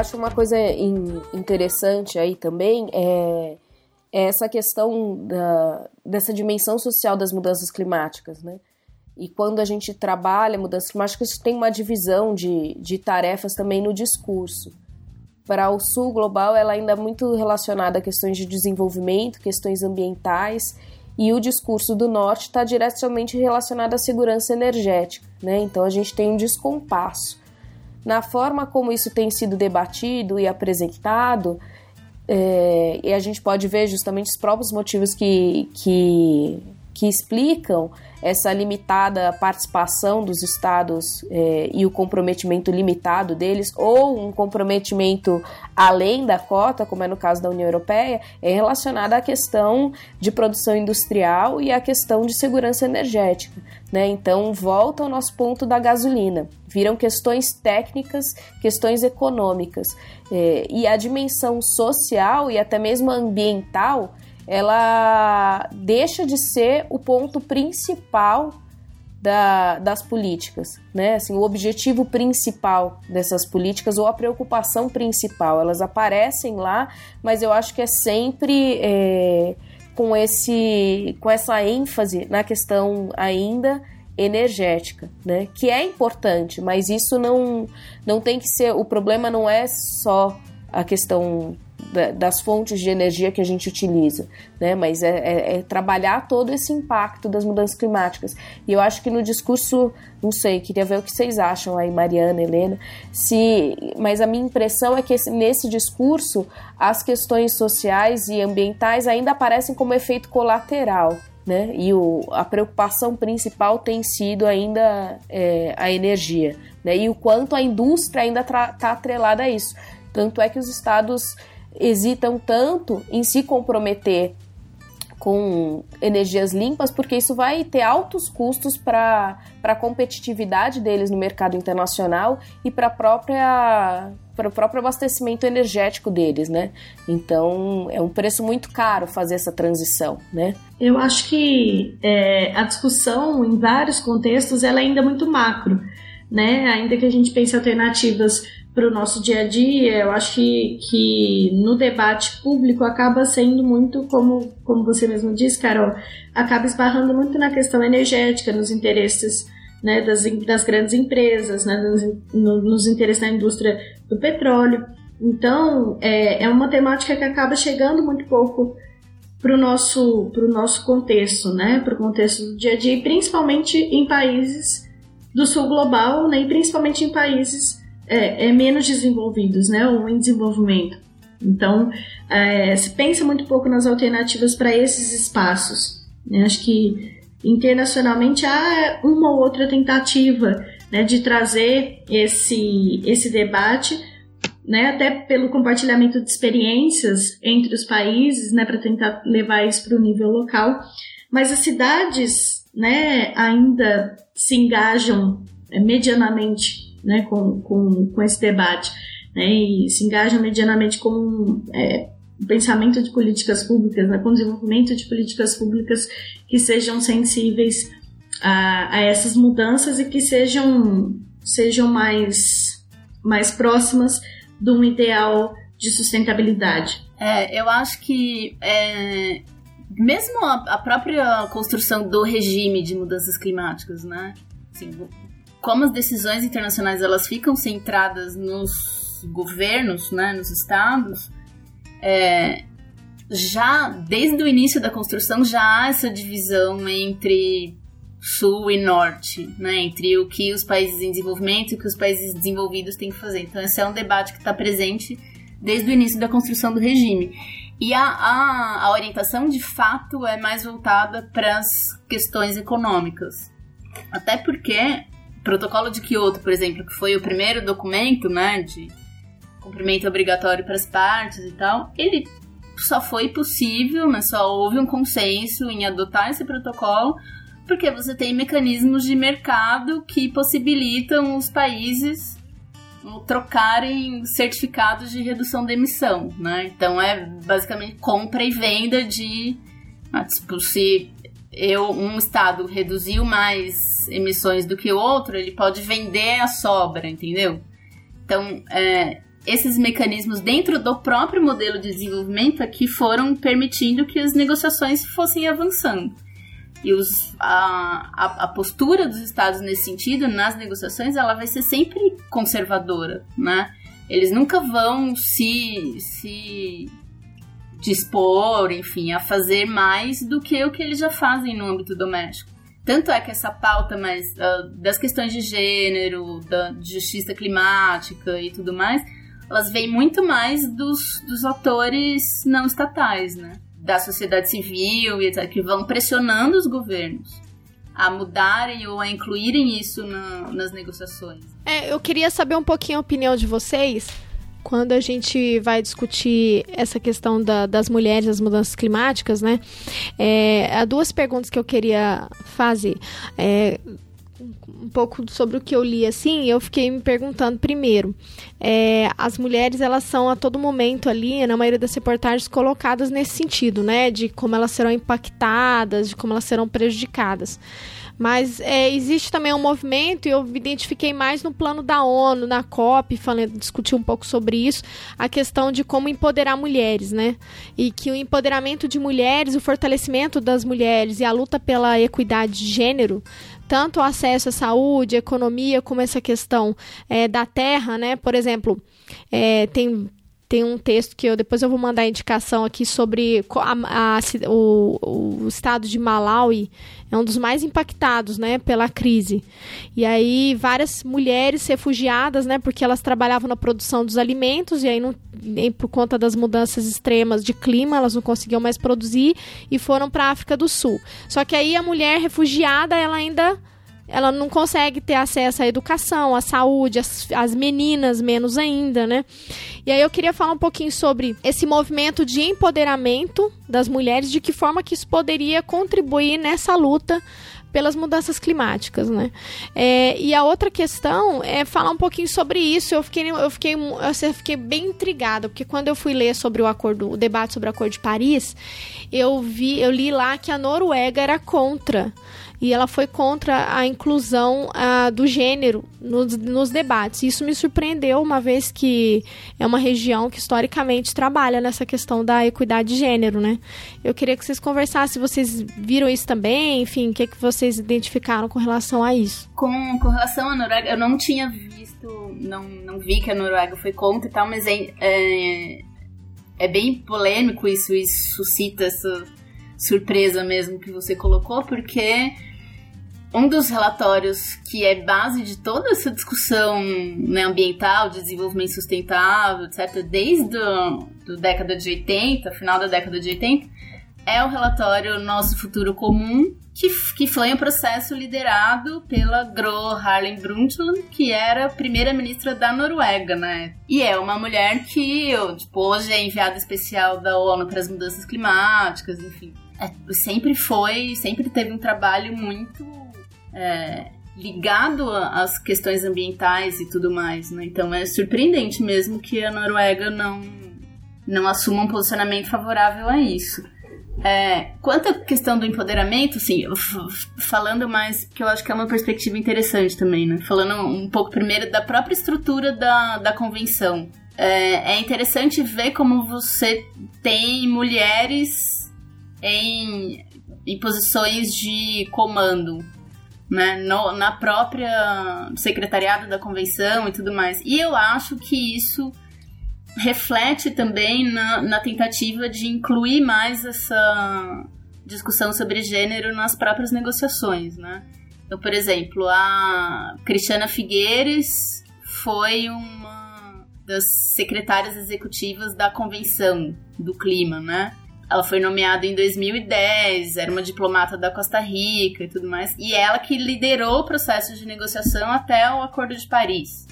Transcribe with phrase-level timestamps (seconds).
[0.00, 3.56] Acho uma coisa in- interessante aí também é,
[4.12, 8.58] é essa questão da, dessa dimensão social das mudanças climáticas, né?
[9.16, 13.92] E quando a gente trabalha mudanças climáticas, tem uma divisão de, de tarefas também no
[13.92, 14.72] discurso.
[15.46, 20.74] Para o sul global, ela ainda é muito relacionada a questões de desenvolvimento, questões ambientais,
[21.18, 25.58] e o discurso do norte está diretamente relacionado à segurança energética, né?
[25.58, 27.38] Então a gente tem um descompasso
[28.04, 31.58] na forma como isso tem sido debatido e apresentado,
[32.26, 36.62] é, e a gente pode ver justamente os próprios motivos que, que,
[37.00, 37.90] que explicam
[38.20, 45.42] essa limitada participação dos estados é, e o comprometimento limitado deles, ou um comprometimento
[45.74, 50.30] além da cota, como é no caso da União Europeia, é relacionada à questão de
[50.30, 53.62] produção industrial e à questão de segurança energética.
[53.90, 54.06] Né?
[54.08, 56.50] Então, volta ao nosso ponto da gasolina.
[56.68, 58.26] Viram questões técnicas,
[58.60, 59.88] questões econômicas.
[60.30, 64.12] É, e a dimensão social e até mesmo ambiental
[64.46, 68.54] ela deixa de ser o ponto principal
[69.20, 71.16] da, das políticas, né?
[71.16, 76.88] Assim, o objetivo principal dessas políticas ou a preocupação principal, elas aparecem lá,
[77.22, 79.54] mas eu acho que é sempre é,
[79.94, 83.82] com esse, com essa ênfase na questão ainda
[84.16, 85.48] energética, né?
[85.54, 87.66] Que é importante, mas isso não
[88.06, 88.74] não tem que ser.
[88.74, 90.36] O problema não é só
[90.72, 91.56] a questão
[91.92, 94.28] da, das fontes de energia que a gente utiliza,
[94.60, 94.74] né?
[94.74, 98.36] Mas é, é, é, trabalhar todo esse impacto das mudanças climáticas.
[98.66, 101.90] E eu acho que no discurso, não sei, queria ver o que vocês acham aí,
[101.90, 102.78] Mariana, Helena,
[103.12, 106.46] se, mas a minha impressão é que esse, nesse discurso
[106.78, 111.16] as questões sociais e ambientais ainda aparecem como efeito colateral.
[111.46, 111.70] Né?
[111.74, 116.54] E o, a preocupação principal tem sido ainda é, a energia,
[116.84, 116.96] né?
[116.96, 119.74] E o quanto a indústria ainda está atrelada a isso.
[120.12, 121.34] Tanto é que os estados
[121.78, 124.34] hesitam tanto em se comprometer
[125.20, 131.56] com energias limpas, porque isso vai ter altos custos para a competitividade deles no mercado
[131.56, 136.70] internacional e para própria para o próprio abastecimento energético deles, né?
[137.06, 140.54] Então é um preço muito caro fazer essa transição, né?
[140.80, 145.78] Eu acho que é, a discussão em vários contextos ela é ainda muito macro,
[146.30, 146.66] né?
[146.68, 148.42] Ainda que a gente pense alternativas
[148.74, 153.64] para o nosso dia a dia, eu acho que, que no debate público acaba sendo
[153.64, 155.94] muito, como, como você mesmo disse, Carol,
[156.34, 159.46] acaba esbarrando muito na questão energética, nos interesses
[159.82, 162.02] né, das, das grandes empresas, né, nos,
[162.32, 164.86] no, nos interesses da indústria do petróleo.
[165.20, 168.76] Então, é, é uma temática que acaba chegando muito pouco
[169.42, 173.76] para o nosso, nosso contexto, né, para o contexto do dia a dia, e principalmente
[173.78, 174.88] em países
[175.34, 177.79] do sul global, né, e principalmente em países
[178.10, 180.98] é, é menos desenvolvidos, né, ou em desenvolvimento.
[181.40, 181.90] Então,
[182.28, 186.04] é, se pensa muito pouco nas alternativas para esses espaços.
[186.26, 186.42] Né?
[186.44, 193.98] Acho que internacionalmente há uma ou outra tentativa né, de trazer esse, esse debate,
[194.66, 199.96] né, até pelo compartilhamento de experiências entre os países, né, para tentar levar isso para
[199.96, 200.80] o nível local.
[201.30, 208.92] Mas as cidades né, ainda se engajam é, medianamente né, com, com, com esse debate,
[209.34, 212.08] né, e se engaja medianamente com é,
[212.40, 216.08] o pensamento de políticas públicas, né, com o desenvolvimento de políticas públicas
[216.48, 217.90] que sejam sensíveis
[218.42, 222.84] a, a essas mudanças e que sejam, sejam mais,
[223.22, 224.20] mais próximas
[224.60, 227.02] de um ideal de sustentabilidade.
[227.18, 229.42] É, eu acho que é,
[229.90, 234.34] mesmo a, a, própria construção do regime de mudanças climáticas, né?
[234.74, 234.90] Assim,
[235.60, 241.30] como as decisões internacionais elas ficam centradas nos governos, né, nos estados,
[242.02, 242.64] é,
[243.30, 247.76] já desde o início da construção já há essa divisão entre
[248.20, 251.96] sul e norte, né, entre o que os países em desenvolvimento e o que os
[251.96, 253.40] países desenvolvidos têm que fazer.
[253.40, 255.18] Então esse é um debate que está presente
[255.60, 257.32] desde o início da construção do regime.
[257.80, 261.66] E a, a, a orientação de fato é mais voltada para as
[262.08, 263.50] questões econômicas.
[264.12, 265.04] Até porque
[265.42, 268.88] Protocolo de Kyoto, por exemplo, que foi o primeiro documento, né, de
[269.60, 272.26] cumprimento obrigatório para as partes e tal, ele
[272.76, 277.16] só foi possível, né, só houve um consenso em adotar esse protocolo
[277.70, 282.36] porque você tem mecanismos de mercado que possibilitam os países
[283.28, 286.66] trocarem certificados de redução de emissão, né?
[286.66, 289.56] Então é basicamente compra e venda de,
[290.12, 291.12] ah, tipo, se
[291.52, 293.76] eu um estado reduziu mais
[294.08, 297.62] emissões do que o outro, ele pode vender a sobra, entendeu?
[298.24, 304.34] Então, é, esses mecanismos dentro do próprio modelo de desenvolvimento aqui foram permitindo que as
[304.34, 306.14] negociações fossem avançando.
[306.82, 311.62] E os, a, a, a, postura dos estados nesse sentido, nas negociações, ela vai ser
[311.62, 313.74] sempre conservadora, né?
[314.08, 316.86] Eles nunca vão se, se
[317.80, 322.50] dispor, enfim, a fazer mais do que o que eles já fazem no âmbito doméstico.
[322.84, 328.50] Tanto é que essa pauta mais uh, das questões de gênero, da justiça climática e
[328.50, 329.02] tudo mais,
[329.48, 333.52] elas vêm muito mais dos, dos atores não estatais, né?
[333.76, 337.40] Da sociedade civil e etc., que vão pressionando os governos
[337.94, 341.44] a mudarem ou a incluírem isso na, nas negociações.
[341.66, 344.08] É, eu queria saber um pouquinho a opinião de vocês
[344.62, 349.60] quando a gente vai discutir essa questão da, das mulheres, das mudanças climáticas, né?
[350.18, 352.96] É, há duas perguntas que eu queria fazer.
[353.36, 353.78] É,
[354.82, 358.14] um pouco sobre o que eu li assim, eu fiquei me perguntando primeiro,
[358.58, 363.32] é, as mulheres elas são a todo momento ali, na maioria das reportagens, colocadas nesse
[363.32, 367.60] sentido, né, de como elas serão impactadas, de como elas serão prejudicadas.
[368.20, 372.62] Mas é, existe também um movimento, e eu identifiquei mais no plano da ONU, na
[372.62, 374.82] COP, falando, discutir um pouco sobre isso,
[375.18, 377.36] a questão de como empoderar mulheres, né?
[377.78, 382.52] E que o empoderamento de mulheres, o fortalecimento das mulheres e a luta pela equidade
[382.52, 383.22] de gênero
[383.66, 386.76] tanto o acesso à saúde, economia, como essa questão
[387.08, 388.16] é, da terra, né?
[388.16, 388.82] Por exemplo,
[389.30, 390.10] é, tem
[390.50, 395.44] tem um texto que eu depois eu vou mandar indicação aqui sobre a, a, o,
[395.44, 396.68] o estado de Malawi
[397.08, 399.44] é um dos mais impactados, né, pela crise.
[399.96, 404.98] E aí várias mulheres refugiadas, né, porque elas trabalhavam na produção dos alimentos e aí
[404.98, 405.14] não,
[405.78, 409.36] por conta das mudanças extremas de clima, elas não conseguiam mais produzir
[409.70, 411.00] e foram para a África do Sul.
[411.28, 413.56] Só que aí a mulher refugiada, ela ainda
[414.10, 419.24] ela não consegue ter acesso à educação, à saúde, as, as meninas menos ainda, né?
[419.86, 424.40] E aí eu queria falar um pouquinho sobre esse movimento de empoderamento das mulheres, de
[424.40, 427.22] que forma que isso poderia contribuir nessa luta
[427.72, 429.30] pelas mudanças climáticas, né?
[429.74, 432.94] É, e a outra questão é falar um pouquinho sobre isso.
[432.94, 436.66] Eu fiquei, eu fiquei, eu fiquei bem intrigada, porque quando eu fui ler sobre o
[436.66, 438.56] acordo, o debate sobre o Acordo de Paris,
[439.12, 442.12] eu vi, eu li lá que a Noruega era contra
[442.60, 447.22] e ela foi contra a inclusão uh, do gênero nos, nos, debates.
[447.22, 449.24] Isso me surpreendeu, uma vez que
[449.58, 453.58] é uma região que historicamente trabalha nessa questão da equidade de gênero, né?
[454.04, 457.40] Eu queria que vocês conversassem, se vocês viram isso também, enfim, o que, é que
[457.40, 459.48] vocês identificaram com relação a isso.
[459.54, 463.74] Com, com relação à Noruega, eu não tinha visto, não, não vi que a Noruega
[463.76, 465.80] foi contra e tal, mas é, é,
[466.58, 469.24] é bem polêmico isso, isso suscita essa
[469.78, 472.34] surpresa mesmo que você colocou, porque
[473.32, 479.66] um dos relatórios que é base de toda essa discussão né, ambiental, de desenvolvimento sustentável,
[479.66, 480.98] etc., desde a
[481.38, 483.68] década de 80, final da década de 80,
[484.26, 490.40] é o relatório Nosso Futuro Comum, que, que foi um processo liderado pela Gro Harlem
[490.40, 493.74] Brundtland, que era primeira-ministra da Noruega, né?
[493.88, 498.24] E é uma mulher que tipo, hoje é enviada especial da ONU para as mudanças
[498.24, 499.52] climáticas, enfim.
[499.78, 502.84] É, sempre foi, sempre teve um trabalho muito
[503.52, 507.64] é, ligado às questões ambientais e tudo mais, né?
[507.64, 510.40] Então é surpreendente mesmo que a Noruega não,
[511.26, 513.62] não assuma um posicionamento favorável a isso.
[514.22, 516.64] É, quanto à questão do empoderamento, sim,
[517.38, 520.38] falando mais, que eu acho que é uma perspectiva interessante também, né?
[520.42, 524.10] Falando um pouco primeiro da própria estrutura da, da convenção.
[524.36, 526.84] É, é interessante ver como você
[527.22, 528.90] tem mulheres
[529.42, 530.24] em,
[530.66, 532.78] em posições de comando,
[533.50, 537.60] né, no, na própria secretariado da convenção e tudo mais.
[537.64, 539.10] E eu acho que isso
[539.96, 544.64] reflete também na, na tentativa de incluir mais essa
[545.04, 548.06] discussão sobre gênero nas próprias negociações, né?
[548.46, 557.60] Então, por exemplo, a Cristiana Figueires foi uma das secretárias executivas da Convenção do Clima,
[557.60, 557.96] né?
[558.30, 562.94] Ela foi nomeada em 2010, era uma diplomata da Costa Rica e tudo mais, e
[562.94, 566.86] ela que liderou o processo de negociação até o Acordo de Paris.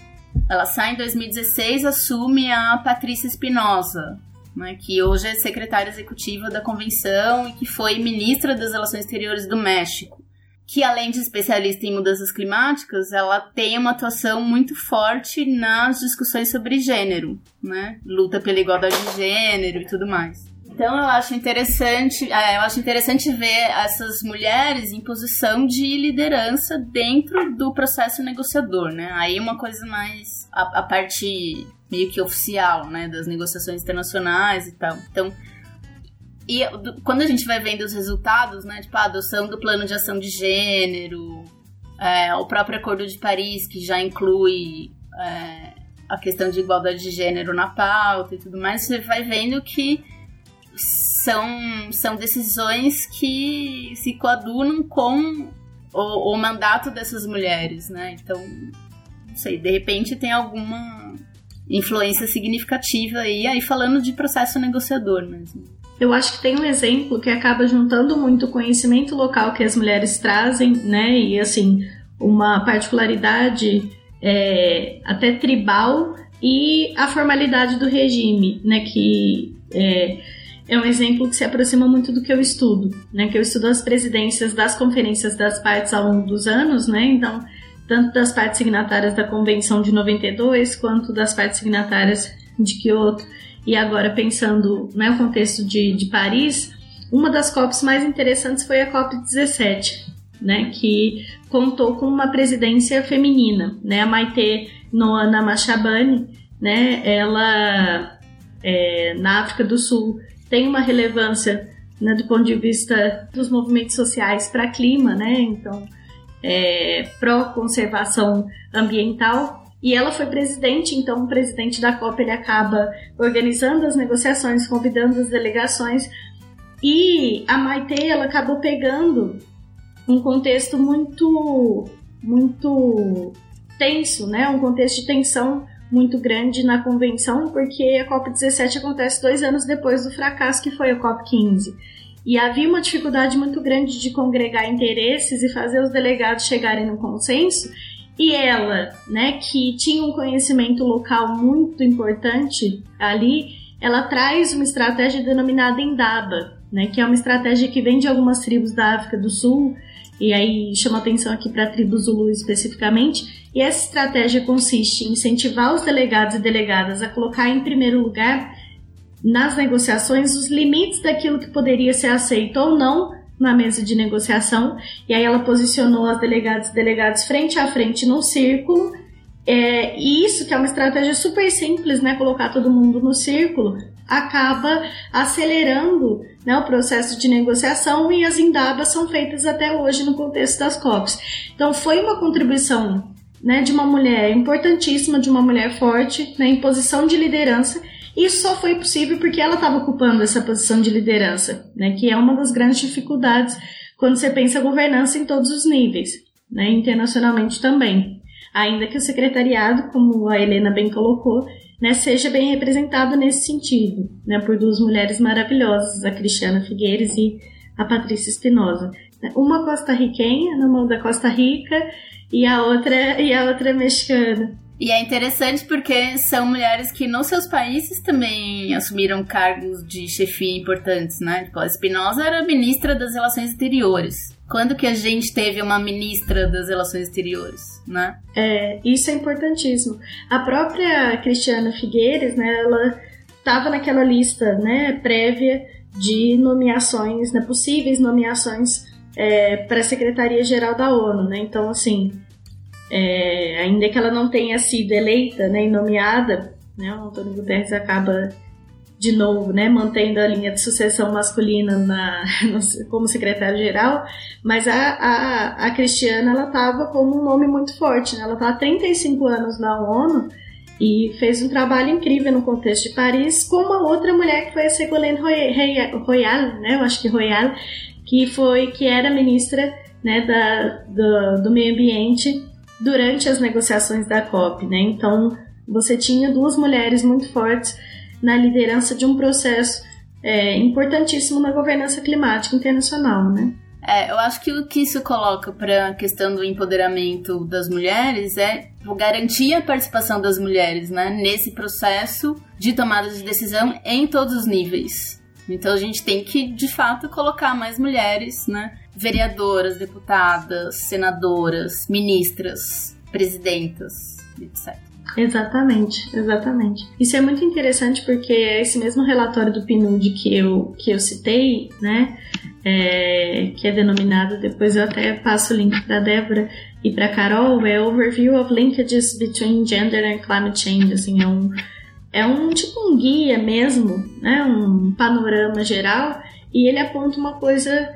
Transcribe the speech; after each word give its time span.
Ela 0.50 0.64
sai 0.64 0.94
em 0.94 0.96
2016, 0.96 1.84
assume 1.84 2.50
a 2.50 2.78
Patrícia 2.78 3.28
Espinosa, 3.28 4.18
né, 4.56 4.74
que 4.74 5.00
hoje 5.00 5.28
é 5.28 5.34
secretária 5.36 5.90
executiva 5.90 6.50
da 6.50 6.60
convenção 6.60 7.48
e 7.48 7.52
que 7.52 7.66
foi 7.66 8.00
ministra 8.00 8.56
das 8.56 8.72
Relações 8.72 9.04
Exteriores 9.04 9.46
do 9.46 9.56
México. 9.56 10.20
Que 10.66 10.82
além 10.82 11.12
de 11.12 11.20
especialista 11.20 11.86
em 11.86 11.94
mudanças 11.94 12.32
climáticas, 12.32 13.12
ela 13.12 13.40
tem 13.40 13.78
uma 13.78 13.92
atuação 13.92 14.42
muito 14.42 14.74
forte 14.74 15.46
nas 15.46 16.00
discussões 16.00 16.50
sobre 16.50 16.80
gênero, 16.80 17.40
né? 17.62 18.00
Luta 18.04 18.40
pela 18.40 18.58
igualdade 18.58 18.96
de 18.96 19.16
gênero 19.16 19.80
e 19.80 19.86
tudo 19.86 20.06
mais. 20.06 20.47
Então 20.78 20.96
eu 20.96 21.06
acho 21.06 21.34
interessante, 21.34 22.30
é, 22.32 22.56
eu 22.56 22.60
acho 22.60 22.78
interessante 22.78 23.32
ver 23.32 23.48
essas 23.48 24.22
mulheres 24.22 24.92
em 24.92 25.00
posição 25.00 25.66
de 25.66 25.96
liderança 25.96 26.78
dentro 26.78 27.52
do 27.56 27.74
processo 27.74 28.22
negociador, 28.22 28.92
né? 28.92 29.10
Aí 29.14 29.40
uma 29.40 29.58
coisa 29.58 29.84
mais 29.86 30.48
a, 30.52 30.78
a 30.78 30.82
parte 30.84 31.66
meio 31.90 32.08
que 32.12 32.20
oficial, 32.20 32.86
né, 32.86 33.08
das 33.08 33.26
negociações 33.26 33.82
internacionais 33.82 34.68
e 34.68 34.76
tal. 34.76 34.96
Então, 35.10 35.34
e 36.48 36.60
quando 37.02 37.22
a 37.22 37.26
gente 37.26 37.44
vai 37.44 37.58
vendo 37.58 37.80
os 37.80 37.92
resultados, 37.92 38.64
né, 38.64 38.80
tipo 38.80 38.96
a 38.96 39.06
adoção 39.06 39.48
do 39.48 39.58
plano 39.58 39.84
de 39.84 39.94
ação 39.94 40.16
de 40.16 40.28
gênero, 40.28 41.42
é, 41.98 42.32
o 42.36 42.46
próprio 42.46 42.78
Acordo 42.78 43.04
de 43.04 43.18
Paris, 43.18 43.66
que 43.66 43.80
já 43.80 44.00
inclui 44.00 44.92
é, 45.20 45.72
a 46.08 46.16
questão 46.18 46.50
de 46.50 46.60
igualdade 46.60 47.02
de 47.02 47.10
gênero 47.10 47.52
na 47.52 47.66
pauta 47.66 48.36
e 48.36 48.38
tudo 48.38 48.56
mais, 48.56 48.84
você 48.84 49.00
vai 49.00 49.24
vendo 49.24 49.60
que 49.60 50.04
são, 50.82 51.92
são 51.92 52.16
decisões 52.16 53.06
que 53.06 53.92
se 53.96 54.14
coadunam 54.14 54.82
com 54.82 55.48
o, 55.92 56.34
o 56.34 56.36
mandato 56.36 56.90
dessas 56.90 57.26
mulheres, 57.26 57.88
né? 57.88 58.16
Então, 58.20 58.40
não 59.28 59.36
sei, 59.36 59.58
de 59.58 59.70
repente 59.70 60.16
tem 60.16 60.32
alguma 60.32 61.14
influência 61.68 62.26
significativa 62.26 63.18
aí, 63.18 63.46
aí 63.46 63.60
falando 63.60 64.00
de 64.00 64.12
processo 64.12 64.58
negociador 64.58 65.26
mesmo. 65.26 65.64
Eu 66.00 66.12
acho 66.12 66.36
que 66.36 66.42
tem 66.42 66.56
um 66.58 66.64
exemplo 66.64 67.20
que 67.20 67.28
acaba 67.28 67.66
juntando 67.66 68.16
muito 68.16 68.46
o 68.46 68.50
conhecimento 68.50 69.16
local 69.16 69.52
que 69.52 69.64
as 69.64 69.76
mulheres 69.76 70.18
trazem, 70.18 70.72
né? 70.72 71.18
E 71.18 71.40
assim, 71.40 71.84
uma 72.20 72.64
particularidade 72.64 73.90
é, 74.22 75.00
até 75.04 75.32
tribal 75.32 76.14
e 76.40 76.94
a 76.96 77.08
formalidade 77.08 77.78
do 77.78 77.88
regime, 77.88 78.60
né? 78.64 78.80
Que 78.80 79.56
é, 79.74 80.18
é 80.68 80.78
um 80.78 80.84
exemplo 80.84 81.28
que 81.28 81.34
se 81.34 81.44
aproxima 81.44 81.88
muito 81.88 82.12
do 82.12 82.22
que 82.22 82.32
eu 82.32 82.38
estudo, 82.38 82.94
né? 83.12 83.28
Que 83.28 83.38
eu 83.38 83.42
estudo 83.42 83.66
as 83.68 83.80
presidências 83.80 84.52
das 84.52 84.76
conferências 84.76 85.34
das 85.36 85.62
partes 85.62 85.94
ao 85.94 86.12
longo 86.12 86.26
dos 86.26 86.46
anos, 86.46 86.86
né? 86.86 87.02
Então, 87.04 87.42
tanto 87.88 88.12
das 88.12 88.32
partes 88.32 88.58
signatárias 88.58 89.14
da 89.14 89.24
Convenção 89.24 89.80
de 89.80 89.90
92 89.90 90.76
quanto 90.76 91.10
das 91.10 91.32
partes 91.32 91.58
signatárias 91.58 92.30
de 92.58 92.74
Kyoto 92.74 93.24
e 93.66 93.74
agora 93.74 94.10
pensando 94.10 94.90
no 94.92 94.98
né, 94.98 95.16
contexto 95.16 95.64
de, 95.64 95.94
de 95.94 96.06
Paris, 96.06 96.74
uma 97.10 97.30
das 97.30 97.50
COPs 97.50 97.82
mais 97.82 98.04
interessantes 98.04 98.66
foi 98.66 98.82
a 98.82 98.90
COP 98.90 99.16
17, 99.22 100.06
né? 100.42 100.70
Que 100.74 101.24
contou 101.48 101.96
com 101.96 102.06
uma 102.06 102.28
presidência 102.28 103.02
feminina, 103.02 103.78
né? 103.82 104.02
A 104.02 104.06
Maite 104.06 104.70
Noana 104.92 105.40
Machabane, 105.40 106.28
né? 106.60 107.00
Ela 107.04 108.18
é, 108.62 109.14
na 109.14 109.40
África 109.40 109.64
do 109.64 109.78
Sul 109.78 110.20
tem 110.48 110.66
uma 110.66 110.80
relevância 110.80 111.68
né, 112.00 112.14
do 112.14 112.26
ponto 112.26 112.44
de 112.44 112.54
vista 112.54 113.28
dos 113.32 113.50
movimentos 113.50 113.94
sociais 113.94 114.48
para 114.48 114.68
clima, 114.68 115.14
né? 115.14 115.40
Então, 115.40 115.86
é, 116.42 117.10
pró-conservação 117.18 118.46
ambiental 118.72 119.64
e 119.82 119.94
ela 119.94 120.10
foi 120.10 120.26
presidente, 120.26 120.94
então 120.94 121.24
o 121.24 121.28
presidente 121.28 121.80
da 121.80 121.92
COP 121.92 122.22
ele 122.22 122.30
acaba 122.30 122.90
organizando 123.16 123.86
as 123.86 123.94
negociações, 123.94 124.66
convidando 124.66 125.20
as 125.20 125.28
delegações, 125.28 126.10
e 126.82 127.44
a 127.46 127.56
Maite 127.56 127.94
ela 128.06 128.24
acabou 128.24 128.60
pegando 128.60 129.38
um 130.06 130.20
contexto 130.20 130.78
muito 130.78 131.84
muito 132.22 133.32
tenso, 133.78 134.26
né? 134.26 134.48
Um 134.48 134.58
contexto 134.58 135.00
de 135.00 135.06
tensão 135.06 135.66
muito 135.90 136.18
grande 136.18 136.62
na 136.64 136.82
convenção, 136.82 137.50
porque 137.50 138.02
a 138.02 138.08
COP17 138.08 138.78
acontece 138.78 139.22
dois 139.22 139.42
anos 139.42 139.64
depois 139.64 140.04
do 140.04 140.10
fracasso 140.10 140.62
que 140.62 140.70
foi 140.70 140.90
a 140.90 141.00
COP15. 141.00 141.74
E 142.26 142.36
havia 142.38 142.68
uma 142.68 142.80
dificuldade 142.80 143.38
muito 143.38 143.60
grande 143.62 143.98
de 143.98 144.10
congregar 144.10 144.68
interesses 144.68 145.42
e 145.42 145.52
fazer 145.52 145.80
os 145.80 145.90
delegados 145.90 146.46
chegarem 146.46 146.86
no 146.86 146.98
consenso. 146.98 147.72
E 148.18 148.34
ela, 148.34 148.90
né, 149.06 149.38
que 149.40 149.76
tinha 149.76 150.02
um 150.02 150.12
conhecimento 150.12 150.84
local 150.84 151.36
muito 151.36 151.82
importante 151.82 152.82
ali, 152.98 153.56
ela 153.80 154.02
traz 154.02 154.52
uma 154.52 154.64
estratégia 154.64 155.22
denominada 155.22 155.80
Indaba, 155.80 156.58
né, 156.70 156.88
que 156.88 157.00
é 157.00 157.04
uma 157.04 157.14
estratégia 157.14 157.68
que 157.68 157.80
vem 157.80 157.98
de 157.98 158.08
algumas 158.08 158.40
tribos 158.40 158.74
da 158.74 158.96
África 158.96 159.16
do 159.16 159.30
Sul, 159.30 159.76
e 160.20 160.32
aí 160.32 160.74
chama 160.74 160.98
atenção 160.98 161.32
aqui 161.32 161.48
para 161.48 161.64
a 161.64 161.70
tribo 161.70 161.96
Zulu 161.96 162.30
especificamente. 162.30 163.48
E 163.54 163.60
essa 163.60 163.86
estratégia 163.86 164.42
consiste 164.42 165.04
em 165.04 165.12
incentivar 165.12 165.74
os 165.74 165.82
delegados 165.82 166.36
e 166.36 166.38
delegadas 166.38 167.02
a 167.02 167.08
colocar 167.08 167.48
em 167.48 167.60
primeiro 167.60 168.00
lugar 168.00 168.56
nas 169.22 169.56
negociações 169.56 170.36
os 170.36 170.48
limites 170.48 171.02
daquilo 171.02 171.38
que 171.38 171.48
poderia 171.48 171.92
ser 171.92 172.08
aceito 172.08 172.56
ou 172.58 172.78
não 172.78 173.16
na 173.38 173.54
mesa 173.54 173.84
de 173.84 173.94
negociação. 173.94 174.76
E 175.08 175.14
aí 175.14 175.24
ela 175.24 175.40
posicionou 175.40 176.06
as 176.06 176.20
delegadas 176.20 176.68
e 176.70 176.74
delegados 176.74 177.24
frente 177.24 177.58
a 177.58 177.68
frente 177.68 178.06
no 178.06 178.22
círculo. 178.22 178.92
É, 179.50 179.98
e 179.98 180.26
isso, 180.26 180.46
que 180.46 180.52
é 180.52 180.58
uma 180.58 180.66
estratégia 180.66 181.14
super 181.14 181.50
simples, 181.50 182.02
né? 182.02 182.16
Colocar 182.16 182.50
todo 182.50 182.70
mundo 182.70 183.00
no 183.00 183.14
círculo, 183.14 183.78
acaba 184.06 184.82
acelerando 185.10 186.20
né, 186.44 186.54
o 186.58 186.64
processo 186.64 187.18
de 187.18 187.28
negociação 187.28 188.12
e 188.12 188.26
as 188.26 188.38
indabas 188.38 188.88
são 188.88 189.08
feitas 189.08 189.46
até 189.46 189.72
hoje 189.72 190.04
no 190.04 190.12
contexto 190.12 190.58
das 190.58 190.76
COPs. 190.76 191.50
Então 191.54 191.72
foi 191.72 191.98
uma 192.02 192.20
contribuição 192.20 193.10
né, 193.42 193.62
de 193.62 193.72
uma 193.72 193.86
mulher 193.86 194.30
importantíssima, 194.36 195.18
de 195.18 195.30
uma 195.30 195.40
mulher 195.40 195.78
forte, 195.78 196.34
né, 196.38 196.46
em 196.48 196.60
posição 196.60 197.06
de 197.06 197.16
liderança. 197.16 197.80
Isso 198.14 198.42
só 198.42 198.54
foi 198.54 198.74
possível 198.74 199.16
porque 199.16 199.40
ela 199.40 199.54
estava 199.54 199.78
ocupando 199.78 200.22
essa 200.22 200.42
posição 200.42 200.82
de 200.82 200.90
liderança, 200.90 201.70
né, 201.74 201.92
que 201.92 202.10
é 202.10 202.16
uma 202.18 202.36
das 202.36 202.50
grandes 202.50 202.80
dificuldades 202.80 203.56
quando 203.96 204.16
você 204.16 204.28
pensa 204.28 204.60
governança 204.60 205.16
em 205.16 205.24
todos 205.24 205.50
os 205.50 205.64
níveis, 205.64 206.10
né, 206.50 206.70
internacionalmente 206.70 207.62
também. 207.62 208.17
Ainda 208.58 208.88
que 208.88 208.98
o 208.98 209.00
secretariado, 209.00 209.92
como 209.92 210.28
a 210.28 210.36
Helena 210.36 210.72
bem 210.72 210.90
colocou, 210.90 211.46
né, 211.80 211.94
seja 211.94 212.28
bem 212.28 212.50
representado 212.50 213.16
nesse 213.16 213.46
sentido, 213.46 214.10
né, 214.26 214.40
por 214.40 214.58
duas 214.58 214.80
mulheres 214.80 215.20
maravilhosas, 215.20 216.04
a 216.04 216.10
Cristiana 216.10 216.60
Figueiredo 216.62 217.12
e 217.16 217.38
a 217.78 217.84
Patrícia 217.84 218.30
Espinosa. 218.30 218.90
Uma 219.36 219.64
costarriquenha 219.64 220.56
na 220.56 220.66
mão 220.66 220.88
da 220.88 220.98
Costa 221.00 221.28
Rica 221.28 221.76
e 222.32 222.44
a 222.44 222.64
outra 222.64 223.20
e 223.20 223.32
a 223.32 223.44
outra 223.44 223.72
mexicana. 223.72 224.58
E 224.80 224.90
é 224.90 225.00
interessante 225.00 225.64
porque 225.64 226.18
são 226.18 226.46
mulheres 226.46 226.90
que 226.90 227.06
nos 227.06 227.28
seus 227.28 227.46
países 227.46 228.00
também 228.00 228.74
assumiram 228.74 229.24
cargos 229.24 229.86
de 229.86 230.08
chefia 230.08 230.58
importantes, 230.58 231.20
né? 231.20 231.44
Tipo, 231.44 231.60
a 231.60 231.66
Espinosa 231.66 232.24
era 232.24 232.44
ministra 232.44 232.96
das 232.96 233.14
Relações 233.14 233.50
Exteriores. 233.50 234.37
Quando 234.50 234.74
que 234.74 234.86
a 234.86 234.94
gente 234.94 235.34
teve 235.34 235.60
uma 235.60 235.78
ministra 235.78 236.48
das 236.48 236.68
Relações 236.68 237.08
Exteriores, 237.08 237.82
né? 237.86 238.18
É, 238.34 238.80
isso 238.84 239.10
é 239.10 239.14
importantíssimo. 239.14 239.98
A 240.30 240.38
própria 240.38 241.16
Cristiana 241.18 241.70
Figueiredo, 241.72 242.36
né, 242.36 242.60
ela 242.60 243.00
estava 243.38 243.68
naquela 243.68 244.02
lista, 244.02 244.54
né, 244.54 244.98
prévia 245.02 245.66
de 245.98 246.36
nomeações, 246.38 247.32
né, 247.32 247.40
possíveis 247.42 248.00
nomeações 248.00 248.86
é, 249.16 249.58
para 249.58 249.80
a 249.80 249.82
Secretaria-Geral 249.82 250.74
da 250.76 250.96
ONU, 250.96 251.28
né? 251.28 251.38
Então, 251.38 251.68
assim, 251.68 252.12
é, 252.90 253.60
ainda 253.60 253.88
que 253.88 253.98
ela 253.98 254.10
não 254.10 254.30
tenha 254.30 254.58
sido 254.58 254.92
eleita 254.92 255.48
né, 255.48 255.66
e 255.66 255.70
nomeada, 255.70 256.54
né, 256.76 256.94
o 256.94 257.08
Antônio 257.08 257.34
Guterres 257.34 257.72
acaba 257.72 258.30
de 258.98 259.12
novo, 259.12 259.52
né, 259.52 259.68
mantendo 259.68 260.18
a 260.18 260.26
linha 260.26 260.50
de 260.50 260.60
sucessão 260.60 261.12
masculina 261.12 261.78
na, 261.78 262.24
como 262.90 263.06
secretário-geral, 263.06 264.04
mas 264.42 264.66
a, 264.66 264.74
a, 264.74 265.66
a 265.66 265.70
Cristiana 265.70 266.32
ela 266.32 266.46
estava 266.46 266.86
como 266.86 267.20
um 267.20 267.24
nome 267.24 267.46
muito 267.46 267.76
forte, 267.78 268.16
né? 268.16 268.22
ela 268.22 268.34
está 268.34 268.48
há 268.48 268.54
35 268.54 269.26
anos 269.26 269.60
na 269.60 269.80
ONU 269.80 270.28
e 270.80 271.14
fez 271.18 271.42
um 271.42 271.48
trabalho 271.48 271.90
incrível 271.90 272.32
no 272.32 272.42
contexto 272.42 272.88
de 272.88 272.94
Paris 272.94 273.44
com 273.44 273.56
uma 273.56 273.88
outra 273.88 274.12
mulher 274.12 274.46
que 274.46 274.52
foi 274.52 274.66
a 274.66 274.70
Ségolène 274.70 275.18
Royal, 275.20 276.60
né, 276.60 276.74
eu 276.74 276.80
acho 276.80 277.00
que 277.00 277.08
Royal, 277.08 277.52
que 278.04 278.26
foi 278.26 278.72
que 278.72 278.86
era 278.86 279.10
ministra 279.10 279.72
né, 280.02 280.22
da, 280.22 280.84
do, 280.88 281.42
do 281.44 281.50
meio 281.50 281.72
ambiente 281.72 282.44
durante 282.80 283.28
as 283.28 283.40
negociações 283.40 284.06
da 284.08 284.22
COP, 284.22 284.66
né? 284.66 284.78
Então 284.78 285.36
você 285.66 285.96
tinha 285.96 286.32
duas 286.32 286.56
mulheres 286.56 287.04
muito 287.04 287.30
fortes 287.32 287.76
na 288.22 288.36
liderança 288.36 288.94
de 288.94 289.04
um 289.04 289.16
processo 289.16 289.82
é, 290.22 290.56
importantíssimo 290.56 291.40
na 291.40 291.52
governança 291.52 292.00
climática 292.00 292.56
internacional, 292.56 293.30
né? 293.30 293.54
É, 293.86 294.10
eu 294.10 294.18
acho 294.18 294.42
que 294.42 294.52
o 294.52 294.66
que 294.66 294.80
isso 294.80 295.00
coloca 295.02 295.50
para 295.50 295.88
a 295.88 295.94
questão 295.94 296.34
do 296.34 296.44
empoderamento 296.44 297.44
das 297.46 297.68
mulheres 297.70 298.36
é 298.36 298.70
garantir 298.96 299.54
a 299.54 299.62
participação 299.62 300.20
das 300.20 300.38
mulheres 300.38 300.90
né, 300.90 301.08
nesse 301.08 301.52
processo 301.52 302.36
de 302.58 302.74
tomada 302.74 303.08
de 303.08 303.22
decisão 303.22 303.80
em 303.84 304.06
todos 304.06 304.34
os 304.34 304.46
níveis. 304.46 305.22
Então 305.48 305.72
a 305.72 305.78
gente 305.78 306.04
tem 306.04 306.22
que, 306.22 306.52
de 306.52 306.68
fato, 306.68 307.08
colocar 307.08 307.54
mais 307.54 307.78
mulheres, 307.78 308.46
né? 308.46 308.78
Vereadoras, 308.94 309.78
deputadas, 309.78 310.76
senadoras, 310.76 311.88
ministras, 311.88 312.94
presidentas, 313.10 314.18
etc. 314.38 314.87
Exatamente, 315.16 316.16
exatamente. 316.16 316.86
Isso 316.98 317.16
é 317.16 317.20
muito 317.20 317.44
interessante 317.44 318.04
porque 318.04 318.32
é 318.32 318.60
esse 318.60 318.78
mesmo 318.78 319.02
relatório 319.02 319.52
do 319.52 319.64
PNUD 319.64 320.10
que 320.10 320.36
eu, 320.36 320.74
que 320.78 320.90
eu 320.90 320.98
citei, 320.98 321.70
né, 321.80 322.16
é, 322.64 323.52
que 323.56 323.66
é 323.66 323.72
denominado, 323.72 324.40
depois 324.40 324.76
eu 324.76 324.84
até 324.84 325.14
passo 325.14 325.54
o 325.54 325.56
link 325.56 325.80
para 325.82 326.00
Débora 326.00 326.48
e 326.84 326.92
para 326.92 327.08
Carol, 327.08 327.64
é 327.66 327.80
Overview 327.80 328.38
of 328.38 328.52
Linkages 328.52 329.18
Between 329.18 329.66
Gender 329.66 330.04
and 330.04 330.18
Climate 330.18 330.60
Change, 330.60 330.92
assim, 330.92 331.22
é 331.22 331.26
um 331.26 331.50
é 332.10 332.24
um 332.24 332.48
tipo 332.50 332.88
um 332.88 332.96
guia 332.96 333.38
mesmo, 333.38 333.98
né, 334.22 334.42
um 334.42 334.92
panorama 334.92 335.62
geral, 335.64 336.22
e 336.52 336.68
ele 336.68 336.78
aponta 336.78 337.18
uma 337.18 337.34
coisa 337.34 337.88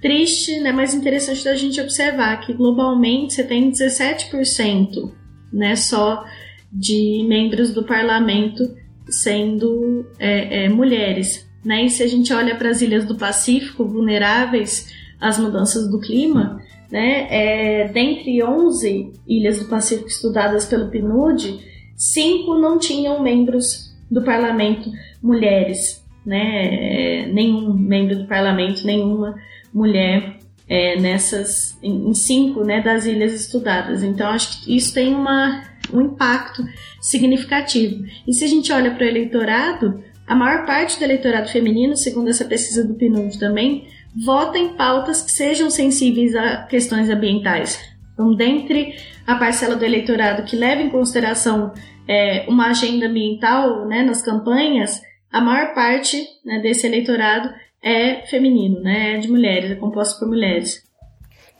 triste, 0.00 0.58
né, 0.60 0.72
mas 0.72 0.94
interessante 0.94 1.44
da 1.44 1.54
gente 1.54 1.80
observar 1.80 2.40
que 2.40 2.54
globalmente 2.54 3.34
você 3.34 3.44
tem 3.44 3.70
17%, 3.70 5.10
né, 5.52 5.76
só 5.76 6.24
de 6.72 7.24
membros 7.28 7.72
do 7.72 7.84
parlamento 7.84 8.74
sendo 9.08 10.04
é, 10.18 10.64
é, 10.64 10.68
mulheres, 10.68 11.48
né? 11.64 11.84
E 11.84 11.90
se 11.90 12.02
a 12.02 12.06
gente 12.06 12.32
olha 12.32 12.54
para 12.56 12.70
as 12.70 12.82
ilhas 12.82 13.04
do 13.04 13.16
Pacífico 13.16 13.84
vulneráveis 13.84 14.92
às 15.20 15.38
mudanças 15.38 15.90
do 15.90 16.00
clima, 16.00 16.60
né, 16.90 17.26
é, 17.30 17.88
dentre 17.88 18.42
11 18.42 19.12
ilhas 19.26 19.60
do 19.60 19.66
Pacífico 19.66 20.08
estudadas 20.08 20.66
pelo 20.66 20.90
PNUD, 20.90 21.60
cinco 21.96 22.58
não 22.58 22.78
tinham 22.78 23.22
membros 23.22 23.94
do 24.10 24.22
parlamento 24.22 24.90
mulheres, 25.22 26.04
né? 26.24 27.24
É, 27.24 27.26
nenhum 27.26 27.72
membro 27.72 28.16
do 28.16 28.26
parlamento, 28.26 28.86
nenhuma 28.86 29.34
mulher 29.72 30.38
é, 30.68 30.98
nessas 30.98 31.78
em, 31.82 32.12
cinco 32.12 32.64
né, 32.64 32.80
das 32.80 33.06
ilhas 33.06 33.32
estudadas. 33.32 34.02
Então 34.02 34.28
acho 34.28 34.64
que 34.64 34.76
isso 34.76 34.92
tem 34.92 35.14
uma, 35.14 35.62
um 35.92 36.00
impacto 36.02 36.64
significativo. 37.00 38.04
E 38.26 38.32
se 38.32 38.44
a 38.44 38.48
gente 38.48 38.72
olha 38.72 38.90
para 38.90 39.04
o 39.04 39.08
eleitorado, 39.08 40.02
a 40.26 40.34
maior 40.34 40.66
parte 40.66 40.98
do 40.98 41.04
eleitorado 41.04 41.48
feminino, 41.48 41.96
segundo 41.96 42.28
essa 42.28 42.44
pesquisa 42.44 42.84
do 42.84 42.94
PNUD 42.94 43.38
também, 43.38 43.86
vota 44.24 44.58
em 44.58 44.74
pautas 44.74 45.22
que 45.22 45.30
sejam 45.30 45.70
sensíveis 45.70 46.34
a 46.34 46.64
questões 46.64 47.08
ambientais. 47.08 47.80
Então, 48.12 48.34
dentre 48.34 48.96
a 49.26 49.34
parcela 49.34 49.76
do 49.76 49.84
eleitorado 49.84 50.44
que 50.44 50.56
leva 50.56 50.80
em 50.80 50.90
consideração 50.90 51.72
é, 52.08 52.46
uma 52.48 52.68
agenda 52.68 53.06
ambiental 53.06 53.86
né, 53.86 54.02
nas 54.02 54.22
campanhas, 54.22 55.02
a 55.30 55.40
maior 55.40 55.74
parte 55.74 56.26
né, 56.44 56.60
desse 56.60 56.86
eleitorado 56.86 57.52
é 57.86 58.26
feminino, 58.26 58.80
né, 58.80 59.14
é 59.14 59.18
de 59.18 59.28
mulheres, 59.28 59.70
é 59.70 59.76
composto 59.76 60.18
por 60.18 60.26
mulheres. 60.26 60.84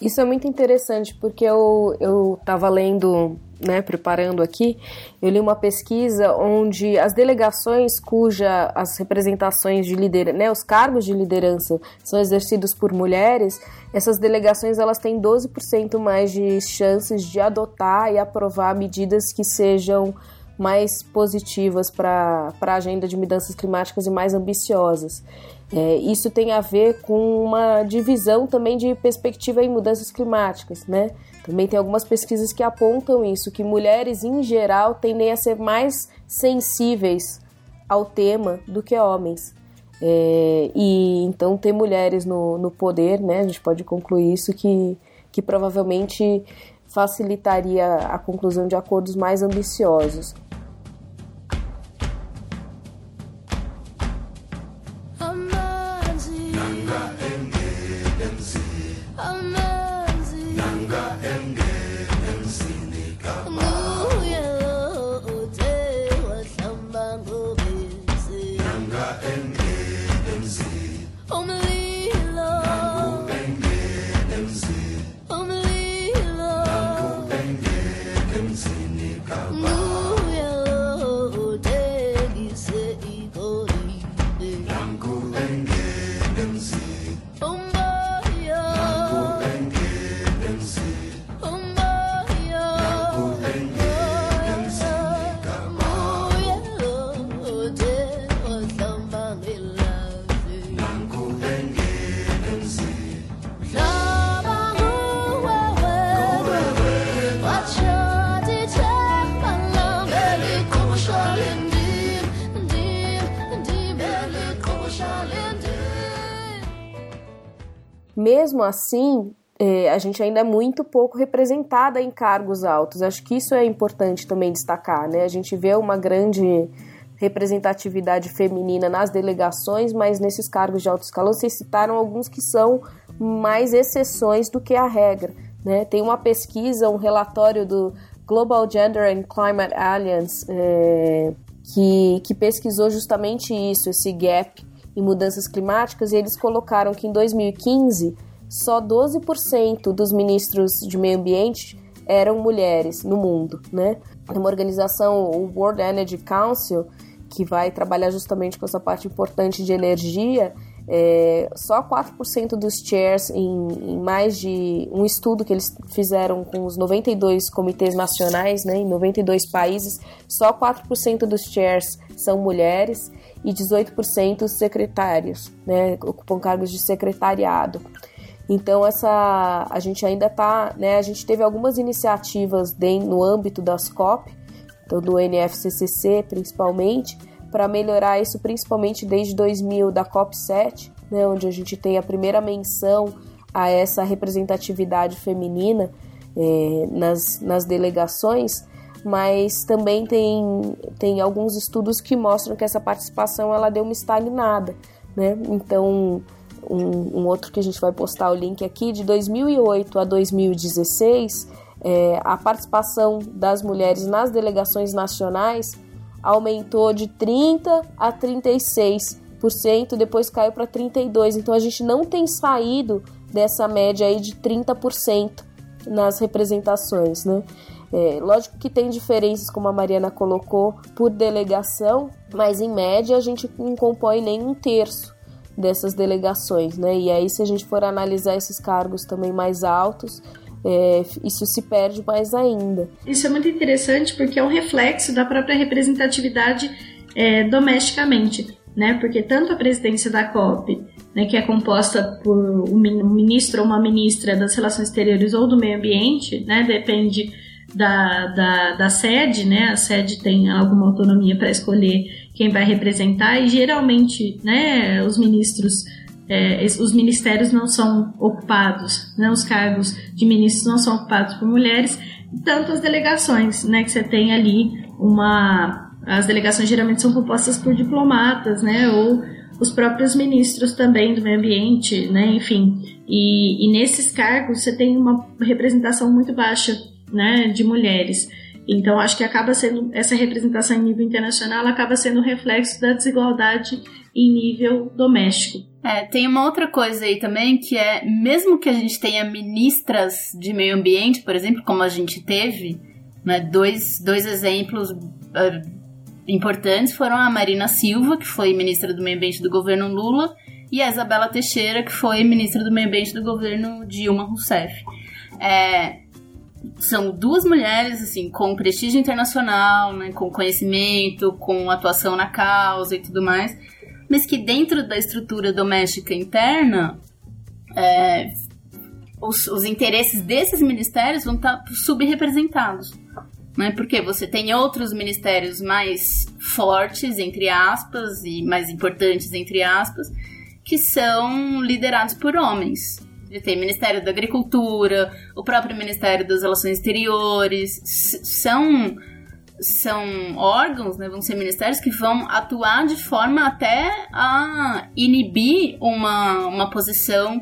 Isso 0.00 0.20
é 0.20 0.24
muito 0.24 0.46
interessante 0.46 1.14
porque 1.14 1.44
eu 1.44 1.96
eu 2.00 2.36
estava 2.38 2.68
lendo, 2.68 3.38
né, 3.60 3.80
preparando 3.80 4.42
aqui, 4.42 4.76
eu 5.22 5.30
li 5.30 5.38
uma 5.38 5.54
pesquisa 5.54 6.34
onde 6.34 6.98
as 6.98 7.14
delegações 7.14 8.00
cuja 8.00 8.72
as 8.74 8.98
representações 8.98 9.86
de 9.86 9.94
liderança, 9.94 10.36
né, 10.36 10.50
os 10.50 10.64
cargos 10.64 11.04
de 11.04 11.14
liderança 11.14 11.80
são 12.02 12.20
exercidos 12.20 12.74
por 12.74 12.92
mulheres, 12.92 13.58
essas 13.94 14.18
delegações 14.18 14.78
elas 14.78 14.98
têm 14.98 15.20
12% 15.20 15.96
mais 15.98 16.32
de 16.32 16.60
chances 16.60 17.22
de 17.24 17.38
adotar 17.40 18.12
e 18.12 18.18
aprovar 18.18 18.74
medidas 18.74 19.32
que 19.32 19.44
sejam 19.44 20.12
mais 20.58 21.02
positivas 21.02 21.90
para 21.90 22.52
a 22.60 22.74
agenda 22.74 23.06
de 23.06 23.16
mudanças 23.16 23.54
climáticas 23.54 24.06
e 24.06 24.10
mais 24.10 24.34
ambiciosas. 24.34 25.22
É, 25.72 25.96
isso 25.96 26.30
tem 26.30 26.52
a 26.52 26.60
ver 26.60 27.00
com 27.00 27.44
uma 27.44 27.82
divisão 27.82 28.46
também 28.46 28.76
de 28.76 28.94
perspectiva 28.94 29.62
em 29.62 29.68
mudanças 29.68 30.12
climáticas, 30.12 30.86
né? 30.86 31.10
Também 31.44 31.66
tem 31.66 31.78
algumas 31.78 32.04
pesquisas 32.04 32.52
que 32.52 32.62
apontam 32.62 33.24
isso, 33.24 33.50
que 33.50 33.64
mulheres 33.64 34.22
em 34.22 34.42
geral 34.42 34.94
tendem 34.94 35.32
a 35.32 35.36
ser 35.36 35.56
mais 35.56 36.08
sensíveis 36.26 37.40
ao 37.88 38.04
tema 38.04 38.60
do 38.66 38.82
que 38.82 38.96
homens. 38.96 39.54
É, 40.00 40.70
e 40.74 41.24
então 41.24 41.56
ter 41.56 41.72
mulheres 41.72 42.24
no, 42.24 42.58
no 42.58 42.70
poder, 42.70 43.20
né? 43.20 43.40
A 43.40 43.44
gente 43.44 43.60
pode 43.60 43.82
concluir 43.82 44.32
isso 44.32 44.52
que, 44.52 44.96
que 45.32 45.42
provavelmente 45.42 46.44
facilitaria 46.86 47.96
a 47.96 48.18
conclusão 48.18 48.68
de 48.68 48.76
acordos 48.76 49.16
mais 49.16 49.42
ambiciosos. 49.42 50.34
Mesmo 118.26 118.64
assim, 118.64 119.32
é, 119.56 119.88
a 119.88 119.98
gente 119.98 120.20
ainda 120.20 120.40
é 120.40 120.42
muito 120.42 120.82
pouco 120.82 121.16
representada 121.16 122.00
em 122.00 122.10
cargos 122.10 122.64
altos. 122.64 123.00
Acho 123.00 123.22
que 123.22 123.36
isso 123.36 123.54
é 123.54 123.64
importante 123.64 124.26
também 124.26 124.50
destacar, 124.50 125.08
né? 125.08 125.22
A 125.22 125.28
gente 125.28 125.54
vê 125.54 125.76
uma 125.76 125.96
grande 125.96 126.68
representatividade 127.14 128.28
feminina 128.30 128.88
nas 128.88 129.10
delegações, 129.10 129.92
mas 129.92 130.18
nesses 130.18 130.48
cargos 130.48 130.82
de 130.82 130.88
alto 130.88 131.04
escalão, 131.04 131.32
vocês 131.32 131.56
citaram 131.56 131.94
alguns 131.94 132.28
que 132.28 132.42
são 132.42 132.82
mais 133.16 133.72
exceções 133.72 134.50
do 134.50 134.60
que 134.60 134.74
a 134.74 134.88
regra. 134.88 135.32
Né? 135.64 135.84
Tem 135.84 136.02
uma 136.02 136.18
pesquisa, 136.18 136.90
um 136.90 136.96
relatório 136.96 137.64
do 137.64 137.94
Global 138.26 138.68
Gender 138.68 139.04
and 139.04 139.22
Climate 139.22 139.72
Alliance, 139.72 140.44
é, 140.48 141.32
que, 141.72 142.20
que 142.24 142.34
pesquisou 142.34 142.90
justamente 142.90 143.54
isso, 143.54 143.88
esse 143.88 144.12
gap 144.12 144.66
em 144.96 145.02
mudanças 145.02 145.46
climáticas, 145.46 146.12
e 146.12 146.16
eles 146.16 146.36
colocaram 146.36 146.92
que 146.92 147.06
em 147.06 147.12
2015 147.12 148.16
só 148.48 148.80
12% 148.80 149.92
dos 149.92 150.12
ministros 150.12 150.72
de 150.80 150.96
meio 150.96 151.18
ambiente 151.18 151.78
eram 152.06 152.38
mulheres 152.38 153.02
no 153.02 153.16
mundo, 153.16 153.60
né? 153.72 153.96
Uma 154.28 154.48
organização, 154.48 155.30
o 155.30 155.52
World 155.54 155.82
Energy 155.82 156.18
Council, 156.18 156.86
que 157.28 157.44
vai 157.44 157.70
trabalhar 157.70 158.10
justamente 158.10 158.58
com 158.58 158.64
essa 158.64 158.78
parte 158.78 159.08
importante 159.08 159.64
de 159.64 159.72
energia, 159.72 160.54
é, 160.88 161.48
só 161.56 161.82
4% 161.82 162.50
dos 162.50 162.74
chairs 162.84 163.30
em, 163.30 163.68
em, 163.72 163.98
mais 163.98 164.38
de 164.38 164.88
um 164.92 165.04
estudo 165.04 165.44
que 165.44 165.52
eles 165.52 165.76
fizeram 165.88 166.44
com 166.44 166.64
os 166.64 166.76
92 166.76 167.50
comitês 167.50 167.94
nacionais, 167.94 168.64
né, 168.64 168.76
em 168.76 168.86
92 168.86 169.50
países, 169.50 169.98
só 170.28 170.52
4% 170.52 171.26
dos 171.26 171.42
chairs 171.42 171.98
são 172.16 172.38
mulheres 172.38 173.10
e 173.44 173.52
18% 173.52 174.46
secretários, 174.46 175.52
né, 175.66 175.94
ocupam 175.94 176.38
cargos 176.38 176.70
de 176.70 176.78
secretariado. 176.78 177.80
Então 178.48 178.86
essa 178.86 179.66
a 179.68 179.80
gente 179.80 180.06
ainda 180.06 180.26
está, 180.26 180.72
né, 180.76 180.98
a 180.98 181.02
gente 181.02 181.26
teve 181.26 181.42
algumas 181.42 181.78
iniciativas 181.78 182.72
de, 182.72 183.00
no 183.00 183.24
âmbito 183.24 183.60
das 183.60 183.88
COP, 183.88 184.32
então 184.84 185.00
do 185.00 185.18
NFCCC 185.18 186.24
principalmente, 186.28 187.18
para 187.50 187.68
melhorar 187.68 188.20
isso 188.20 188.38
principalmente 188.38 189.06
desde 189.06 189.34
2000 189.34 189.90
da 189.90 190.04
COP 190.04 190.36
7, 190.36 190.92
né, 191.10 191.26
onde 191.26 191.46
a 191.46 191.50
gente 191.50 191.76
tem 191.76 191.98
a 191.98 192.02
primeira 192.02 192.40
menção 192.40 193.14
a 193.52 193.68
essa 193.68 194.02
representatividade 194.02 195.16
feminina 195.16 195.90
é, 196.36 196.86
nas, 196.90 197.40
nas 197.40 197.64
delegações, 197.64 198.66
mas 199.04 199.64
também 199.64 200.04
tem, 200.06 200.76
tem 200.98 201.20
alguns 201.20 201.56
estudos 201.56 202.00
que 202.00 202.16
mostram 202.16 202.56
que 202.56 202.64
essa 202.64 202.80
participação 202.80 203.54
ela 203.54 203.70
deu 203.70 203.82
uma 203.82 203.92
estagnada, 203.92 204.74
né? 205.16 205.38
Então 205.48 206.22
um, 206.68 207.20
um, 207.20 207.26
outro 207.26 207.52
que 207.52 207.60
a 207.60 207.62
gente 207.62 207.80
vai 207.80 207.92
postar 207.92 208.30
o 208.30 208.34
link 208.34 208.64
aqui, 208.64 208.92
de 208.92 209.04
2008 209.04 209.98
a 209.98 210.04
2016, 210.04 211.48
é, 211.82 212.20
a 212.24 212.36
participação 212.36 213.20
das 213.26 213.62
mulheres 213.62 214.06
nas 214.06 214.30
delegações 214.30 214.92
nacionais 214.92 215.78
aumentou 216.26 216.92
de 216.92 217.06
30% 217.06 217.86
a 217.96 218.12
36%, 218.12 219.96
depois 219.96 220.28
caiu 220.28 220.50
para 220.50 220.66
32%. 220.66 221.36
Então 221.36 221.54
a 221.54 221.58
gente 221.60 221.84
não 221.84 222.04
tem 222.04 222.26
saído 222.26 223.02
dessa 223.32 223.68
média 223.68 224.06
aí 224.06 224.20
de 224.20 224.34
30% 224.34 225.44
nas 225.86 226.18
representações, 226.18 227.24
né? 227.24 227.44
É, 227.92 228.18
lógico 228.20 228.58
que 228.58 228.68
tem 228.68 228.90
diferenças, 228.90 229.48
como 229.48 229.68
a 229.68 229.72
Mariana 229.72 230.10
colocou, 230.10 230.74
por 230.96 231.08
delegação, 231.08 232.10
mas 232.34 232.60
em 232.60 232.68
média 232.68 233.16
a 233.16 233.20
gente 233.20 233.48
não 233.56 233.76
compõe 233.76 234.20
nem 234.20 234.42
um 234.42 234.52
terço 234.52 235.14
dessas 235.56 235.94
delegações, 235.94 236.76
né? 236.76 236.98
E 236.98 237.08
aí, 237.08 237.30
se 237.30 237.40
a 237.40 237.46
gente 237.46 237.64
for 237.64 237.84
analisar 237.84 238.34
esses 238.34 238.58
cargos 238.58 239.04
também 239.04 239.32
mais 239.32 239.62
altos, 239.62 240.20
é, 240.66 241.04
isso 241.22 241.46
se 241.46 241.62
perde 241.62 242.02
mais 242.04 242.34
ainda. 242.34 242.90
Isso 243.06 243.24
é 243.26 243.30
muito 243.30 243.48
interessante 243.48 244.14
porque 244.16 244.38
é 244.38 244.42
um 244.42 244.48
reflexo 244.48 245.14
da 245.14 245.24
própria 245.24 245.56
representatividade 245.56 246.68
é, 247.14 247.44
domesticamente, 247.44 248.48
né? 248.76 248.94
Porque 249.00 249.22
tanto 249.22 249.52
a 249.52 249.56
presidência 249.56 250.10
da 250.10 250.24
COP, 250.24 250.82
né, 251.14 251.26
que 251.26 251.36
é 251.36 251.42
composta 251.42 252.20
por 252.24 252.36
um 252.68 252.78
ministro 252.78 253.60
ou 253.60 253.66
uma 253.66 253.80
ministra 253.80 254.34
das 254.34 254.56
relações 254.56 254.88
exteriores 254.88 255.32
ou 255.32 255.46
do 255.46 255.56
meio 255.56 255.78
ambiente, 255.78 256.44
né? 256.44 256.64
Depende 256.64 257.32
da, 257.72 258.26
da, 258.28 258.72
da 258.74 258.90
sede, 258.90 259.44
né? 259.44 259.68
A 259.68 259.76
sede 259.76 260.20
tem 260.20 260.50
alguma 260.50 260.86
autonomia 260.86 261.36
para 261.36 261.50
escolher 261.50 262.04
quem 262.34 262.50
vai 262.50 262.64
representar 262.64 263.38
e 263.40 263.48
geralmente, 263.48 264.38
né, 264.42 265.02
os 265.04 265.16
ministros, 265.16 265.84
é, 266.28 266.64
os 266.64 266.92
ministérios 266.92 267.52
não 267.52 267.66
são 267.66 268.14
ocupados, 268.18 269.14
né, 269.16 269.30
os 269.30 269.44
cargos 269.44 269.96
de 270.14 270.26
ministros 270.26 270.66
não 270.66 270.78
são 270.78 270.96
ocupados 270.96 271.34
por 271.34 271.46
mulheres, 271.46 271.98
tanto 272.44 272.72
as 272.72 272.80
delegações, 272.80 273.64
né, 273.64 273.84
que 273.84 273.90
você 273.90 274.02
tem 274.02 274.32
ali 274.32 274.70
uma, 274.98 275.92
as 276.04 276.26
delegações 276.26 276.68
geralmente 276.68 277.02
são 277.02 277.12
compostas 277.12 277.58
por 277.58 277.74
diplomatas, 277.74 278.62
né, 278.62 278.88
ou 278.88 279.22
os 279.60 279.70
próprios 279.70 280.14
ministros 280.14 280.72
também 280.72 281.14
do 281.14 281.22
meio 281.22 281.38
ambiente, 281.38 282.08
né, 282.08 282.26
enfim, 282.26 282.80
e, 283.08 283.64
e 283.64 283.72
nesses 283.72 284.10
cargos 284.10 284.62
você 284.62 284.76
tem 284.76 284.96
uma 284.96 285.26
representação 285.40 286.12
muito 286.12 286.32
baixa, 286.32 286.76
né, 287.12 287.48
de 287.48 287.62
mulheres. 287.62 288.28
Então, 288.68 288.98
acho 288.98 289.16
que 289.16 289.22
acaba 289.22 289.54
sendo 289.54 289.90
essa 289.92 290.16
representação 290.16 290.76
em 290.76 290.82
nível 290.82 291.06
internacional 291.06 291.64
acaba 291.68 291.94
sendo 291.94 292.20
reflexo 292.20 292.80
da 292.80 292.94
desigualdade 292.94 293.80
em 294.14 294.32
nível 294.32 294.90
doméstico. 294.96 295.64
É, 295.86 296.04
tem 296.04 296.26
uma 296.26 296.44
outra 296.44 296.66
coisa 296.66 297.04
aí 297.04 297.20
também 297.20 297.58
que 297.58 297.78
é, 297.78 298.04
mesmo 298.04 298.58
que 298.58 298.68
a 298.68 298.72
gente 298.72 298.98
tenha 298.98 299.22
ministras 299.22 300.32
de 300.36 300.52
meio 300.52 300.74
ambiente, 300.74 301.22
por 301.22 301.36
exemplo, 301.36 301.62
como 301.62 301.80
a 301.80 301.88
gente 301.88 302.20
teve, 302.24 302.80
né, 303.24 303.38
dois, 303.38 304.00
dois 304.00 304.26
exemplos 304.26 304.90
uh, 304.90 305.70
importantes 306.26 306.92
foram 306.92 307.14
a 307.14 307.30
Marina 307.30 307.68
Silva, 307.68 308.16
que 308.16 308.26
foi 308.26 308.52
ministra 308.52 308.92
do 308.92 309.00
meio 309.00 309.16
ambiente 309.16 309.40
do 309.40 309.48
governo 309.48 309.86
Lula, 309.86 310.34
e 310.72 310.82
a 310.82 310.88
Isabela 310.88 311.28
Teixeira, 311.28 311.84
que 311.84 311.92
foi 311.92 312.24
ministra 312.24 312.64
do 312.64 312.72
meio 312.72 312.88
ambiente 312.88 313.14
do 313.14 313.22
governo 313.22 313.86
Dilma 313.86 314.24
Rousseff. 314.24 314.74
É, 315.38 316.00
são 316.80 317.12
duas 317.12 317.44
mulheres 317.44 318.02
assim 318.02 318.28
com 318.28 318.56
prestígio 318.56 318.98
internacional, 318.98 319.92
né, 319.92 320.10
com 320.10 320.32
conhecimento, 320.32 321.34
com 321.34 321.70
atuação 321.70 322.16
na 322.16 322.26
causa 322.26 322.96
e 322.96 322.98
tudo 322.98 323.22
mais 323.22 323.56
mas 324.08 324.26
que 324.26 324.38
dentro 324.38 324.86
da 324.86 324.96
estrutura 324.96 325.52
doméstica 325.52 326.14
interna, 326.14 326.98
é, 327.74 328.28
os, 329.20 329.46
os, 329.48 329.64
interesses 329.64 330.20
desses 330.22 330.60
ministérios 330.62 331.24
vão 331.24 331.34
estar 331.34 331.62
subrepresentados. 331.68 332.92
Né? 333.56 333.72
Porque 333.72 334.02
você 334.02 334.26
tem 334.26 334.52
outros 334.54 334.92
ministérios 334.92 335.60
mais 335.60 336.26
fortes, 336.38 337.18
entre 337.18 337.48
aspas, 337.48 338.22
e 338.24 338.42
mais 338.42 338.68
importantes, 338.68 339.32
entre 339.32 339.62
aspas, 339.62 340.08
que 340.62 340.78
são 340.78 341.62
liderados 341.62 342.14
por 342.14 342.36
homens. 342.36 343.06
Você 343.26 343.40
tem 343.40 343.56
o 343.56 343.60
Ministério 343.60 344.04
da 344.04 344.10
Agricultura, 344.10 345.12
o 345.34 345.42
próprio 345.42 345.76
Ministério 345.76 346.26
das 346.26 346.42
Relações 346.42 346.78
Exteriores, 346.78 347.80
são 348.22 348.96
são 349.60 350.36
órgãos, 350.36 350.98
né, 350.98 351.08
vão 351.08 351.22
ser 351.22 351.34
ministérios 351.34 351.80
que 351.80 351.90
vão 351.90 352.28
atuar 352.28 352.86
de 352.86 352.96
forma 352.96 353.46
até 353.46 353.90
a 354.12 354.88
inibir 354.96 355.76
uma, 355.80 356.46
uma 356.46 356.70
posição 356.70 357.40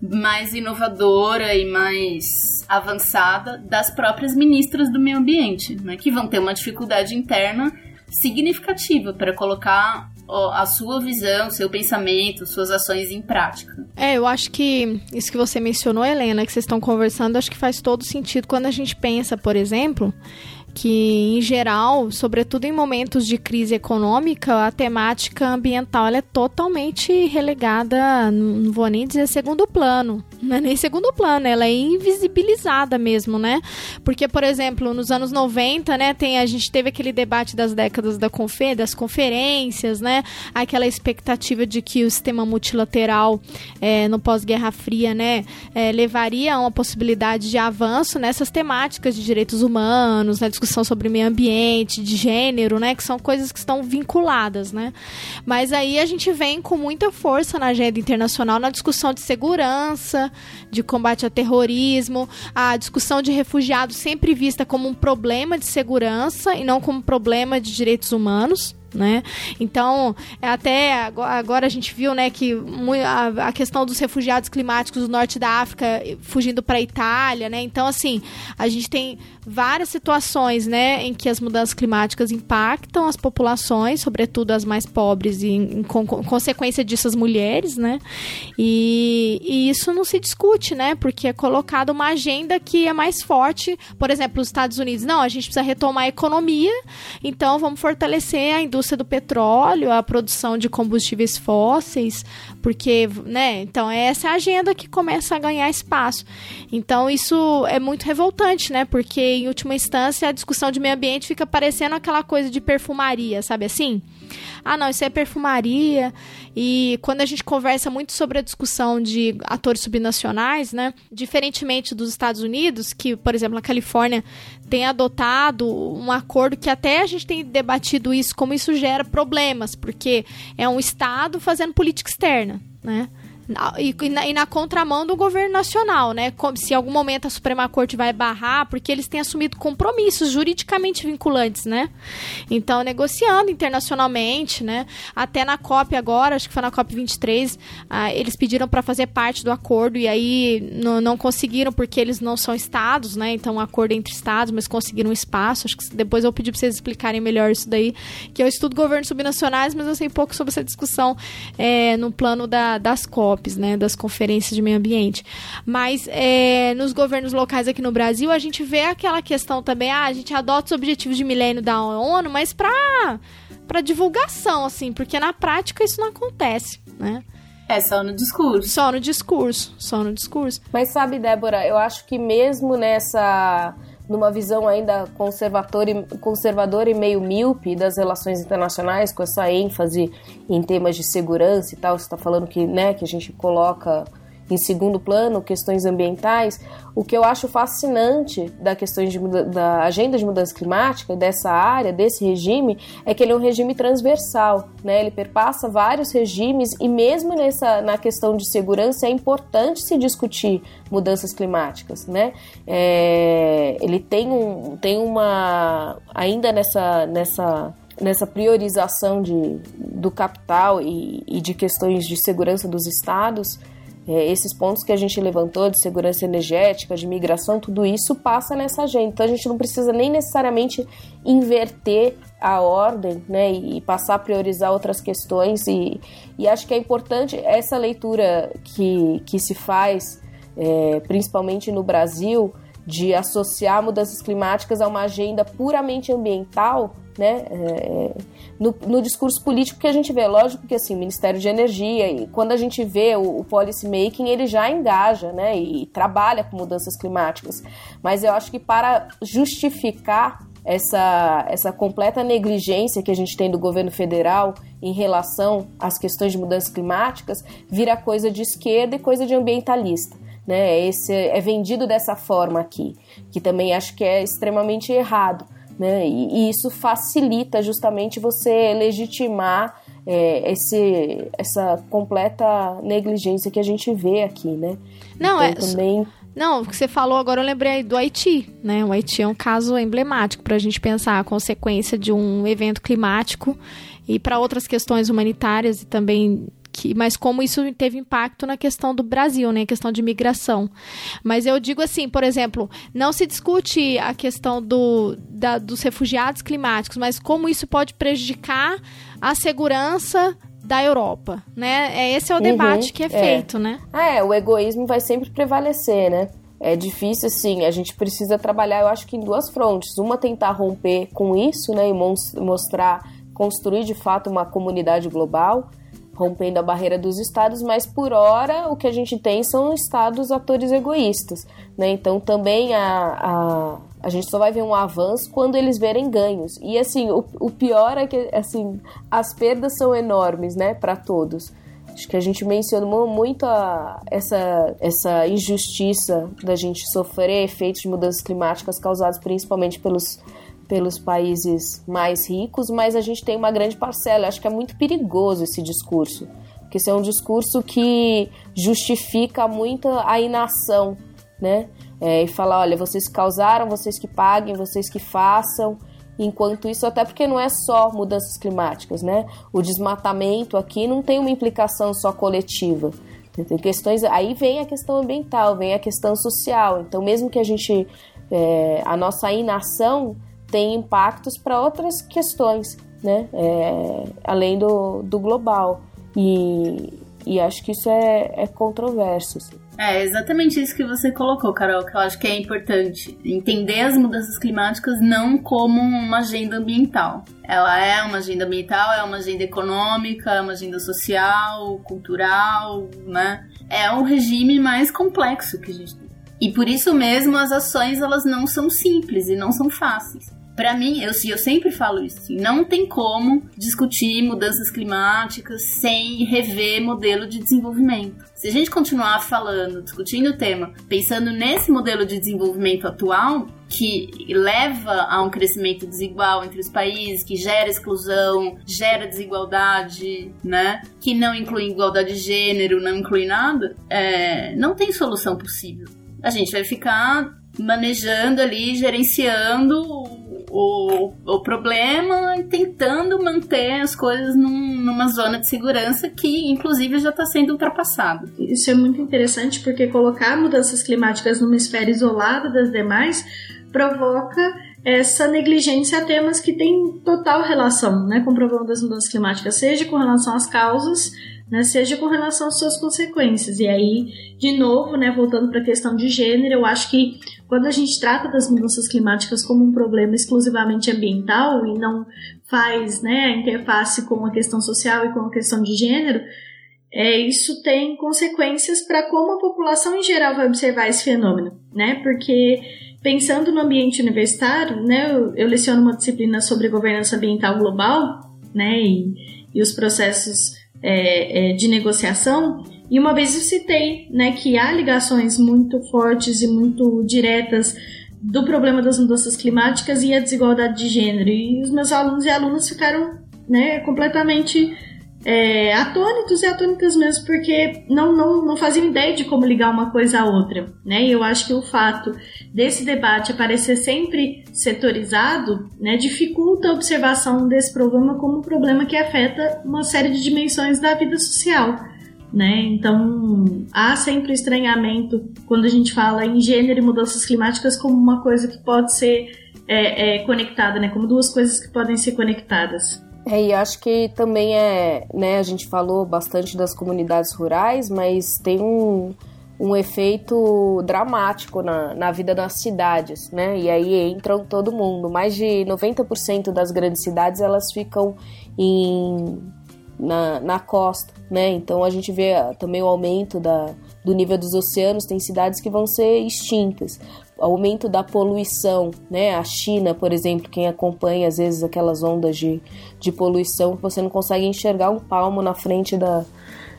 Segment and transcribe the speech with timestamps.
[0.00, 6.38] mais inovadora e mais avançada das próprias ministras do meio ambiente, né, que vão ter
[6.38, 7.72] uma dificuldade interna
[8.08, 10.10] significativa para colocar
[10.52, 13.72] a sua visão, seu pensamento, suas ações em prática.
[13.96, 17.56] É, eu acho que isso que você mencionou, Helena, que vocês estão conversando, acho que
[17.56, 20.12] faz todo sentido quando a gente pensa, por exemplo,
[20.80, 28.30] que, em geral, sobretudo em momentos de crise econômica, a temática ambiental é totalmente relegada,
[28.30, 33.38] não vou nem dizer segundo plano, não é nem segundo plano, ela é invisibilizada mesmo,
[33.38, 33.60] né?
[34.04, 38.16] Porque, por exemplo, nos anos 90, né, tem, a gente teve aquele debate das décadas
[38.16, 40.22] da confer, das conferências, né?
[40.54, 43.40] Aquela expectativa de que o sistema multilateral
[43.80, 49.24] é, no pós-Guerra Fria, né, é, levaria a uma possibilidade de avanço nessas temáticas de
[49.24, 52.94] direitos humanos, né, discussão sobre meio ambiente, de gênero, né?
[52.94, 54.92] Que são coisas que estão vinculadas, né?
[55.44, 60.27] Mas aí a gente vem com muita força na agenda internacional na discussão de segurança,
[60.70, 66.54] de combate ao terrorismo, a discussão de refugiados sempre vista como um problema de segurança
[66.54, 69.22] e não como um problema de direitos humanos né?
[69.60, 72.54] Então, até agora a gente viu, né, que
[73.36, 77.60] a questão dos refugiados climáticos do norte da África fugindo para a Itália, né?
[77.60, 78.22] Então, assim,
[78.58, 79.18] a gente tem
[79.48, 85.42] várias situações, né, em que as mudanças climáticas impactam as populações, sobretudo as mais pobres
[85.42, 87.98] e em, com, consequência disso as mulheres, né?
[88.58, 90.94] E, e isso não se discute, né?
[90.94, 95.20] Porque é colocada uma agenda que é mais forte, por exemplo, os Estados Unidos, não,
[95.20, 96.72] a gente precisa retomar a economia,
[97.24, 102.24] então vamos fortalecer a indústria do petróleo, a produção de combustíveis fósseis,
[102.60, 106.24] porque, né, então essa é a agenda que começa a ganhar espaço.
[106.70, 111.26] Então isso é muito revoltante, né, porque em última instância a discussão de meio ambiente
[111.26, 114.02] fica parecendo aquela coisa de perfumaria, sabe assim?
[114.64, 116.12] Ah, não, isso é perfumaria.
[116.54, 122.08] E quando a gente conversa muito sobre a discussão de atores subnacionais, né, diferentemente dos
[122.08, 124.22] Estados Unidos, que, por exemplo, a Califórnia
[124.68, 129.74] tem adotado um acordo que até a gente tem debatido isso, como isso gera problemas,
[129.74, 130.24] porque
[130.56, 133.08] é um Estado fazendo política externa, né?
[133.78, 136.30] E, na, e, na, contramão do governo nacional, né?
[136.32, 140.30] Como, se em algum momento a Suprema Corte vai barrar, porque eles têm assumido compromissos
[140.30, 141.88] juridicamente vinculantes, né?
[142.50, 144.86] Então, negociando internacionalmente, né?
[145.16, 149.06] Até na COP agora, acho que foi na COP 23, ah, eles pediram para fazer
[149.06, 150.60] parte do acordo e aí
[151.00, 153.32] não conseguiram porque eles não são estados, né?
[153.32, 155.66] Então, um acordo entre estados, mas conseguiram um espaço.
[155.66, 157.94] Acho que depois eu pedi para vocês explicarem melhor isso daí,
[158.34, 161.16] que eu estudo governos subnacionais, mas eu sei pouco sobre essa discussão
[161.56, 163.37] é, no plano da, das COP.
[163.38, 165.24] COPs, né, das conferências de meio ambiente.
[165.64, 170.04] Mas é, nos governos locais aqui no Brasil, a gente vê aquela questão também, ah,
[170.04, 173.18] a gente adota os objetivos de milênio da ONU, mas para
[173.66, 177.22] para divulgação, assim, porque na prática isso não acontece, né?
[177.68, 178.66] É só no discurso.
[178.66, 180.62] Só no discurso, só no discurso.
[180.72, 183.74] Mas sabe, Débora, eu acho que mesmo nessa
[184.08, 185.06] numa visão ainda
[186.20, 190.10] conservadora e, meio míope das relações internacionais, com essa ênfase
[190.48, 191.98] em temas de segurança e tal.
[191.98, 194.04] Você está falando que, né, que a gente coloca
[194.50, 196.60] em segundo plano questões ambientais,
[196.94, 201.92] o que eu acho fascinante da questões de, da agenda de mudança climática, dessa área,
[201.92, 205.00] desse regime, é que ele é um regime transversal, né?
[205.00, 210.62] Ele perpassa vários regimes e mesmo nessa na questão de segurança é importante se discutir
[210.90, 212.32] mudanças climáticas, né?
[212.66, 221.22] É, ele tem um tem uma ainda nessa nessa nessa priorização de, do capital e,
[221.26, 223.58] e de questões de segurança dos estados
[224.08, 228.56] é, esses pontos que a gente levantou de segurança energética, de migração, tudo isso passa
[228.56, 229.08] nessa agenda.
[229.08, 230.88] Então a gente não precisa nem necessariamente
[231.22, 235.66] inverter a ordem né, e passar a priorizar outras questões.
[235.66, 236.00] E,
[236.38, 240.22] e acho que é importante essa leitura que, que se faz,
[240.56, 242.54] é, principalmente no Brasil,
[242.86, 247.44] de associar mudanças climáticas a uma agenda puramente ambiental, né?
[247.50, 248.12] É,
[248.58, 252.10] no, no, discurso político que a gente vê, lógico que assim, o Ministério de Energia,
[252.10, 255.58] e quando a gente vê o, o policy making, ele já engaja, né?
[255.58, 257.62] E, trabalha com mudanças climáticas.
[258.02, 263.58] Mas eu acho que para justificar essa, essa completa negligência que a gente tem do
[263.58, 267.38] governo federal em relação às questões de mudanças climáticas,
[267.68, 270.16] vira coisa de esquerda e coisa de ambientalista.
[270.46, 270.86] Né?
[270.86, 272.96] Esse é vendido dessa forma aqui,
[273.30, 275.44] que também acho que é extremamente errado.
[275.78, 276.08] Né?
[276.08, 283.94] E, e isso facilita justamente você legitimar é, esse, essa completa negligência que a gente
[283.94, 284.76] vê aqui, né?
[285.20, 285.52] Não, então, é.
[285.54, 286.06] Também...
[286.34, 288.84] Não, o que você falou agora eu lembrei do Haiti, né?
[288.84, 292.80] O Haiti é um caso emblemático para a gente pensar a consequência de um evento
[292.80, 293.58] climático
[294.06, 298.94] e para outras questões humanitárias e também que, mas como isso teve impacto na questão
[298.94, 300.70] do Brasil, né, a questão de migração.
[301.22, 306.42] Mas eu digo assim, por exemplo, não se discute a questão do, da, dos refugiados
[306.42, 308.76] climáticos, mas como isso pode prejudicar
[309.20, 311.90] a segurança da Europa, né?
[311.94, 313.80] É, esse é o uhum, debate que é, é, feito, né?
[313.92, 316.28] Ah, é, o egoísmo vai sempre prevalecer, né?
[316.60, 319.96] É difícil, assim, a gente precisa trabalhar, eu acho que em duas frontes.
[319.96, 323.00] Uma, tentar romper com isso, né, e mostrar,
[323.32, 325.70] construir de fato uma comunidade global,
[326.18, 330.32] rompendo a barreira dos estados, mas por hora o que a gente tem são estados
[330.32, 331.46] atores egoístas,
[331.76, 331.90] né?
[331.90, 336.58] Então também a, a, a gente só vai ver um avanço quando eles verem ganhos.
[336.60, 341.52] E assim, o, o pior é que assim, as perdas são enormes, né, para todos.
[341.94, 347.88] Acho que a gente mencionou muito a, essa, essa injustiça da gente sofrer efeitos de
[347.88, 350.18] mudanças climáticas causados principalmente pelos
[350.68, 354.28] pelos países mais ricos, mas a gente tem uma grande parcela.
[354.28, 356.28] Acho que é muito perigoso esse discurso,
[356.60, 360.96] porque esse é um discurso que justifica muito a inação,
[361.40, 361.68] né?
[362.00, 365.78] É, e falar, olha, vocês causaram, vocês que paguem, vocês que façam.
[366.18, 369.26] Enquanto isso, até porque não é só mudanças climáticas, né?
[369.52, 372.90] O desmatamento aqui não tem uma implicação só coletiva.
[373.32, 374.02] Tem questões.
[374.04, 376.82] Aí vem a questão ambiental, vem a questão social.
[376.82, 377.86] Então, mesmo que a gente.
[378.30, 380.16] É, a nossa inação
[380.50, 383.28] tem impactos para outras questões, né?
[383.32, 385.82] É, além do, do global.
[386.16, 386.92] E,
[387.26, 389.38] e acho que isso é, é controverso.
[389.38, 389.56] Assim.
[389.78, 393.16] É exatamente isso que você colocou, Carol, que eu acho que é importante.
[393.24, 397.24] Entender as mudanças climáticas não como uma agenda ambiental.
[397.44, 403.46] Ela é uma agenda ambiental, é uma agenda econômica, é uma agenda social, cultural, né?
[403.70, 406.08] É um regime mais complexo que a gente tem.
[406.40, 410.76] E por isso mesmo as ações elas não são simples e não são fáceis para
[410.76, 416.82] mim, eu, eu sempre falo isso, assim, não tem como discutir mudanças climáticas sem rever
[416.82, 418.24] modelo de desenvolvimento.
[418.34, 424.10] Se a gente continuar falando, discutindo o tema, pensando nesse modelo de desenvolvimento atual, que
[424.30, 430.82] leva a um crescimento desigual entre os países, que gera exclusão, gera desigualdade, né?
[431.00, 435.86] Que não inclui igualdade de gênero, não inclui nada, é, não tem solução possível.
[436.20, 439.82] A gente vai ficar manejando ali, gerenciando
[440.50, 446.98] o, o problema e tentando manter as coisas num, numa zona de segurança que, inclusive,
[446.98, 448.28] já está sendo ultrapassada.
[448.38, 453.24] Isso é muito interessante porque colocar mudanças climáticas numa esfera isolada das demais
[453.72, 454.40] provoca
[454.84, 459.56] essa negligência a temas que têm total relação né, com o problema das mudanças climáticas,
[459.56, 461.12] seja com relação às causas,
[461.50, 463.58] né, seja com relação às suas consequências.
[463.58, 467.18] E aí, de novo, né, voltando para a questão de gênero, eu acho que
[467.48, 472.06] quando a gente trata das mudanças climáticas como um problema exclusivamente ambiental e não
[472.44, 476.20] faz né, a interface com a questão social e com a questão de gênero,
[476.92, 481.96] é, isso tem consequências para como a população em geral vai observar esse fenômeno, né?
[482.02, 482.60] Porque
[483.02, 488.20] pensando no ambiente universitário, né, eu, eu leciono uma disciplina sobre governança ambiental global,
[488.54, 489.14] né, e,
[489.54, 492.64] e os processos é, é, de negociação.
[492.90, 497.76] E uma vez eu citei né, que há ligações muito fortes e muito diretas
[498.20, 501.28] do problema das mudanças climáticas e a desigualdade de gênero.
[501.28, 504.76] E os meus alunos e alunas ficaram né, completamente
[505.24, 509.90] é, atônitos e atônitas mesmo, porque não, não, não faziam ideia de como ligar uma
[509.90, 510.72] coisa à outra.
[510.84, 511.04] Né?
[511.04, 512.12] E eu acho que o fato
[512.52, 518.96] desse debate aparecer sempre setorizado né, dificulta a observação desse problema como um problema que
[518.96, 521.76] afeta uma série de dimensões da vida social.
[522.32, 522.60] Né?
[522.62, 528.22] Então há sempre estranhamento quando a gente fala em gênero e mudanças climáticas como uma
[528.22, 529.30] coisa que pode ser
[529.66, 530.88] é, é, conectada, né?
[530.88, 533.02] Como duas coisas que podem ser conectadas.
[533.26, 538.38] É, e acho que também é, né, a gente falou bastante das comunidades rurais, mas
[538.38, 539.14] tem um,
[539.60, 543.58] um efeito dramático na, na vida das cidades, né?
[543.58, 545.10] E aí entram todo mundo.
[545.10, 548.16] Mais de 90% das grandes cidades, elas ficam
[548.56, 549.38] em,
[549.98, 551.48] na, na costa, né?
[551.50, 555.70] Então a gente vê também o aumento da, do nível dos oceanos, tem cidades que
[555.70, 556.98] vão ser extintas
[557.38, 559.34] aumento da poluição, né?
[559.34, 562.60] A China, por exemplo, quem acompanha às vezes aquelas ondas de,
[562.98, 566.24] de poluição, você não consegue enxergar um palmo na frente da.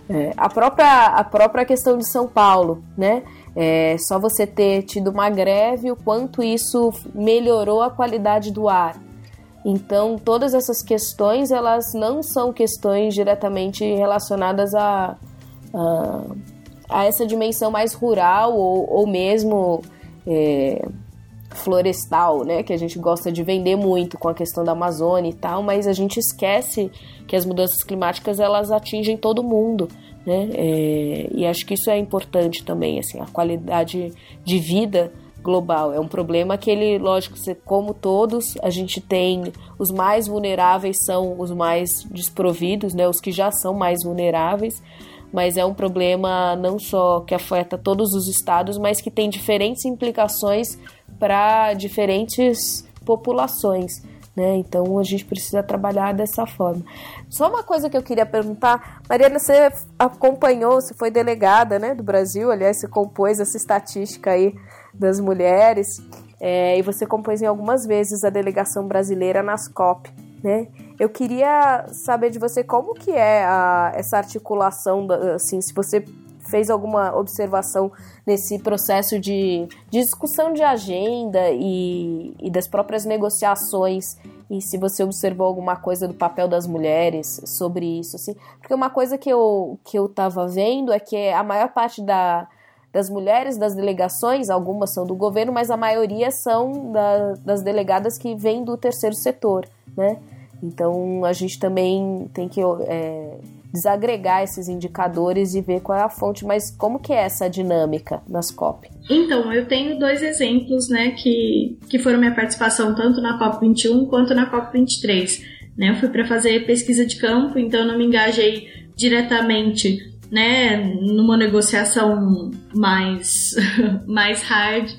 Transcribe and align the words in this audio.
É, 0.09 0.33
a, 0.35 0.49
própria, 0.49 1.05
a 1.05 1.23
própria 1.23 1.65
questão 1.65 1.97
de 1.97 2.07
São 2.07 2.27
Paulo, 2.27 2.83
né? 2.97 3.23
É 3.55 3.95
só 3.97 4.19
você 4.19 4.45
ter 4.45 4.83
tido 4.83 5.09
uma 5.09 5.29
greve, 5.29 5.91
o 5.91 5.95
quanto 5.95 6.43
isso 6.43 6.91
melhorou 7.13 7.81
a 7.81 7.89
qualidade 7.89 8.51
do 8.51 8.67
ar. 8.67 8.99
Então, 9.63 10.17
todas 10.17 10.53
essas 10.53 10.81
questões, 10.81 11.51
elas 11.51 11.93
não 11.93 12.23
são 12.23 12.53
questões 12.53 13.13
diretamente 13.13 13.83
relacionadas 13.83 14.73
a, 14.73 15.17
a, 15.73 16.23
a 16.89 17.05
essa 17.05 17.25
dimensão 17.25 17.69
mais 17.69 17.93
rural 17.93 18.55
ou, 18.55 18.89
ou 18.89 19.07
mesmo 19.07 19.81
é, 20.25 20.87
florestal, 21.51 22.43
né, 22.45 22.63
que 22.63 22.71
a 22.71 22.77
gente 22.77 22.97
gosta 22.97 23.31
de 23.31 23.43
vender 23.43 23.75
muito 23.75 24.17
com 24.17 24.29
a 24.29 24.33
questão 24.33 24.63
da 24.63 24.71
Amazônia 24.71 25.29
e 25.29 25.33
tal, 25.33 25.61
mas 25.61 25.87
a 25.87 25.93
gente 25.93 26.17
esquece 26.17 26.91
que 27.27 27.35
as 27.35 27.45
mudanças 27.45 27.83
climáticas 27.83 28.39
elas 28.39 28.71
atingem 28.71 29.17
todo 29.17 29.43
mundo, 29.43 29.87
né, 30.25 30.49
é, 30.53 31.29
e 31.33 31.45
acho 31.45 31.65
que 31.65 31.73
isso 31.73 31.89
é 31.89 31.97
importante 31.97 32.63
também, 32.63 32.99
assim, 32.99 33.19
a 33.19 33.25
qualidade 33.25 34.13
de 34.45 34.59
vida 34.59 35.11
global 35.41 35.93
é 35.93 35.99
um 35.99 36.07
problema 36.07 36.57
que 36.57 36.69
ele, 36.69 36.97
lógico, 36.97 37.35
como 37.65 37.93
todos, 37.93 38.55
a 38.61 38.69
gente 38.69 38.99
tem 39.01 39.51
os 39.77 39.91
mais 39.91 40.27
vulneráveis 40.27 40.97
são 41.05 41.39
os 41.39 41.51
mais 41.51 42.03
desprovidos, 42.11 42.93
né, 42.93 43.07
os 43.07 43.19
que 43.19 43.31
já 43.31 43.51
são 43.51 43.73
mais 43.73 44.03
vulneráveis, 44.03 44.81
mas 45.31 45.57
é 45.57 45.65
um 45.65 45.73
problema 45.73 46.55
não 46.55 46.79
só 46.79 47.21
que 47.21 47.35
afeta 47.35 47.77
todos 47.77 48.13
os 48.13 48.27
estados, 48.27 48.77
mas 48.77 48.99
que 48.99 49.11
tem 49.11 49.29
diferentes 49.29 49.85
implicações 49.85 50.77
para 51.19 51.73
diferentes 51.73 52.87
populações. 53.05 54.01
Né? 54.35 54.55
Então 54.57 54.97
a 54.97 55.03
gente 55.03 55.25
precisa 55.25 55.61
trabalhar 55.61 56.13
dessa 56.13 56.45
forma. 56.45 56.83
Só 57.29 57.49
uma 57.49 57.63
coisa 57.63 57.89
que 57.89 57.97
eu 57.97 58.03
queria 58.03 58.25
perguntar, 58.25 59.01
Mariana, 59.09 59.37
você 59.37 59.71
acompanhou, 59.97 60.79
você 60.79 60.93
foi 60.93 61.11
delegada 61.11 61.77
né, 61.77 61.93
do 61.93 62.03
Brasil, 62.03 62.49
aliás, 62.49 62.79
você 62.79 62.87
compôs 62.87 63.39
essa 63.39 63.57
estatística 63.57 64.31
aí 64.31 64.55
das 64.99 65.19
mulheres, 65.19 66.01
é, 66.39 66.77
e 66.77 66.81
você 66.81 67.05
compôs 67.05 67.41
em 67.41 67.45
algumas 67.45 67.85
vezes 67.85 68.23
a 68.23 68.29
delegação 68.29 68.87
brasileira 68.87 69.41
nas 69.41 69.67
COP 69.67 70.09
né? 70.43 70.67
Eu 70.99 71.09
queria 71.09 71.85
saber 71.91 72.29
de 72.29 72.39
você 72.39 72.63
como 72.63 72.93
que 72.93 73.11
é 73.11 73.43
a, 73.45 73.91
essa 73.95 74.17
articulação, 74.17 75.07
assim, 75.35 75.61
se 75.61 75.73
você 75.73 76.03
fez 76.49 76.69
alguma 76.69 77.15
observação 77.15 77.91
nesse 78.25 78.57
processo 78.59 79.19
de, 79.19 79.67
de 79.89 79.99
discussão 80.01 80.51
de 80.51 80.63
agenda 80.63 81.51
e, 81.51 82.33
e, 82.39 82.49
das 82.49 82.67
próprias 82.67 83.05
negociações 83.05 84.17
e 84.49 84.59
se 84.59 84.77
você 84.77 85.03
observou 85.03 85.45
alguma 85.45 85.75
coisa 85.75 86.07
do 86.07 86.13
papel 86.15 86.47
das 86.47 86.65
mulheres 86.65 87.39
sobre 87.45 87.99
isso, 87.99 88.15
assim, 88.15 88.33
porque 88.59 88.73
uma 88.73 88.89
coisa 88.89 89.15
que 89.15 89.29
eu 89.29 89.79
que 89.83 89.99
eu 89.99 90.07
estava 90.07 90.47
vendo 90.47 90.91
é 90.91 90.99
que 90.99 91.29
a 91.29 91.43
maior 91.43 91.69
parte 91.69 92.01
da, 92.01 92.47
das 92.91 93.09
mulheres 93.09 93.57
das 93.57 93.75
delegações, 93.75 94.49
algumas 94.49 94.93
são 94.93 95.05
do 95.05 95.15
governo, 95.15 95.51
mas 95.51 95.69
a 95.69 95.77
maioria 95.77 96.31
são 96.31 96.91
da, 96.91 97.33
das 97.45 97.61
delegadas 97.61 98.17
que 98.17 98.35
vêm 98.35 98.63
do 98.63 98.75
terceiro 98.77 99.15
setor, 99.15 99.67
né? 99.95 100.17
Então 100.61 101.23
a 101.23 101.31
gente 101.31 101.59
também 101.59 102.29
tem 102.33 102.49
que 102.49 102.59
é, 102.61 103.37
desagregar 103.71 104.43
esses 104.43 104.67
indicadores 104.67 105.53
e 105.53 105.61
ver 105.61 105.81
qual 105.81 105.97
é 105.97 106.01
a 106.01 106.09
fonte, 106.09 106.43
mas 106.43 106.71
como 106.71 106.99
que 106.99 107.13
é 107.13 107.23
essa 107.23 107.49
dinâmica 107.49 108.21
nas 108.27 108.51
COP? 108.51 108.89
Então, 109.09 109.53
eu 109.53 109.67
tenho 109.67 109.97
dois 109.99 110.21
exemplos, 110.21 110.89
né, 110.89 111.11
que, 111.11 111.77
que 111.89 111.99
foram 111.99 112.19
minha 112.19 112.33
participação 112.33 112.95
tanto 112.95 113.21
na 113.21 113.37
COP 113.37 113.61
21 113.61 114.05
quanto 114.07 114.33
na 114.33 114.47
COP 114.47 114.73
23. 114.73 115.43
Né? 115.77 115.91
Eu 115.91 115.95
fui 115.95 116.09
para 116.09 116.25
fazer 116.25 116.65
pesquisa 116.65 117.05
de 117.05 117.17
campo, 117.17 117.57
então 117.59 117.85
não 117.85 117.97
me 117.97 118.05
engajei 118.05 118.67
diretamente 118.95 120.18
né, 120.31 120.77
numa 120.77 121.35
negociação 121.35 122.51
mais, 122.73 123.55
mais 124.05 124.43
hard, 124.43 124.91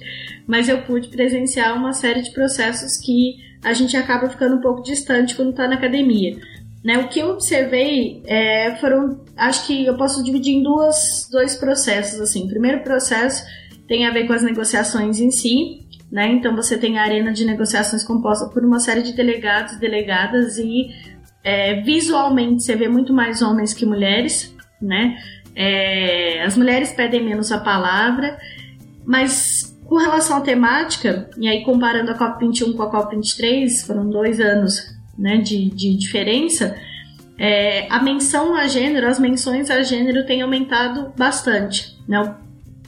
mas 0.47 0.69
eu 0.69 0.83
pude 0.83 1.09
presenciar 1.09 1.77
uma 1.77 1.93
série 1.93 2.23
de 2.23 2.33
processos 2.33 2.97
que 2.97 3.37
a 3.63 3.73
gente 3.73 3.97
acaba 3.97 4.29
ficando 4.29 4.57
um 4.57 4.61
pouco 4.61 4.83
distante 4.83 5.35
quando 5.35 5.51
está 5.51 5.69
na 5.69 5.77
academia. 5.77 6.37
Né, 6.83 6.97
o 6.99 7.09
que 7.09 7.21
eu 7.21 7.31
observei 7.31 8.23
é, 8.25 8.75
foram, 8.77 9.21
acho 9.37 9.67
que 9.67 9.85
eu 9.85 9.97
posso 9.97 10.25
dividir 10.25 10.55
em 10.55 10.63
duas, 10.63 11.29
dois 11.31 11.55
processos. 11.55 12.21
Assim, 12.21 12.45
o 12.45 12.49
primeiro 12.49 12.83
processo 12.83 13.45
tem 13.87 14.07
a 14.07 14.11
ver 14.11 14.27
com 14.27 14.33
as 14.33 14.43
negociações 14.43 15.21
em 15.21 15.31
si, 15.31 15.87
né? 16.11 16.33
Então 16.33 16.57
você 16.57 16.79
tem 16.79 16.99
a 16.99 17.03
arena 17.03 17.33
de 17.33 17.45
negociações 17.45 18.03
composta 18.03 18.49
por 18.49 18.65
uma 18.65 18.81
série 18.81 19.03
de 19.03 19.13
delegados, 19.13 19.79
delegadas 19.79 20.59
e 20.59 20.89
é, 21.45 21.81
visualmente 21.83 22.63
você 22.63 22.75
vê 22.77 22.89
muito 22.89 23.13
mais 23.13 23.43
homens 23.43 23.73
que 23.73 23.87
mulheres, 23.87 24.55
né? 24.81 25.19
É, 25.55 26.43
as 26.45 26.57
mulheres 26.57 26.93
pedem 26.93 27.25
menos 27.25 27.51
a 27.51 27.59
palavra, 27.59 28.39
mas 29.05 29.77
com 29.85 29.97
relação 29.97 30.37
à 30.37 30.41
temática, 30.41 31.29
e 31.37 31.49
aí 31.49 31.65
comparando 31.65 32.13
a 32.13 32.19
COP21 32.19 32.77
com 32.77 32.83
a 32.83 32.91
COP23, 32.93 33.85
foram 33.87 34.09
dois 34.09 34.41
anos 34.41 34.95
né, 35.19 35.39
de, 35.39 35.69
de 35.71 35.97
diferença, 35.97 36.77
é, 37.37 37.87
a 37.91 38.03
menção 38.03 38.55
a 38.55 38.69
gênero, 38.69 39.09
as 39.09 39.19
menções 39.19 39.71
a 39.71 39.83
gênero 39.83 40.25
têm 40.27 40.43
aumentado 40.43 41.13
bastante, 41.17 41.99
né? 42.07 42.37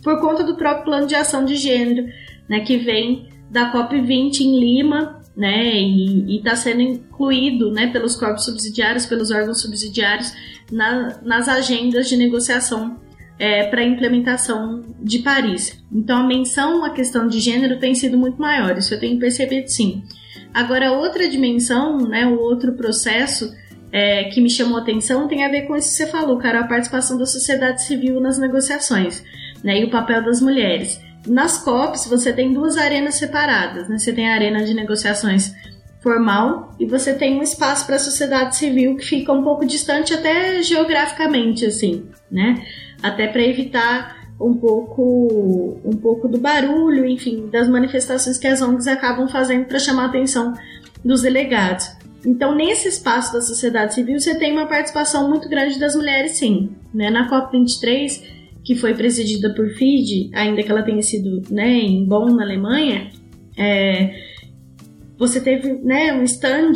Por 0.03 0.21
conta 0.21 0.45
do 0.45 0.57
próprio 0.57 0.85
plano 0.85 1.07
de 1.07 1.15
ação 1.15 1.45
de 1.45 1.57
gênero, 1.57 2.07
né, 2.49 2.61
que 2.61 2.77
vem 2.77 3.29
da 3.51 3.73
COP20 3.73 4.41
em 4.41 4.61
Lima, 4.61 5.23
né, 5.37 5.75
e 5.75 6.37
está 6.37 6.55
sendo 6.55 6.83
incluído, 6.83 7.71
né, 7.71 7.87
pelos 7.87 8.15
corpos 8.15 8.45
subsidiários, 8.45 9.07
pelos 9.07 9.31
órgãos 9.31 9.63
subsidiários, 9.63 10.35
na, 10.73 11.21
nas 11.23 11.49
agendas 11.49 12.09
de 12.09 12.17
negociação 12.17 12.97
é, 13.39 13.65
para 13.69 13.83
a 13.83 13.85
implementação 13.85 14.83
de 15.01 15.21
Paris. 15.21 15.83
Então, 15.93 16.19
a 16.19 16.27
menção 16.27 16.85
à 16.85 16.91
questão 16.91 17.29
de 17.29 17.39
gênero 17.39 17.79
tem 17.79 17.95
sido 17.95 18.17
muito 18.17 18.41
maior, 18.41 18.77
isso 18.77 18.95
eu 18.95 19.01
tenho 19.01 19.19
percebido 19.19 19.69
sim. 19.69 20.03
Agora, 20.53 20.93
outra 20.93 21.29
dimensão, 21.29 21.99
né, 21.99 22.27
o 22.27 22.39
outro 22.39 22.73
processo 22.73 23.53
é, 23.91 24.25
que 24.25 24.41
me 24.41 24.51
chamou 24.51 24.79
atenção 24.79 25.29
tem 25.29 25.45
a 25.45 25.49
ver 25.49 25.63
com 25.63 25.77
isso 25.77 25.89
que 25.91 25.95
você 25.95 26.07
falou, 26.07 26.39
cara, 26.39 26.61
a 26.61 26.67
participação 26.67 27.19
da 27.19 27.27
sociedade 27.27 27.83
civil 27.85 28.21
nas 28.21 28.39
negociações 28.39 29.23
né, 29.63 29.81
e 29.81 29.85
o 29.85 29.91
papel 29.91 30.23
das 30.25 30.41
mulheres. 30.41 31.01
Nas 31.27 31.59
COPs, 31.59 32.07
você 32.07 32.33
tem 32.33 32.53
duas 32.53 32.77
arenas 32.77 33.15
separadas. 33.15 33.89
Né? 33.89 33.97
Você 33.97 34.13
tem 34.13 34.29
a 34.29 34.35
arena 34.35 34.65
de 34.65 34.75
negociações 34.75 35.55
formal 36.03 36.75
e 36.79 36.85
você 36.85 37.15
tem 37.15 37.39
um 37.39 37.43
espaço 37.43 37.87
para 37.87 37.97
a 37.97 37.99
sociedade 37.99 38.57
civil 38.57 38.97
que 38.97 39.05
fica 39.05 39.33
um 39.33 39.43
pouco 39.43 39.65
distante 39.65 40.13
até 40.13 40.63
geograficamente 40.63 41.65
assim, 41.65 42.05
né? 42.31 42.63
Até 43.03 43.29
para 43.29 43.43
evitar 43.43 44.23
um 44.41 44.55
pouco 44.55 45.81
um 45.85 45.97
pouco 45.97 46.27
do 46.29 46.39
barulho, 46.39 47.07
enfim, 47.07 47.49
das 47.51 47.69
manifestações 47.69 48.39
que 48.39 48.47
as 48.47 48.61
ONGs 48.61 48.89
acabam 48.89 49.29
fazendo 49.29 49.67
para 49.67 49.79
chamar 49.79 50.05
a 50.05 50.07
atenção 50.07 50.53
dos 51.05 51.23
delegados. 51.23 51.89
Então, 52.25 52.55
nesse 52.55 52.89
espaço 52.89 53.33
da 53.33 53.41
sociedade 53.41 53.95
civil, 53.95 54.19
você 54.19 54.39
tem 54.39 54.53
uma 54.53 54.67
participação 54.67 55.29
muito 55.29 55.49
grande 55.49 55.79
das 55.79 55.97
mulheres, 55.97 56.33
sim. 56.39 56.71
Né? 56.95 57.11
Na 57.11 57.29
COP23, 57.29 58.23
que 58.65 58.77
foi 58.77 58.95
presidida 58.95 59.53
por 59.55 59.69
Fiji, 59.71 60.31
ainda 60.33 60.63
que 60.63 60.71
ela 60.71 60.83
tenha 60.83 61.03
sido 61.03 61.43
né, 61.51 61.69
em 61.69 62.05
Bonn, 62.07 62.37
na 62.37 62.45
Alemanha, 62.45 63.11
é, 63.59 64.15
você 65.23 65.41
teve 65.41 65.75
né, 65.85 66.13
um 66.13 66.25
stand 66.25 66.73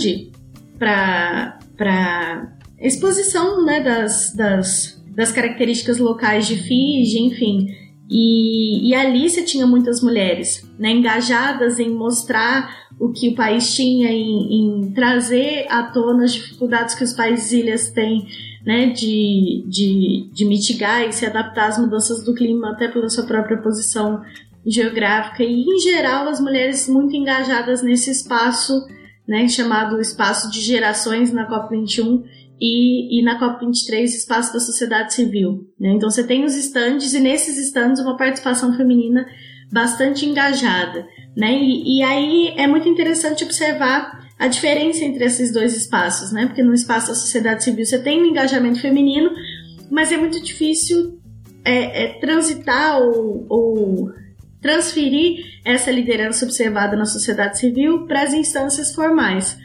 para 0.78 2.48
exposição 2.78 3.64
né, 3.64 3.80
das, 3.80 4.32
das, 4.36 5.02
das 5.16 5.32
características 5.32 5.98
locais 5.98 6.46
de 6.46 6.56
Fiji, 6.56 7.18
enfim. 7.18 7.66
E, 8.08 8.88
e 8.88 8.94
ali 8.94 9.28
você 9.28 9.42
tinha 9.42 9.66
muitas 9.66 10.00
mulheres 10.00 10.64
né, 10.78 10.92
engajadas 10.92 11.80
em 11.80 11.90
mostrar 11.90 12.86
o 13.00 13.10
que 13.10 13.30
o 13.30 13.34
país 13.34 13.74
tinha, 13.74 14.12
em, 14.12 14.60
em 14.60 14.92
trazer 14.92 15.66
à 15.68 15.82
tona 15.82 16.22
as 16.22 16.32
dificuldades 16.32 16.94
que 16.94 17.02
os 17.02 17.12
países 17.12 17.50
ilhas 17.50 17.90
têm 17.90 18.28
né, 18.64 18.90
de, 18.90 19.64
de, 19.66 20.30
de 20.32 20.44
mitigar 20.44 21.02
e 21.02 21.12
se 21.12 21.26
adaptar 21.26 21.66
às 21.66 21.78
mudanças 21.78 22.24
do 22.24 22.32
clima, 22.32 22.70
até 22.70 22.86
pela 22.86 23.08
sua 23.08 23.26
própria 23.26 23.58
posição 23.58 24.22
geográfica. 24.66 25.42
E, 25.42 25.62
em 25.62 25.78
geral, 25.80 26.28
as 26.28 26.40
mulheres 26.40 26.88
muito 26.88 27.14
engajadas 27.14 27.82
nesse 27.82 28.10
espaço 28.10 28.84
né, 29.26 29.48
chamado 29.48 30.00
Espaço 30.00 30.50
de 30.50 30.60
Gerações 30.60 31.32
na 31.32 31.48
COP21 31.48 32.22
e, 32.60 33.20
e 33.20 33.24
na 33.24 33.38
COP23 33.40 34.04
Espaço 34.04 34.52
da 34.52 34.60
Sociedade 34.60 35.14
Civil. 35.14 35.66
Né? 35.78 35.90
Então 35.90 36.08
você 36.08 36.24
tem 36.24 36.44
os 36.44 36.54
estandes 36.54 37.12
e 37.12 37.20
nesses 37.20 37.58
estandes 37.58 38.00
uma 38.00 38.16
participação 38.16 38.76
feminina 38.76 39.26
bastante 39.72 40.24
engajada. 40.24 41.06
Né? 41.36 41.52
E, 41.52 41.98
e 41.98 42.02
aí 42.02 42.54
é 42.56 42.66
muito 42.66 42.88
interessante 42.88 43.44
observar 43.44 44.24
a 44.38 44.48
diferença 44.48 45.04
entre 45.04 45.24
esses 45.24 45.52
dois 45.52 45.76
espaços, 45.76 46.30
né? 46.30 46.46
porque 46.46 46.62
no 46.62 46.74
espaço 46.74 47.08
da 47.08 47.14
sociedade 47.14 47.64
civil 47.64 47.84
você 47.84 47.98
tem 47.98 48.22
um 48.22 48.26
engajamento 48.26 48.80
feminino, 48.80 49.30
mas 49.90 50.12
é 50.12 50.16
muito 50.16 50.42
difícil 50.42 51.18
é, 51.64 52.04
é, 52.04 52.20
transitar 52.20 53.00
ou, 53.00 53.46
ou 53.48 54.10
transferir 54.60 55.44
essa 55.64 55.90
liderança 55.90 56.44
observada 56.44 56.96
na 56.96 57.04
sociedade 57.04 57.58
civil 57.58 58.06
para 58.06 58.22
as 58.22 58.32
instâncias 58.32 58.94
formais. 58.94 59.56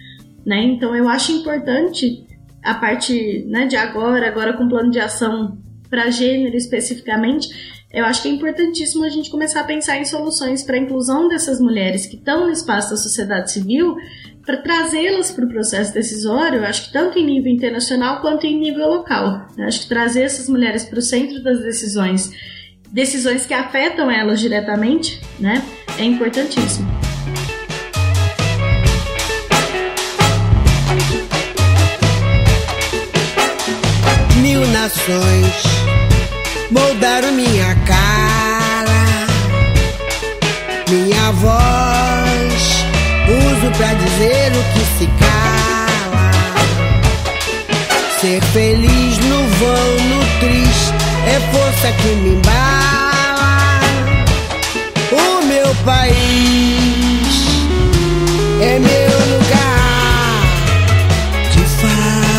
Né? 0.45 0.63
Então 0.63 0.95
eu 0.95 1.07
acho 1.07 1.31
importante 1.31 2.25
a 2.63 2.75
parte 2.75 3.45
né, 3.47 3.65
de 3.65 3.75
agora, 3.75 4.27
agora 4.27 4.53
com 4.53 4.67
plano 4.67 4.91
de 4.91 4.99
ação 4.99 5.57
para 5.89 6.09
gênero 6.09 6.55
especificamente, 6.55 7.49
eu 7.93 8.05
acho 8.05 8.21
que 8.21 8.29
é 8.29 8.31
importantíssimo 8.31 9.03
a 9.03 9.09
gente 9.09 9.29
começar 9.29 9.61
a 9.61 9.65
pensar 9.65 9.97
em 9.97 10.05
soluções 10.05 10.63
para 10.63 10.77
a 10.77 10.79
inclusão 10.79 11.27
dessas 11.27 11.59
mulheres 11.59 12.05
que 12.05 12.15
estão 12.15 12.45
no 12.45 12.51
espaço 12.51 12.91
da 12.91 12.95
sociedade 12.95 13.51
civil, 13.51 13.97
para 14.45 14.57
trazê-las 14.57 15.31
para 15.31 15.45
o 15.45 15.49
processo 15.49 15.93
decisório, 15.93 16.59
eu 16.59 16.65
acho 16.65 16.85
que 16.85 16.93
tanto 16.93 17.19
em 17.19 17.25
nível 17.25 17.51
internacional 17.51 18.21
quanto 18.21 18.45
em 18.45 18.57
nível 18.57 18.87
local. 18.87 19.47
Eu 19.57 19.65
acho 19.65 19.81
que 19.81 19.89
trazer 19.89 20.23
essas 20.23 20.47
mulheres 20.47 20.85
para 20.85 20.99
o 20.99 21.01
centro 21.01 21.43
das 21.43 21.59
decisões, 21.61 22.31
decisões 22.91 23.45
que 23.45 23.53
afetam 23.53 24.11
elas 24.11 24.39
diretamente, 24.39 25.21
né, 25.39 25.63
é 25.97 26.03
importantíssimo. 26.03 26.87
Mil 34.41 34.67
nações 34.67 35.63
moldaram 36.69 37.31
minha 37.31 37.75
cara, 37.85 39.27
minha 40.89 41.31
voz. 41.31 42.31
Uso 43.31 43.71
pra 43.77 43.93
dizer 43.93 44.51
o 44.51 44.63
que 44.73 44.83
se 44.97 45.07
cala. 45.19 46.31
Ser 48.19 48.41
feliz 48.51 49.17
no 49.19 49.47
vão, 49.47 49.91
no 50.09 50.21
triste, 50.39 51.00
é 51.27 51.39
força 51.51 51.91
que 52.01 52.07
me 52.15 52.29
embala. 52.35 53.79
O 55.11 55.45
meu 55.45 55.75
país 55.85 57.31
é 58.61 58.79
meu 58.79 59.19
lugar 59.37 60.41
de 61.51 61.63
fala. 61.79 62.31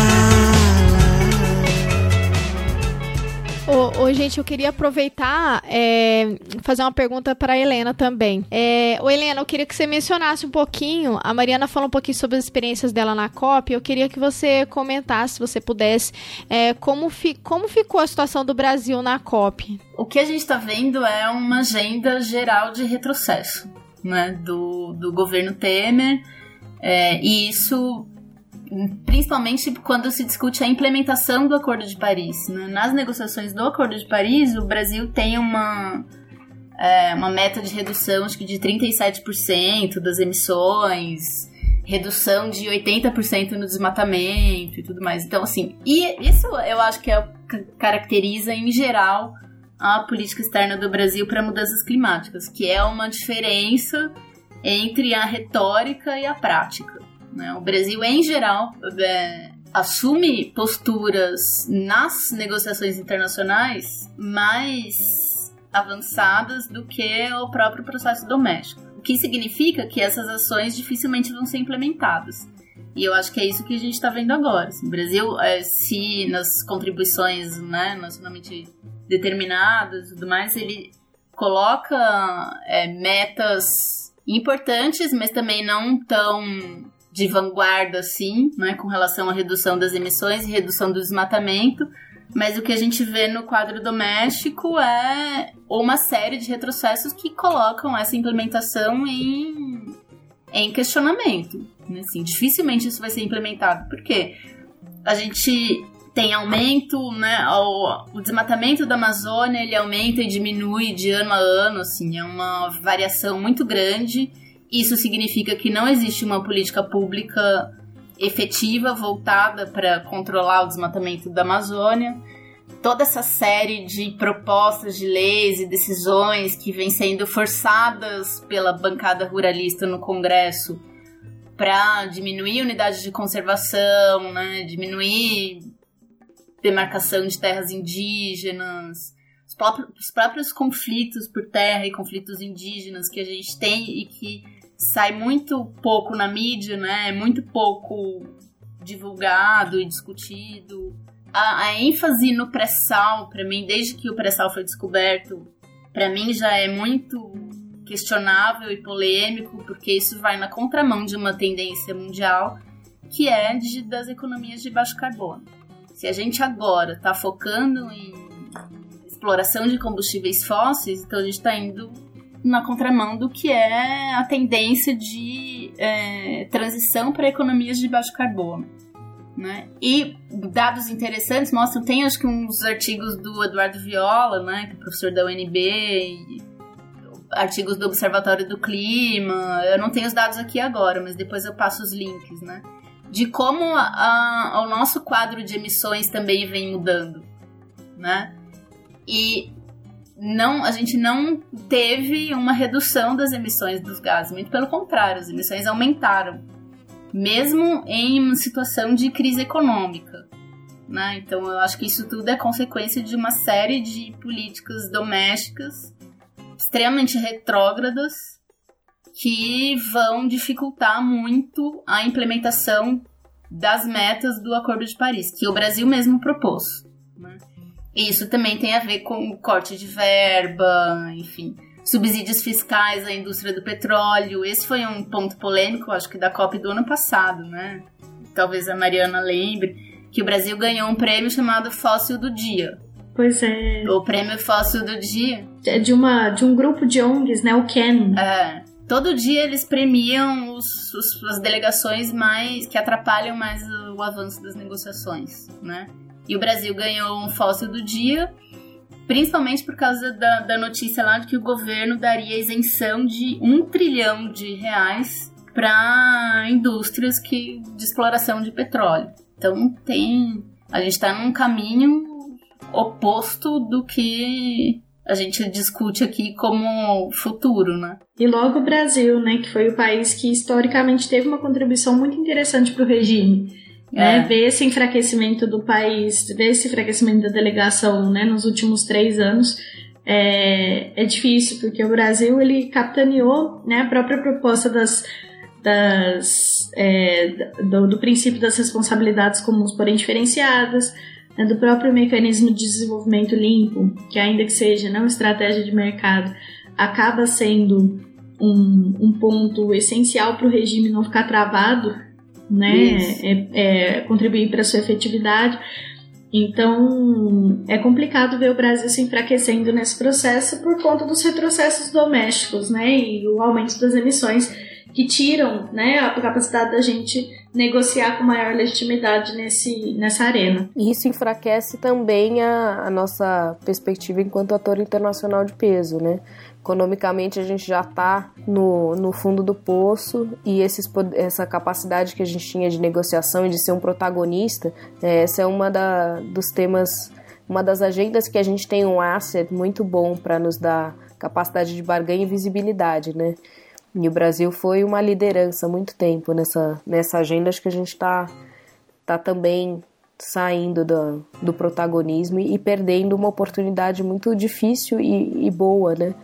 Ô, 3.99 4.13
gente, 4.13 4.37
eu 4.37 4.43
queria 4.43 4.69
aproveitar 4.69 5.63
é, 5.67 6.37
fazer 6.63 6.81
uma 6.81 6.91
pergunta 6.91 7.35
para 7.35 7.57
Helena 7.57 7.93
também. 7.93 8.45
É, 8.49 8.97
Helena, 9.03 9.41
eu 9.41 9.45
queria 9.45 9.65
que 9.65 9.75
você 9.75 9.85
mencionasse 9.85 10.45
um 10.45 10.49
pouquinho. 10.49 11.19
A 11.21 11.33
Mariana 11.33 11.67
falou 11.67 11.87
um 11.87 11.91
pouquinho 11.91 12.15
sobre 12.15 12.37
as 12.37 12.45
experiências 12.45 12.91
dela 12.91 13.13
na 13.13 13.29
COP. 13.29 13.73
Eu 13.73 13.81
queria 13.81 14.07
que 14.07 14.19
você 14.19 14.65
comentasse, 14.65 15.35
se 15.35 15.39
você 15.39 15.59
pudesse, 15.59 16.13
é, 16.49 16.73
como, 16.73 17.09
fi, 17.09 17.35
como 17.35 17.67
ficou 17.67 17.99
a 17.99 18.07
situação 18.07 18.45
do 18.45 18.53
Brasil 18.53 19.01
na 19.01 19.19
COP. 19.19 19.79
O 19.97 20.05
que 20.05 20.17
a 20.17 20.25
gente 20.25 20.39
está 20.39 20.57
vendo 20.57 21.05
é 21.05 21.29
uma 21.29 21.59
agenda 21.59 22.19
geral 22.21 22.71
de 22.71 22.83
retrocesso 22.85 23.69
né, 24.03 24.31
do, 24.31 24.93
do 24.93 25.11
governo 25.11 25.53
Temer. 25.53 26.23
É, 26.81 27.21
e 27.21 27.49
isso 27.49 28.07
principalmente 29.05 29.71
quando 29.71 30.09
se 30.09 30.23
discute 30.23 30.63
a 30.63 30.67
implementação 30.67 31.47
do 31.47 31.55
Acordo 31.55 31.85
de 31.85 31.95
Paris. 31.95 32.47
né? 32.49 32.67
Nas 32.67 32.93
negociações 32.93 33.53
do 33.53 33.63
Acordo 33.63 33.95
de 33.95 34.07
Paris, 34.07 34.55
o 34.55 34.65
Brasil 34.65 35.11
tem 35.11 35.37
uma, 35.37 36.03
é, 36.77 37.13
uma 37.13 37.29
meta 37.29 37.61
de 37.61 37.73
redução 37.73 38.25
acho 38.25 38.37
que 38.37 38.45
de 38.45 38.59
37% 38.59 39.99
das 39.99 40.19
emissões, 40.19 41.51
redução 41.85 42.49
de 42.49 42.65
80% 42.65 43.51
no 43.51 43.65
desmatamento 43.65 44.79
e 44.79 44.83
tudo 44.83 45.01
mais. 45.01 45.25
Então, 45.25 45.43
assim, 45.43 45.77
e 45.85 46.27
isso 46.27 46.47
eu 46.47 46.79
acho 46.79 46.99
que 47.01 47.11
é 47.11 47.27
caracteriza 47.77 48.53
em 48.53 48.71
geral 48.71 49.33
a 49.79 49.99
política 49.99 50.41
externa 50.41 50.77
do 50.77 50.89
Brasil 50.89 51.27
para 51.27 51.43
mudanças 51.43 51.83
climáticas, 51.83 52.47
que 52.47 52.69
é 52.69 52.83
uma 52.83 53.09
diferença 53.09 54.11
entre 54.63 55.13
a 55.13 55.25
retórica 55.25 56.17
e 56.17 56.25
a 56.25 56.33
prática. 56.33 56.99
né? 57.33 57.53
O 57.53 57.61
Brasil, 57.61 58.01
em 58.03 58.23
geral, 58.23 58.71
é, 58.97 59.51
assume 59.73 60.53
posturas 60.55 61.67
nas 61.67 62.31
negociações 62.31 62.97
internacionais 62.97 64.09
mais 64.17 65.22
avançadas 65.73 66.67
do 66.67 66.85
que 66.85 67.29
o 67.33 67.49
próprio 67.49 67.83
processo 67.83 68.27
doméstico. 68.27 68.81
O 68.97 69.01
que 69.01 69.17
significa 69.17 69.87
que 69.87 69.99
essas 69.99 70.27
ações 70.29 70.75
dificilmente 70.75 71.33
vão 71.33 71.45
ser 71.45 71.57
implementadas. 71.57 72.47
E 72.95 73.03
eu 73.03 73.13
acho 73.13 73.31
que 73.33 73.39
é 73.39 73.45
isso 73.45 73.63
que 73.63 73.73
a 73.73 73.79
gente 73.79 73.95
está 73.95 74.09
vendo 74.09 74.31
agora. 74.31 74.69
Assim, 74.69 74.85
o 74.85 74.89
Brasil, 74.89 75.39
é, 75.39 75.63
se 75.63 76.27
nas 76.29 76.63
contribuições 76.63 77.59
né, 77.59 77.95
nacionalmente 77.95 78.69
determinadas 79.07 80.07
e 80.07 80.13
tudo 80.13 80.27
mais, 80.27 80.55
ele 80.55 80.91
coloca 81.35 82.61
é, 82.67 82.87
metas 82.87 84.13
importantes, 84.27 85.11
mas 85.11 85.31
também 85.31 85.65
não 85.65 85.99
tão 86.05 86.43
de 87.11 87.27
vanguarda 87.27 87.99
assim, 87.99 88.51
né, 88.57 88.75
com 88.75 88.87
relação 88.87 89.29
à 89.29 89.33
redução 89.33 89.77
das 89.77 89.93
emissões 89.93 90.45
e 90.47 90.51
redução 90.51 90.91
do 90.91 90.99
desmatamento. 90.99 91.87
Mas 92.33 92.57
o 92.57 92.61
que 92.61 92.71
a 92.71 92.77
gente 92.77 93.03
vê 93.03 93.27
no 93.27 93.43
quadro 93.43 93.81
doméstico 93.81 94.79
é 94.79 95.53
uma 95.69 95.97
série 95.97 96.37
de 96.37 96.49
retrocessos 96.49 97.13
que 97.13 97.29
colocam 97.29 97.95
essa 97.95 98.15
implementação 98.15 99.05
em, 99.05 99.95
em 100.51 100.71
questionamento. 100.71 101.65
Né? 101.87 101.99
Assim, 101.99 102.23
dificilmente 102.23 102.87
isso 102.87 102.99
vai 102.99 103.09
ser 103.09 103.21
implementado. 103.21 103.87
Por 103.87 104.01
quê? 104.03 104.35
A 105.05 105.13
gente 105.13 105.83
tem 106.13 106.33
aumento, 106.33 107.11
né? 107.11 107.45
O, 107.49 108.17
o, 108.17 108.21
desmatamento 108.21 108.85
da 108.85 108.95
Amazônia 108.95 109.63
ele 109.63 109.75
aumenta 109.75 110.21
e 110.21 110.27
diminui 110.27 110.93
de 110.93 111.09
ano 111.09 111.33
a 111.33 111.37
ano, 111.37 111.79
assim, 111.79 112.17
é 112.17 112.23
uma 112.23 112.69
variação 112.81 113.41
muito 113.41 113.65
grande. 113.65 114.31
Isso 114.71 114.95
significa 114.95 115.55
que 115.55 115.69
não 115.69 115.87
existe 115.87 116.23
uma 116.23 116.43
política 116.43 116.83
pública 116.83 117.71
efetiva 118.17 118.93
voltada 118.93 119.67
para 119.67 120.01
controlar 120.01 120.63
o 120.63 120.67
desmatamento 120.67 121.29
da 121.29 121.41
Amazônia. 121.41 122.15
Toda 122.81 123.03
essa 123.03 123.21
série 123.21 123.85
de 123.85 124.11
propostas 124.11 124.97
de 124.97 125.07
leis 125.07 125.59
e 125.59 125.65
decisões 125.67 126.55
que 126.55 126.71
vêm 126.71 126.89
sendo 126.89 127.25
forçadas 127.25 128.39
pela 128.47 128.73
bancada 128.73 129.27
ruralista 129.27 129.85
no 129.85 129.99
Congresso 129.99 130.81
para 131.55 132.05
diminuir 132.07 132.61
unidades 132.61 133.01
de 133.01 133.11
conservação, 133.11 134.33
né, 134.33 134.63
diminuir 134.63 135.59
demarcação 136.61 137.27
de 137.27 137.39
terras 137.39 137.69
indígenas, 137.69 139.13
os 139.45 139.55
próprios, 139.55 139.89
os 139.99 140.11
próprios 140.11 140.51
conflitos 140.51 141.27
por 141.27 141.49
terra 141.49 141.85
e 141.85 141.91
conflitos 141.91 142.41
indígenas 142.41 143.09
que 143.09 143.19
a 143.19 143.25
gente 143.25 143.59
tem 143.59 144.01
e 144.01 144.05
que 144.05 144.43
sai 144.91 145.11
muito 145.11 145.65
pouco 145.81 146.15
na 146.15 146.27
mídia, 146.27 146.77
né? 146.77 147.09
É 147.09 147.11
muito 147.11 147.41
pouco 147.43 148.25
divulgado 148.83 149.79
e 149.79 149.85
discutido. 149.85 150.95
A, 151.31 151.65
a 151.65 151.79
ênfase 151.79 152.33
no 152.33 152.51
pré-sal, 152.51 153.29
para 153.29 153.43
mim, 153.43 153.65
desde 153.65 153.95
que 153.95 154.09
o 154.09 154.15
pré-sal 154.15 154.53
foi 154.53 154.63
descoberto, 154.63 155.47
para 155.91 156.09
mim 156.09 156.33
já 156.33 156.55
é 156.57 156.67
muito 156.67 157.31
questionável 157.85 158.71
e 158.71 158.81
polêmico, 158.81 159.63
porque 159.65 159.91
isso 159.93 160.19
vai 160.19 160.37
na 160.37 160.47
contramão 160.47 161.05
de 161.05 161.15
uma 161.15 161.33
tendência 161.33 161.93
mundial 161.93 162.59
que 163.09 163.27
é 163.27 163.55
de, 163.55 163.83
das 163.83 164.07
economias 164.07 164.63
de 164.63 164.71
baixo 164.71 164.97
carbono. 164.97 165.43
Se 165.93 166.07
a 166.07 166.11
gente 166.11 166.41
agora 166.41 166.93
está 166.93 167.13
focando 167.13 167.91
em 167.91 168.11
exploração 169.05 169.67
de 169.67 169.77
combustíveis 169.77 170.43
fósseis, 170.43 171.03
então 171.03 171.19
a 171.19 171.23
gente 171.23 171.35
está 171.35 171.55
indo 171.55 171.91
na 172.43 172.65
contramão 172.65 173.17
do 173.17 173.29
que 173.29 173.51
é 173.51 174.15
a 174.15 174.23
tendência 174.25 174.95
de 174.95 175.71
é, 175.77 176.45
transição 176.51 177.11
para 177.11 177.27
economias 177.27 177.77
de 177.77 177.87
baixo 177.87 178.11
carbono. 178.13 178.67
Né? 179.35 179.69
E 179.81 180.15
dados 180.29 180.89
interessantes 180.89 181.51
mostram, 181.51 181.83
tem 181.83 182.03
acho 182.03 182.19
que 182.19 182.27
uns 182.27 182.63
artigos 182.63 183.17
do 183.17 183.43
Eduardo 183.43 183.79
Viola, 183.79 184.43
né, 184.43 184.67
que 184.67 184.73
é 184.73 184.75
professor 184.75 185.11
da 185.11 185.25
UNB, 185.25 186.43
artigos 187.31 187.77
do 187.77 187.85
Observatório 187.85 188.47
do 188.47 188.57
Clima. 188.57 189.61
Eu 189.65 189.77
não 189.77 189.89
tenho 189.89 190.07
os 190.07 190.13
dados 190.13 190.37
aqui 190.37 190.59
agora, 190.59 191.01
mas 191.01 191.15
depois 191.15 191.45
eu 191.45 191.53
passo 191.53 191.83
os 191.83 191.93
links, 191.93 192.41
né? 192.41 192.61
De 193.09 193.27
como 193.27 193.63
a, 193.75 194.53
a, 194.53 194.63
o 194.65 194.69
nosso 194.69 195.01
quadro 195.01 195.43
de 195.43 195.55
emissões 195.55 196.07
também 196.07 196.47
vem 196.47 196.71
mudando, 196.71 197.23
né? 197.97 198.35
E 199.07 199.52
não, 200.23 200.63
a 200.63 200.71
gente 200.71 200.95
não 200.95 201.35
teve 201.67 202.33
uma 202.33 202.53
redução 202.53 203.13
das 203.13 203.33
emissões 203.33 203.81
dos 203.81 203.99
gases, 203.99 204.31
muito 204.31 204.49
pelo 204.49 204.67
contrário, 204.67 205.19
as 205.19 205.27
emissões 205.27 205.67
aumentaram, 205.67 206.41
mesmo 207.13 207.83
em 207.85 208.21
uma 208.21 208.35
situação 208.35 208.95
de 208.95 209.11
crise 209.11 209.41
econômica. 209.41 210.29
Né? 210.87 211.17
Então, 211.17 211.41
eu 211.41 211.59
acho 211.59 211.77
que 211.77 211.85
isso 211.85 212.07
tudo 212.07 212.29
é 212.29 212.37
consequência 212.37 213.03
de 213.03 213.17
uma 213.17 213.31
série 213.31 213.81
de 213.81 214.15
políticas 214.21 214.89
domésticas 214.89 215.93
extremamente 216.57 217.17
retrógradas 217.17 218.13
que 219.19 219.75
vão 219.91 220.25
dificultar 220.25 221.03
muito 221.03 221.83
a 221.85 222.05
implementação 222.05 223.01
das 223.51 223.85
metas 223.85 224.41
do 224.41 224.55
Acordo 224.55 224.85
de 224.85 224.95
Paris, 224.95 225.37
que 225.37 225.47
o 225.49 225.53
Brasil 225.53 225.85
mesmo 225.85 226.19
propôs. 226.21 226.87
Né? 227.17 227.37
Isso 227.95 228.29
também 228.29 228.57
tem 228.57 228.75
a 228.75 228.79
ver 228.79 228.99
com 228.99 229.37
corte 229.37 229.77
de 229.77 229.85
verba, 229.85 231.11
enfim, 231.15 231.55
subsídios 231.83 232.41
fiscais 232.41 233.05
à 233.05 233.13
indústria 233.13 233.53
do 233.53 233.61
petróleo. 233.61 234.43
Esse 234.43 234.65
foi 234.65 234.85
um 234.85 235.03
ponto 235.03 235.37
polêmico, 235.37 235.91
acho 235.91 236.09
que 236.09 236.17
da 236.17 236.29
COP 236.29 236.57
do 236.57 236.71
ano 236.71 236.85
passado, 236.85 237.43
né? 237.43 237.83
Talvez 238.33 238.67
a 238.67 238.75
Mariana 238.75 239.19
lembre 239.19 240.07
que 240.11 240.21
o 240.21 240.25
Brasil 240.25 240.57
ganhou 240.57 240.89
um 240.89 240.95
prêmio 240.95 241.29
chamado 241.29 241.71
Fóssil 241.71 242.17
do 242.17 242.33
Dia. 242.33 242.79
Pois 243.15 243.43
é. 243.43 243.83
O 243.87 244.01
prêmio 244.01 244.39
Fóssil 244.39 244.83
do 244.83 244.99
Dia. 244.99 245.45
É 245.65 245.77
de, 245.77 245.93
uma, 245.93 246.29
de 246.29 246.43
um 246.43 246.55
grupo 246.55 246.85
de 246.85 247.01
ONGs, 247.01 247.43
né? 247.43 247.53
O 247.53 247.67
CAN. 247.67 248.19
É. 248.19 248.63
Todo 248.87 249.13
dia 249.13 249.43
eles 249.43 249.63
premiam 249.63 250.53
os, 250.53 250.93
os, 250.93 251.23
as 251.23 251.39
delegações 251.39 252.11
mais 252.11 252.67
que 252.67 252.77
atrapalham 252.77 253.35
mais 253.35 253.63
o, 253.63 253.95
o 253.95 254.03
avanço 254.03 254.41
das 254.41 254.55
negociações, 254.55 255.47
né? 255.61 255.87
E 256.27 256.35
o 256.35 256.39
Brasil 256.39 256.73
ganhou 256.73 257.25
um 257.25 257.29
fóssil 257.29 257.69
do 257.69 257.83
dia, 257.83 258.33
principalmente 259.07 259.63
por 259.63 259.75
causa 259.75 260.11
da, 260.13 260.41
da 260.41 260.57
notícia 260.57 261.03
lá 261.03 261.19
de 261.19 261.27
que 261.27 261.37
o 261.37 261.41
governo 261.41 261.97
daria 261.97 262.39
isenção 262.39 263.05
de 263.05 263.37
um 263.41 263.65
trilhão 263.65 264.31
de 264.31 264.55
reais 264.55 265.33
para 265.53 266.47
indústrias 266.49 267.19
que, 267.19 267.61
de 267.75 267.83
exploração 267.83 268.41
de 268.41 268.51
petróleo. 268.51 269.11
Então 269.37 269.73
tem. 269.85 270.43
A 270.71 270.79
gente 270.79 270.93
está 270.93 271.13
num 271.13 271.31
caminho 271.31 272.05
oposto 272.71 273.59
do 273.59 273.85
que 273.85 274.81
a 275.05 275.13
gente 275.13 275.47
discute 275.49 276.03
aqui 276.03 276.33
como 276.35 277.11
futuro, 277.11 277.77
né? 277.77 277.99
E 278.17 278.25
logo 278.25 278.59
o 278.59 278.63
Brasil, 278.63 279.19
né, 279.19 279.37
que 279.37 279.51
foi 279.51 279.67
o 279.67 279.75
país 279.75 280.13
que 280.13 280.31
historicamente 280.31 281.09
teve 281.09 281.27
uma 281.27 281.37
contribuição 281.37 281.95
muito 281.95 282.17
interessante 282.17 282.71
para 282.71 282.85
o 282.85 282.87
regime 282.87 283.62
né, 283.93 284.17
é. 284.17 284.21
ver 284.23 284.47
esse 284.47 284.65
enfraquecimento 284.65 285.45
do 285.45 285.61
país, 285.61 286.25
ver 286.35 286.49
esse 286.49 286.67
enfraquecimento 286.67 287.21
da 287.21 287.29
delegação 287.29 288.11
né, 288.11 288.25
nos 288.25 288.43
últimos 288.43 288.83
três 288.83 289.19
anos 289.19 289.57
é, 290.03 290.91
é 290.99 291.05
difícil, 291.05 291.59
porque 291.59 291.83
o 291.85 291.89
Brasil 291.89 292.41
ele 292.41 292.65
capitaneou 292.65 293.61
né, 293.65 293.81
a 293.81 293.85
própria 293.85 294.17
proposta 294.17 294.67
das, 294.67 295.05
das, 295.61 296.71
é, 296.75 297.51
do, 297.63 297.87
do, 297.87 297.99
princípio 297.99 298.41
das 298.41 298.57
responsabilidades 298.57 299.41
comuns, 299.41 299.73
porém 299.73 299.95
diferenciadas, 299.95 300.91
né, 301.37 301.45
do 301.45 301.57
próprio 301.57 301.93
mecanismo 301.93 302.47
de 302.47 302.65
desenvolvimento 302.65 303.35
limpo, 303.35 303.93
que 304.09 304.17
ainda 304.17 304.43
que 304.43 304.51
seja 304.51 304.89
não 304.89 305.05
estratégia 305.05 305.63
de 305.63 305.73
mercado, 305.73 306.35
acaba 306.75 307.27
sendo 307.27 308.01
um, 308.41 308.95
um 308.99 309.13
ponto 309.19 309.71
essencial 309.71 310.35
para 310.35 310.47
o 310.47 310.49
regime 310.49 310.89
não 310.89 311.03
ficar 311.03 311.27
travado 311.27 311.95
né? 312.53 312.97
É, 313.23 313.47
é, 313.53 314.01
contribuir 314.01 314.49
para 314.49 314.63
sua 314.63 314.79
efetividade. 314.79 315.57
Então, 316.31 317.63
é 317.67 317.77
complicado 317.77 318.39
ver 318.39 318.49
o 318.49 318.55
Brasil 318.55 318.89
se 318.89 319.01
enfraquecendo 319.01 319.71
nesse 319.71 319.97
processo 319.97 320.63
por 320.63 320.81
conta 320.81 321.05
dos 321.05 321.23
retrocessos 321.23 321.91
domésticos, 321.91 322.71
né? 322.71 322.89
E 322.97 323.27
o 323.27 323.41
aumento 323.41 323.79
das 323.79 323.93
emissões 323.93 324.51
que 324.93 325.05
tiram, 325.07 325.69
né, 325.73 325.99
a 325.99 326.21
capacidade 326.21 326.71
da 326.71 326.81
gente 326.81 327.27
negociar 327.53 328.17
com 328.17 328.23
maior 328.23 328.55
legitimidade 328.55 329.35
nesse, 329.35 329.93
nessa 329.93 330.23
arena. 330.23 330.69
E 330.75 330.91
isso 330.91 331.07
enfraquece 331.07 331.77
também 331.77 332.41
a, 332.41 332.83
a 332.85 332.89
nossa 332.89 333.57
perspectiva 333.65 334.21
enquanto 334.21 334.53
ator 334.53 334.79
internacional 334.79 335.45
de 335.45 335.53
peso, 335.53 335.97
né? 335.97 336.19
Economicamente 336.63 337.41
a 337.41 337.43
gente 337.43 337.67
já 337.67 337.81
está 337.81 338.31
no, 338.47 338.95
no 338.95 339.11
fundo 339.11 339.43
do 339.43 339.53
poço 339.53 340.29
e 340.45 340.61
esses, 340.61 340.89
essa 341.13 341.45
capacidade 341.45 342.15
que 342.15 342.23
a 342.23 342.25
gente 342.25 342.47
tinha 342.47 342.69
de 342.69 342.79
negociação 342.79 343.45
e 343.45 343.49
de 343.49 343.61
ser 343.61 343.73
um 343.73 343.81
protagonista, 343.81 344.73
é, 345.01 345.23
essa 345.23 345.41
é 345.41 345.45
uma 345.45 345.69
da, 345.69 346.21
dos 346.21 346.51
temas, 346.51 347.11
uma 347.49 347.61
das 347.61 347.81
agendas 347.81 348.29
que 348.29 348.37
a 348.37 348.43
gente 348.43 348.65
tem 348.65 348.85
um 348.85 349.01
asset 349.01 349.53
muito 349.53 349.83
bom 349.83 350.15
para 350.15 350.39
nos 350.39 350.57
dar 350.57 350.95
capacidade 351.19 351.75
de 351.75 351.83
barganha 351.83 352.23
e 352.23 352.25
visibilidade, 352.25 353.13
né? 353.13 353.35
E 353.93 354.07
o 354.07 354.11
Brasil 354.11 354.49
foi 354.49 354.85
uma 354.85 355.01
liderança 355.01 355.65
há 355.65 355.69
muito 355.69 355.93
tempo 355.95 356.31
nessa, 356.31 356.79
nessa 356.87 357.17
agenda, 357.17 357.49
acho 357.49 357.61
que 357.61 357.67
a 357.67 357.71
gente 357.71 357.89
está 357.89 358.29
tá 359.05 359.17
também 359.17 359.83
saindo 360.17 360.85
do, 360.85 361.25
do 361.41 361.53
protagonismo 361.53 362.39
e, 362.39 362.53
e, 362.53 362.57
perdendo 362.57 363.15
uma 363.15 363.27
oportunidade 363.27 364.01
muito 364.01 364.33
difícil 364.33 365.01
e, 365.01 365.45
e 365.45 365.51
boa, 365.51 365.93
né? 365.93 366.15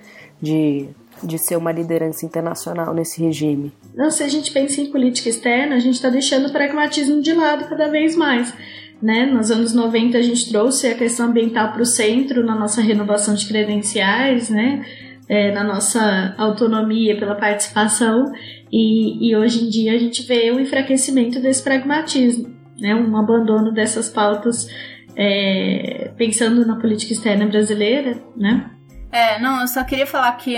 De, 0.42 0.90
de 1.24 1.38
ser 1.38 1.58
uma 1.58 1.72
liderança 1.72 2.26
internacional 2.26 2.94
nesse 2.94 3.22
regime. 3.22 3.74
Não, 3.96 4.10
se 4.10 4.24
a 4.24 4.28
gente 4.28 4.52
pensa 4.52 4.82
em 4.82 4.92
política 4.92 5.30
externa, 5.30 5.76
a 5.76 5.80
gente 5.80 5.96
está 5.96 6.10
deixando 6.10 6.48
o 6.48 6.52
pragmatismo 6.52 7.22
de 7.22 7.34
lado 7.34 7.68
cada 7.68 7.88
vez 7.88 8.16
mais. 8.16 8.54
Né? 9.02 9.26
Nos 9.26 9.50
anos 9.50 9.74
90 9.74 10.18
a 10.18 10.22
gente 10.22 10.50
trouxe 10.50 10.88
a 10.88 10.96
questão 10.96 11.28
ambiental 11.28 11.72
para 11.72 11.82
o 11.82 11.86
centro 11.86 12.46
na 12.46 12.54
nossa 12.54 12.82
renovação 12.82 13.34
de 13.34 13.48
credenciais, 13.48 14.50
né? 14.50 14.86
É, 15.28 15.52
na 15.52 15.64
nossa 15.64 16.34
autonomia 16.40 17.16
pela 17.16 17.36
participação 17.36 18.32
e, 18.72 19.30
e, 19.30 19.36
hoje 19.36 19.64
em 19.64 19.70
dia 19.70 19.94
a 19.94 19.98
gente 20.00 20.24
vê 20.24 20.50
o 20.50 20.60
enfraquecimento 20.60 21.40
desse 21.40 21.62
pragmatismo, 21.62 22.50
né? 22.80 22.96
um 22.96 23.16
abandono 23.16 23.72
dessas 23.72 24.10
pautas 24.10 24.68
é, 25.16 26.12
pensando 26.18 26.66
na 26.66 26.78
política 26.78 27.14
externa 27.14 27.46
brasileira, 27.46 28.20
né? 28.36 28.72
É, 29.12 29.40
não, 29.40 29.62
eu 29.62 29.68
só 29.68 29.84
queria 29.84 30.06
falar 30.06 30.32
que, 30.34 30.56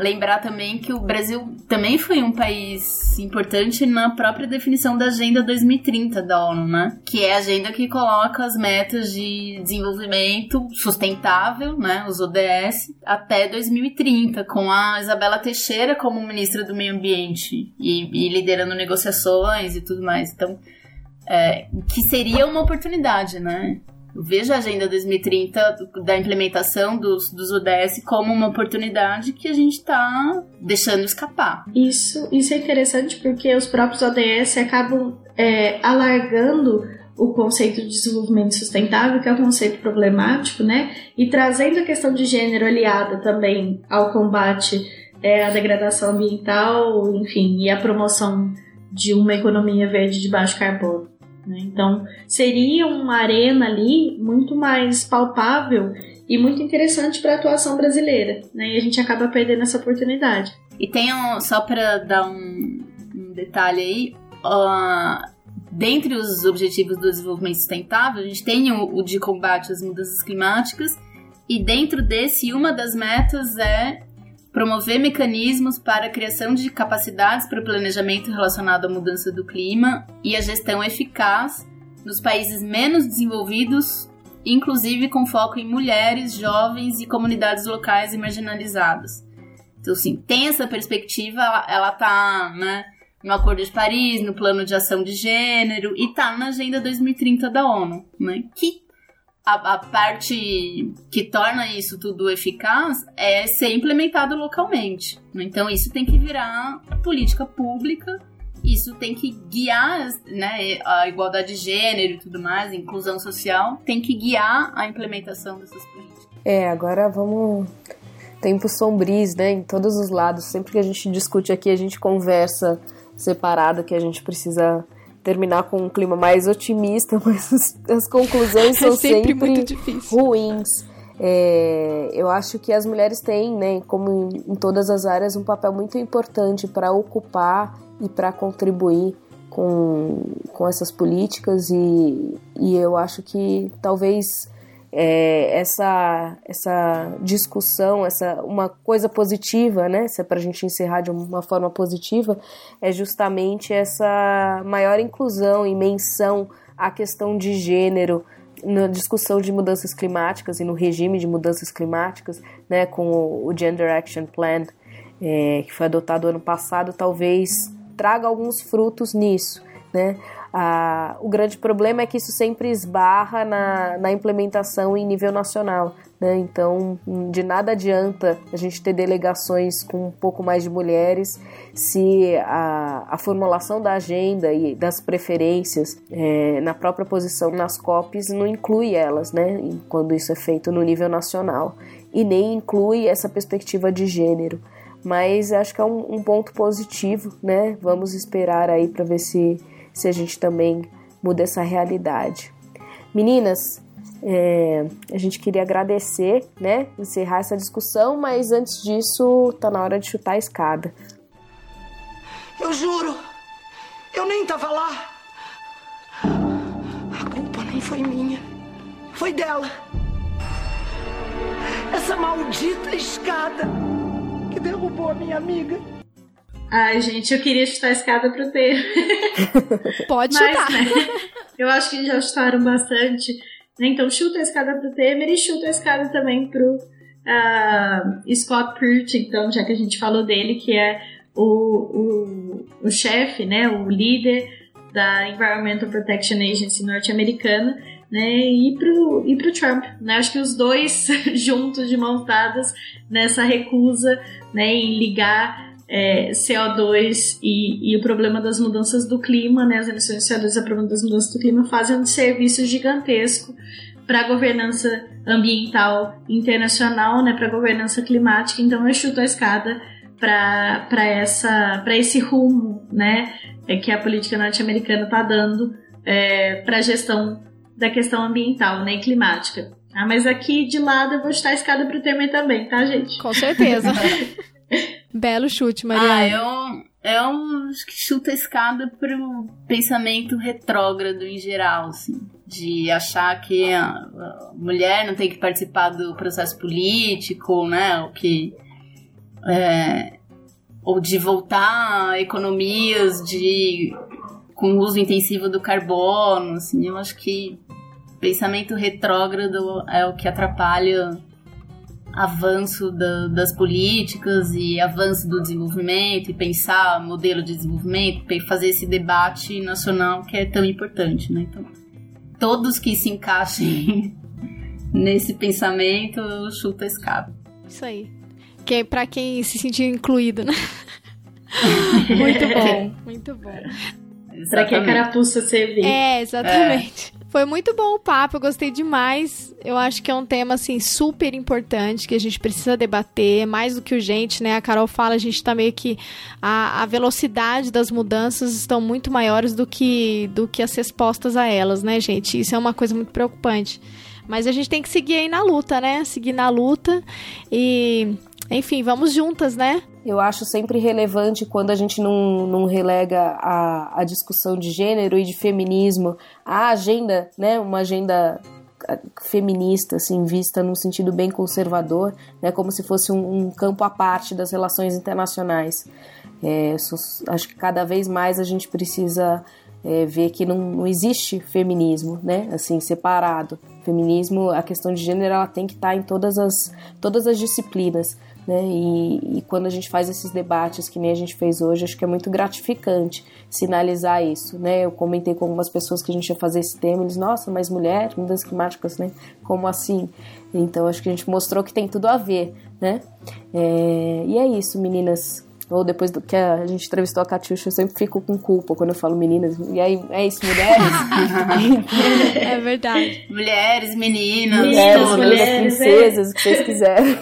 lembrar 0.00 0.38
também 0.38 0.78
que 0.78 0.92
o 0.92 1.00
Brasil 1.00 1.56
também 1.68 1.98
foi 1.98 2.22
um 2.22 2.30
país 2.30 3.18
importante 3.18 3.84
na 3.84 4.10
própria 4.10 4.46
definição 4.46 4.96
da 4.96 5.06
Agenda 5.06 5.42
2030 5.42 6.22
da 6.22 6.44
ONU, 6.48 6.68
né? 6.68 6.96
Que 7.04 7.24
é 7.24 7.34
a 7.34 7.38
agenda 7.38 7.72
que 7.72 7.88
coloca 7.88 8.44
as 8.44 8.56
metas 8.56 9.12
de 9.12 9.60
desenvolvimento 9.64 10.68
sustentável, 10.74 11.76
né? 11.76 12.04
Os 12.08 12.20
ODS, 12.20 12.94
até 13.04 13.48
2030, 13.48 14.44
com 14.44 14.70
a 14.70 15.00
Isabela 15.00 15.38
Teixeira 15.38 15.96
como 15.96 16.24
ministra 16.24 16.62
do 16.64 16.76
Meio 16.76 16.94
Ambiente 16.94 17.74
e, 17.80 18.26
e 18.26 18.28
liderando 18.28 18.76
negociações 18.76 19.74
e 19.74 19.80
tudo 19.80 20.02
mais. 20.02 20.32
Então, 20.32 20.56
é, 21.26 21.66
que 21.92 22.02
seria 22.08 22.46
uma 22.46 22.60
oportunidade, 22.60 23.40
né? 23.40 23.80
Vejo 24.14 24.52
a 24.52 24.58
Agenda 24.58 24.88
2030 24.88 25.90
da 26.04 26.16
implementação 26.16 26.96
dos, 26.96 27.32
dos 27.32 27.50
ODS 27.52 28.02
como 28.04 28.32
uma 28.32 28.48
oportunidade 28.48 29.32
que 29.32 29.48
a 29.48 29.52
gente 29.52 29.74
está 29.74 30.42
deixando 30.60 31.04
escapar. 31.04 31.64
Isso, 31.74 32.28
isso 32.32 32.54
é 32.54 32.58
interessante 32.58 33.16
porque 33.16 33.54
os 33.54 33.66
próprios 33.66 34.02
ODS 34.02 34.58
acabam 34.58 35.18
é, 35.36 35.78
alargando 35.82 36.84
o 37.16 37.32
conceito 37.32 37.80
de 37.80 37.88
desenvolvimento 37.88 38.54
sustentável, 38.54 39.20
que 39.20 39.28
é 39.28 39.32
um 39.32 39.44
conceito 39.44 39.78
problemático, 39.80 40.62
né? 40.62 40.94
E 41.16 41.28
trazendo 41.28 41.80
a 41.80 41.84
questão 41.84 42.14
de 42.14 42.24
gênero 42.24 42.64
aliada 42.64 43.20
também 43.20 43.82
ao 43.90 44.12
combate 44.12 44.86
é, 45.20 45.44
à 45.44 45.50
degradação 45.50 46.12
ambiental, 46.12 47.12
enfim, 47.16 47.58
e 47.58 47.68
à 47.68 47.76
promoção 47.76 48.52
de 48.92 49.12
uma 49.12 49.34
economia 49.34 49.88
verde 49.88 50.20
de 50.20 50.28
baixo 50.28 50.58
carbono. 50.58 51.07
Né? 51.48 51.60
Então, 51.60 52.06
seria 52.26 52.86
uma 52.86 53.16
arena 53.16 53.66
ali 53.66 54.18
muito 54.18 54.54
mais 54.54 55.02
palpável 55.02 55.94
e 56.28 56.36
muito 56.36 56.62
interessante 56.62 57.22
para 57.22 57.32
a 57.32 57.36
atuação 57.36 57.74
brasileira. 57.74 58.42
Né? 58.54 58.74
E 58.74 58.76
a 58.76 58.80
gente 58.80 59.00
acaba 59.00 59.28
perdendo 59.28 59.62
essa 59.62 59.78
oportunidade. 59.78 60.52
E 60.78 60.86
tem 60.86 61.12
um, 61.12 61.40
só 61.40 61.62
para 61.62 61.98
dar 61.98 62.28
um, 62.28 62.84
um, 63.14 63.32
detalhe 63.32 63.80
aí, 63.80 64.16
uh, 64.44 65.26
dentre 65.72 66.14
os 66.14 66.44
objetivos 66.44 66.98
do 66.98 67.08
desenvolvimento 67.08 67.56
sustentável, 67.56 68.22
a 68.22 68.26
gente 68.26 68.44
tem 68.44 68.70
o, 68.70 68.94
o 68.94 69.02
de 69.02 69.18
combate 69.18 69.72
às 69.72 69.80
mudanças 69.80 70.22
climáticas, 70.22 70.96
e 71.48 71.64
dentro 71.64 72.02
desse, 72.02 72.52
uma 72.52 72.72
das 72.72 72.94
metas 72.94 73.56
é 73.56 74.02
promover 74.52 74.98
mecanismos 74.98 75.78
para 75.78 76.06
a 76.06 76.10
criação 76.10 76.54
de 76.54 76.70
capacidades 76.70 77.46
para 77.46 77.60
o 77.60 77.64
planejamento 77.64 78.30
relacionado 78.30 78.86
à 78.86 78.88
mudança 78.88 79.30
do 79.30 79.44
clima 79.44 80.06
e 80.24 80.36
a 80.36 80.40
gestão 80.40 80.82
eficaz 80.82 81.66
nos 82.04 82.20
países 82.20 82.62
menos 82.62 83.06
desenvolvidos, 83.06 84.10
inclusive 84.44 85.08
com 85.08 85.26
foco 85.26 85.58
em 85.58 85.68
mulheres, 85.68 86.34
jovens 86.34 87.00
e 87.00 87.06
comunidades 87.06 87.66
locais 87.66 88.14
e 88.14 88.18
marginalizadas. 88.18 89.26
Então, 89.80 89.92
assim, 89.92 90.16
tem 90.16 90.48
essa 90.48 90.66
perspectiva, 90.66 91.40
ela, 91.40 91.66
ela 91.68 91.92
tá, 91.92 92.54
né, 92.56 92.84
no 93.22 93.32
Acordo 93.32 93.62
de 93.62 93.70
Paris, 93.70 94.22
no 94.22 94.34
Plano 94.34 94.64
de 94.64 94.74
Ação 94.74 95.02
de 95.02 95.12
Gênero 95.12 95.94
e 95.96 96.14
tá 96.14 96.36
na 96.36 96.46
Agenda 96.48 96.80
2030 96.80 97.50
da 97.50 97.66
ONU, 97.66 98.06
né, 98.18 98.44
que 98.54 98.82
a, 99.48 99.74
a, 99.74 99.78
parte 99.78 100.92
que 101.10 101.24
torna 101.24 101.66
isso 101.72 101.98
tudo 101.98 102.28
eficaz 102.28 102.98
é 103.16 103.46
ser 103.46 103.74
implementado 103.74 104.36
localmente. 104.36 105.18
Então, 105.34 105.70
isso 105.70 105.90
tem 105.90 106.04
que 106.04 106.18
virar 106.18 106.82
política 107.02 107.46
pública, 107.46 108.20
isso 108.62 108.94
tem 108.96 109.14
que 109.14 109.30
guiar 109.48 110.10
né, 110.26 110.78
a 110.84 111.08
igualdade 111.08 111.48
de 111.48 111.56
gênero 111.56 112.14
e 112.14 112.18
tudo 112.18 112.38
mais, 112.38 112.74
inclusão 112.74 113.18
social, 113.18 113.80
tem 113.86 114.02
que 114.02 114.14
guiar 114.14 114.70
a 114.74 114.86
implementação 114.86 115.58
dessas 115.58 115.82
políticas. 115.86 116.28
É, 116.44 116.68
agora 116.68 117.08
vamos. 117.08 117.66
Tempos 118.42 118.78
sombrios, 118.78 119.34
né? 119.34 119.50
Em 119.50 119.62
todos 119.62 119.96
os 119.96 120.10
lados. 120.10 120.44
Sempre 120.44 120.72
que 120.72 120.78
a 120.78 120.82
gente 120.82 121.10
discute 121.10 121.50
aqui, 121.50 121.70
a 121.70 121.76
gente 121.76 121.98
conversa 121.98 122.80
separado, 123.16 123.82
que 123.82 123.94
a 123.94 123.98
gente 123.98 124.22
precisa 124.22 124.84
terminar 125.28 125.64
com 125.64 125.76
um 125.76 125.88
clima 125.90 126.16
mais 126.16 126.48
otimista, 126.48 127.20
mas 127.22 127.76
as, 127.86 128.08
conclusões 128.08 128.78
são 128.78 128.94
É 128.94 128.96
sempre 128.96 129.38
sempre, 129.38 129.98
ruins. 130.10 130.68
É, 131.20 132.08
eu 132.14 132.30
acho 132.30 132.58
que 132.58 132.72
as 132.72 132.86
mulheres 132.86 133.20
têm, 133.20 133.54
né, 133.54 133.82
como 133.86 134.30
em, 134.32 134.52
em 134.52 134.54
todas 134.54 134.88
as 134.88 135.04
áreas, 135.04 135.36
um 135.36 135.44
papel 135.44 135.70
muito 135.70 135.98
importante 135.98 136.66
para 136.66 136.90
ocupar 136.92 137.78
e 138.00 138.08
para 138.08 138.32
contribuir 138.32 139.14
com, 139.50 140.22
com 140.50 140.66
essas 140.66 140.90
políticas 140.90 141.68
e, 141.68 142.38
e 142.58 142.76
eu 142.76 142.96
acho 142.96 143.22
que 143.22 143.70
talvez 143.82 144.48
é, 144.90 145.58
essa, 145.58 146.36
essa 146.44 147.14
discussão, 147.20 148.06
essa 148.06 148.42
uma 148.42 148.68
coisa 148.68 149.08
positiva, 149.08 149.88
né, 149.88 150.08
se 150.08 150.20
é 150.20 150.24
para 150.24 150.38
a 150.38 150.40
gente 150.40 150.64
encerrar 150.64 151.02
de 151.02 151.10
uma 151.10 151.42
forma 151.42 151.70
positiva, 151.70 152.38
é 152.80 152.90
justamente 152.90 153.72
essa 153.72 154.62
maior 154.64 154.98
inclusão 154.98 155.66
e 155.66 155.74
menção 155.74 156.48
à 156.76 156.90
questão 156.90 157.36
de 157.36 157.54
gênero 157.54 158.24
na 158.64 158.86
discussão 158.86 159.40
de 159.40 159.52
mudanças 159.52 159.94
climáticas 159.94 160.58
e 160.58 160.64
no 160.64 160.72
regime 160.72 161.18
de 161.18 161.26
mudanças 161.26 161.70
climáticas, 161.70 162.42
né, 162.68 162.86
com 162.86 163.10
o, 163.44 163.52
Gender 163.56 163.90
Action 163.90 164.26
Plan, 164.26 164.64
é, 165.20 165.62
que 165.62 165.72
foi 165.72 165.86
adotado 165.86 166.28
ano 166.28 166.40
passado, 166.40 166.92
talvez 166.92 167.50
traga 167.96 168.26
alguns 168.26 168.60
frutos 168.62 169.14
nisso, 169.14 169.62
né? 169.92 170.16
Ah, 170.52 171.16
o 171.20 171.28
grande 171.28 171.58
problema 171.58 172.02
é 172.02 172.06
que 172.06 172.16
isso 172.16 172.32
sempre 172.32 172.70
esbarra 172.70 173.44
na, 173.44 173.98
na 173.98 174.12
implementação 174.12 174.96
em 174.96 175.06
nível 175.06 175.30
nacional. 175.30 175.94
Né? 176.20 176.36
Então, 176.38 176.98
de 177.30 177.42
nada 177.42 177.72
adianta 177.72 178.38
a 178.52 178.56
gente 178.56 178.82
ter 178.82 178.92
delegações 178.92 179.84
com 179.84 180.08
um 180.08 180.10
pouco 180.10 180.42
mais 180.42 180.62
de 180.62 180.70
mulheres 180.70 181.38
se 181.74 182.36
a, 182.44 183.06
a 183.08 183.18
formulação 183.18 183.80
da 183.80 183.92
agenda 183.92 184.52
e 184.52 184.74
das 184.74 185.00
preferências 185.00 185.96
é, 186.10 186.60
na 186.60 186.74
própria 186.74 187.06
posição 187.06 187.50
nas 187.50 187.78
COPs 187.78 188.30
não 188.30 188.46
inclui 188.46 188.94
elas, 188.94 189.32
né? 189.32 189.60
quando 189.88 190.14
isso 190.14 190.32
é 190.32 190.36
feito 190.36 190.72
no 190.72 190.82
nível 190.82 191.08
nacional. 191.08 191.76
E 192.12 192.24
nem 192.24 192.54
inclui 192.54 193.06
essa 193.06 193.28
perspectiva 193.28 193.92
de 193.92 194.06
gênero. 194.06 194.60
Mas 195.04 195.52
acho 195.52 195.74
que 195.74 195.80
é 195.80 195.84
um, 195.84 196.16
um 196.16 196.22
ponto 196.22 196.52
positivo, 196.52 197.32
né? 197.40 197.76
Vamos 197.80 198.14
esperar 198.14 198.68
aí 198.68 198.88
para 198.88 199.04
ver 199.04 199.20
se 199.20 199.60
se 199.92 200.08
a 200.08 200.12
gente 200.12 200.38
também 200.38 200.82
muda 201.22 201.42
essa 201.42 201.62
realidade. 201.62 202.52
Meninas, 203.14 203.82
é, 204.22 204.86
a 205.12 205.18
gente 205.18 205.38
queria 205.38 205.62
agradecer, 205.62 206.44
né? 206.60 206.88
Encerrar 206.98 207.38
essa 207.38 207.56
discussão, 207.56 208.16
mas 208.16 208.52
antes 208.52 208.82
disso, 208.82 209.52
tá 209.60 209.70
na 209.70 209.82
hora 209.82 209.98
de 209.98 210.08
chutar 210.08 210.32
a 210.32 210.38
escada. 210.38 210.92
Eu 212.60 212.72
juro, 212.72 213.14
eu 214.14 214.26
nem 214.26 214.44
tava 214.44 214.68
lá. 214.68 215.10
A 216.22 217.30
culpa 217.30 217.62
não 217.64 217.80
foi 217.80 218.02
minha, 218.02 218.40
foi 219.14 219.32
dela. 219.32 219.70
Essa 221.94 222.16
maldita 222.16 222.94
escada 222.94 223.64
que 224.52 224.58
derrubou 224.58 225.10
a 225.10 225.14
minha 225.14 225.36
amiga. 225.36 225.97
Ai, 226.70 227.00
gente, 227.00 227.32
eu 227.32 227.40
queria 227.40 227.64
chutar 227.66 227.88
a 227.88 227.92
escada 227.92 228.30
pro 228.30 228.50
T. 228.50 228.76
Pode 230.06 230.34
Mas, 230.34 230.48
chutar. 230.48 230.70
né, 230.70 230.90
eu 231.58 231.68
acho 231.68 231.90
que 231.90 232.04
já 232.04 232.20
chutaram 232.20 232.62
bastante. 232.62 233.32
né? 233.78 233.88
Então, 233.88 234.10
chuta 234.10 234.38
a 234.38 234.42
escada 234.42 234.74
pro 234.78 234.94
Temer 234.94 235.28
e 235.28 235.36
chuta 235.36 235.66
a 235.66 235.70
escada 235.70 236.08
também 236.10 236.48
pro 236.48 236.78
ah, 237.26 238.20
Scott 238.34 238.78
Pruitt, 238.78 239.16
então, 239.16 239.50
já 239.50 239.64
que 239.64 239.72
a 239.72 239.76
gente 239.76 239.98
falou 239.98 240.24
dele, 240.24 240.56
que 240.56 240.76
é 240.76 241.00
o, 241.34 241.44
o, 241.44 242.66
o 242.86 242.90
chefe, 242.90 243.44
né, 243.44 243.68
o 243.68 243.88
líder 243.88 244.48
da 244.92 245.28
Environmental 245.28 245.88
Protection 245.88 246.38
Agency 246.38 246.84
norte-americana, 246.84 247.78
né, 248.10 248.40
e 248.40 248.74
pro, 248.78 249.24
e 249.26 249.36
pro 249.36 249.52
Trump, 249.52 249.84
né, 250.00 250.16
acho 250.16 250.32
que 250.32 250.38
os 250.38 250.56
dois 250.56 251.06
juntos, 251.34 251.88
de 251.88 251.96
mãos 251.96 252.24
dadas, 252.24 252.72
nessa 253.10 253.42
recusa, 253.42 254.20
né, 254.54 254.66
em 254.74 254.98
ligar 254.98 255.67
é, 255.88 256.30
CO2 256.30 257.38
e, 257.42 257.92
e 257.92 257.96
o 257.96 258.00
problema 258.00 258.40
das 258.40 258.60
mudanças 258.60 259.08
do 259.08 259.18
clima, 259.18 259.64
né, 259.64 259.78
as 259.78 259.88
emissões 259.88 260.24
de 260.24 260.34
CO2 260.34 260.56
e 260.56 260.58
o 260.60 260.64
problema 260.64 260.88
das 260.88 261.02
mudanças 261.02 261.32
do 261.32 261.40
clima 261.40 261.64
fazem 261.64 261.96
um 261.96 262.06
serviço 262.06 262.64
gigantesco 262.66 263.54
para 264.06 264.20
a 264.20 264.28
governança 264.28 265.06
ambiental 265.26 266.22
internacional, 266.28 267.22
né, 267.24 267.32
para 267.32 267.46
a 267.46 267.50
governança 267.50 268.02
climática. 268.02 268.60
Então 268.60 268.86
eu 268.86 268.94
chuto 268.94 269.20
a 269.20 269.24
escada 269.24 269.80
para 270.18 271.04
essa 271.04 271.80
para 271.84 271.96
esse 271.96 272.18
rumo, 272.18 272.86
né, 272.92 273.32
é 273.66 273.76
que 273.76 273.90
a 273.90 273.98
política 273.98 274.36
norte-americana 274.36 275.04
está 275.04 275.22
dando 275.22 275.74
é, 276.04 276.56
para 276.62 276.78
a 276.78 276.82
gestão 276.82 277.42
da 277.76 277.88
questão 277.88 278.22
ambiental, 278.22 278.84
né, 278.84 278.94
e 278.94 279.00
climática. 279.00 279.70
Ah, 279.94 280.06
mas 280.06 280.26
aqui 280.26 280.66
de 280.66 280.78
lado 280.78 281.14
eu 281.14 281.22
vou 281.22 281.32
chutar 281.32 281.50
a 281.50 281.54
escada 281.54 281.86
pro 281.86 282.02
Temer 282.02 282.30
também, 282.30 282.68
tá, 282.68 282.84
gente? 282.84 283.18
Com 283.20 283.32
certeza. 283.32 283.90
Belo 285.12 285.48
chute, 285.48 285.84
Ah, 285.86 285.88
Mariana. 285.88 286.84
eu, 287.02 287.10
eu 287.12 287.68
acho 287.70 287.86
que 287.86 287.92
chuto 287.92 288.30
a 288.30 288.34
escada 288.34 288.88
pro 289.00 289.46
pensamento 289.66 290.36
retrógrado 290.36 291.22
em 291.22 291.38
geral, 291.38 291.88
assim. 291.88 292.20
De 292.46 292.90
achar 292.90 293.40
que 293.40 293.72
a, 293.72 293.86
a 293.88 294.52
mulher 294.54 295.06
não 295.06 295.14
tem 295.14 295.28
que 295.28 295.38
participar 295.38 295.90
do 295.90 296.14
processo 296.14 296.58
político, 296.58 297.66
né? 297.66 298.00
O 298.00 298.12
que. 298.12 298.54
é, 299.46 300.18
ou 300.82 301.00
de 301.00 301.18
voltar 301.18 302.10
a 302.10 302.20
economias 302.20 303.22
de 303.24 303.94
com 304.54 304.78
uso 304.78 304.98
intensivo 304.98 305.48
do 305.48 305.60
carbono, 305.60 306.54
assim, 306.54 306.86
eu 306.86 306.96
acho 306.96 307.14
que 307.16 307.58
pensamento 308.18 308.74
retrógrado 308.74 309.84
é 309.88 310.04
o 310.06 310.16
que 310.16 310.26
atrapalha 310.26 311.10
avanço 312.12 312.90
da- 312.90 313.28
das 313.28 313.54
políticas 313.54 314.52
e 314.54 314.80
avanço 314.80 315.28
do 315.28 315.40
desenvolvimento 315.40 316.30
e 316.30 316.34
pensar 316.34 317.00
modelo 317.04 317.42
de 317.42 317.54
desenvolvimento, 317.54 318.24
fazer 318.46 318.68
esse 318.68 318.86
debate 318.86 319.60
nacional 319.60 320.22
que 320.24 320.36
é 320.36 320.44
tão 320.44 320.64
importante, 320.64 321.32
né? 321.32 321.42
Então, 321.48 321.64
todos 322.38 322.78
que 322.78 322.94
se 322.96 323.10
encaixem 323.10 324.16
nesse 324.92 325.34
pensamento, 325.34 326.20
eu 326.20 326.50
chuto 326.50 326.84
a 326.84 326.86
escada. 326.86 327.32
Isso 327.68 327.84
aí. 327.84 328.10
Que 328.64 328.74
é 328.76 328.84
pra 328.84 329.06
quem 329.06 329.42
se 329.42 329.58
sentir 329.58 329.84
incluído, 329.84 330.44
né? 330.44 330.52
muito 332.16 332.48
bom, 332.48 332.94
muito 333.04 333.34
bom. 333.34 333.62
Pra 334.50 334.64
que 334.66 334.74
a 334.74 334.84
carapuça 334.84 335.40
servir. 335.40 335.84
É, 335.84 336.20
exatamente. 336.20 337.12
Foi 337.28 337.44
muito 337.44 337.74
bom 337.74 337.96
o 337.96 337.98
papo, 337.98 338.36
eu 338.36 338.40
gostei 338.40 338.70
demais. 338.70 339.54
Eu 339.62 339.76
acho 339.76 340.02
que 340.02 340.10
é 340.10 340.14
um 340.14 340.24
tema, 340.24 340.54
assim, 340.54 340.80
super 340.80 341.34
importante 341.34 342.08
que 342.08 342.14
a 342.14 342.18
gente 342.18 342.40
precisa 342.40 342.74
debater, 342.74 343.46
mais 343.46 343.74
do 343.74 343.82
que 343.82 343.94
urgente, 343.94 344.42
né? 344.42 344.56
A 344.56 344.62
Carol 344.62 344.86
fala, 344.86 345.14
a 345.14 345.18
gente 345.18 345.42
tá 345.44 345.54
meio 345.54 345.72
que. 345.72 345.98
A, 346.40 346.82
a 346.82 346.86
velocidade 346.86 347.70
das 347.70 347.90
mudanças 347.90 348.54
estão 348.54 348.80
muito 348.80 349.10
maiores 349.10 349.54
do 349.54 349.66
que, 349.66 350.30
do 350.32 350.48
que 350.48 350.62
as 350.62 350.74
respostas 350.74 351.36
a 351.36 351.46
elas, 351.46 351.82
né, 351.82 352.00
gente? 352.00 352.40
Isso 352.40 352.54
é 352.54 352.58
uma 352.58 352.72
coisa 352.72 352.94
muito 352.94 353.12
preocupante. 353.12 353.78
Mas 354.26 354.46
a 354.46 354.52
gente 354.52 354.68
tem 354.68 354.80
que 354.82 354.88
seguir 354.88 355.16
aí 355.16 355.28
na 355.28 355.42
luta, 355.42 355.82
né? 355.82 356.04
Seguir 356.04 356.32
na 356.32 356.48
luta 356.48 357.02
e. 357.52 358.14
Enfim, 358.50 358.82
vamos 358.82 359.12
juntas, 359.12 359.54
né? 359.54 359.82
Eu 360.04 360.20
acho 360.20 360.44
sempre 360.44 360.78
relevante 360.78 361.44
quando 361.44 361.70
a 361.70 361.74
gente 361.74 362.00
não, 362.00 362.46
não 362.46 362.64
relega 362.66 363.36
a, 363.40 364.00
a 364.00 364.04
discussão 364.04 364.56
de 364.56 364.70
gênero 364.70 365.18
e 365.18 365.24
de 365.24 365.34
feminismo 365.34 366.16
à 366.44 366.68
agenda, 366.68 367.30
né? 367.36 367.58
Uma 367.58 367.78
agenda 367.78 368.40
ah, 368.88 368.98
feminista, 369.20 369.96
assim, 369.96 370.24
vista 370.24 370.62
num 370.62 370.74
sentido 370.74 371.12
bem 371.12 371.30
conservador, 371.30 372.14
né? 372.40 372.52
Como 372.52 372.70
se 372.70 372.82
fosse 372.82 373.12
um, 373.12 373.46
um 373.46 373.50
campo 373.50 373.84
à 373.84 373.90
parte 373.90 374.34
das 374.34 374.50
relações 374.50 374.94
internacionais. 374.94 375.84
É, 376.42 376.76
acho 377.28 377.48
que 377.48 377.56
cada 377.56 377.84
vez 377.84 378.06
mais 378.06 378.38
a 378.38 378.44
gente 378.44 378.68
precisa 378.68 379.44
é, 379.84 380.06
ver 380.06 380.30
que 380.30 380.44
não, 380.44 380.58
não 380.58 380.86
existe 380.86 381.40
feminismo, 381.40 382.18
né? 382.22 382.48
Assim, 382.52 382.80
separado. 382.80 383.58
Feminismo, 383.84 384.50
a 384.50 384.62
questão 384.62 384.92
de 384.92 385.02
gênero, 385.02 385.34
ela 385.34 385.46
tem 385.46 385.66
que 385.66 385.74
estar 385.74 385.94
em 385.96 386.02
todas 386.02 386.36
as, 386.38 386.72
todas 387.00 387.26
as 387.26 387.38
disciplinas. 387.38 388.16
Né? 388.48 388.64
E, 388.64 389.38
e, 389.38 389.42
quando 389.42 389.66
a 389.66 389.68
gente 389.68 389.90
faz 389.90 390.08
esses 390.08 390.30
debates 390.30 390.88
que 390.88 390.98
nem 390.98 391.10
a 391.10 391.14
gente 391.14 391.36
fez 391.36 391.60
hoje, 391.60 391.84
acho 391.84 391.98
que 391.98 392.02
é 392.02 392.06
muito 392.06 392.30
gratificante 392.30 393.22
sinalizar 393.50 394.24
isso, 394.24 394.58
né? 394.58 394.86
Eu 394.86 394.90
comentei 394.90 395.34
com 395.34 395.44
algumas 395.44 395.68
pessoas 395.68 396.02
que 396.02 396.10
a 396.10 396.14
gente 396.14 396.30
ia 396.30 396.34
fazer 396.34 396.60
esse 396.60 396.80
tema, 396.80 397.02
eles, 397.02 397.18
nossa, 397.18 397.50
mas 397.50 397.68
mulher, 397.68 398.10
mudanças 398.16 398.48
climáticas, 398.48 398.96
né? 398.96 399.10
Como 399.44 399.66
assim? 399.68 400.08
Então 400.54 400.86
acho 400.86 401.02
que 401.02 401.10
a 401.10 401.12
gente 401.12 401.28
mostrou 401.28 401.62
que 401.62 401.74
tem 401.74 401.86
tudo 401.86 402.06
a 402.06 402.16
ver, 402.16 402.54
né? 402.80 403.02
É, 403.52 404.24
e 404.26 404.38
é 404.38 404.46
isso, 404.46 404.80
meninas. 404.80 405.46
Ou 405.68 405.84
depois 405.84 406.10
do 406.10 406.22
que 406.22 406.34
a 406.34 406.64
gente 406.64 406.86
entrevistou 406.86 407.22
a 407.22 407.26
Catiuxa, 407.26 407.68
eu 407.68 407.72
sempre 407.72 407.98
fico 407.98 408.18
com 408.18 408.38
culpa 408.38 408.74
quando 408.74 408.88
eu 408.88 408.96
falo 408.96 409.14
meninas. 409.14 409.58
E 409.58 409.78
aí, 409.78 410.02
é 410.08 410.26
isso, 410.26 410.40
mulheres? 410.42 410.82
é 412.34 412.58
verdade. 412.58 413.26
Mulheres, 413.28 413.94
meninas, 413.94 414.64
mulheres, 414.64 415.02
todas. 415.02 415.18
mulheres, 415.18 415.76
princesas, 415.76 416.30
o 416.30 416.34
que 416.34 416.40
vocês 416.40 416.64
quiserem. 416.64 417.18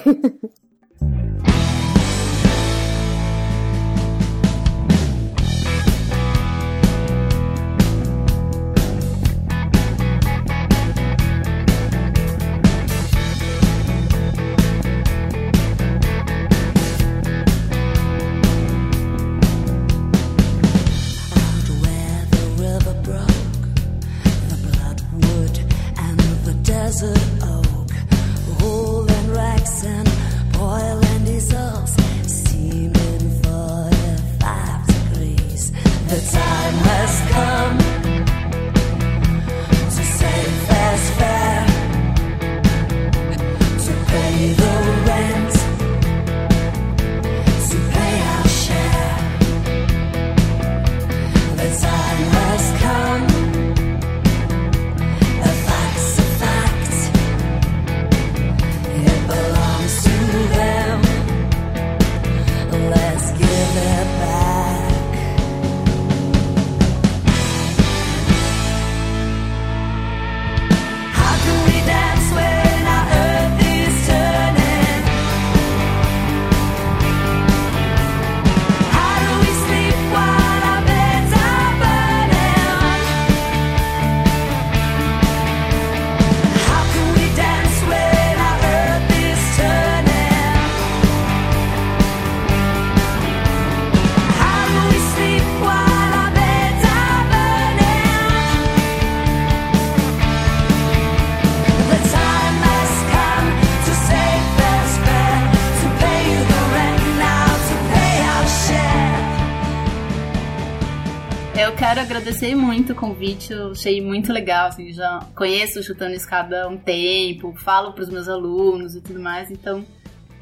Agradecer 112.37 112.55
muito 112.55 112.93
o 112.93 112.97
convite, 112.97 113.53
eu 113.53 113.71
achei 113.71 114.01
muito 114.01 114.33
legal, 114.33 114.69
assim, 114.69 114.93
já 114.93 115.27
conheço 115.35 115.81
o 115.81 115.83
Chutando 115.83 116.15
Escada 116.15 116.65
há 116.65 116.69
um 116.69 116.77
tempo, 116.77 117.55
falo 117.57 117.93
para 117.93 118.03
os 118.03 118.11
meus 118.11 118.29
alunos 118.29 118.95
e 118.95 119.01
tudo 119.01 119.21
mais, 119.21 119.51
então 119.51 119.85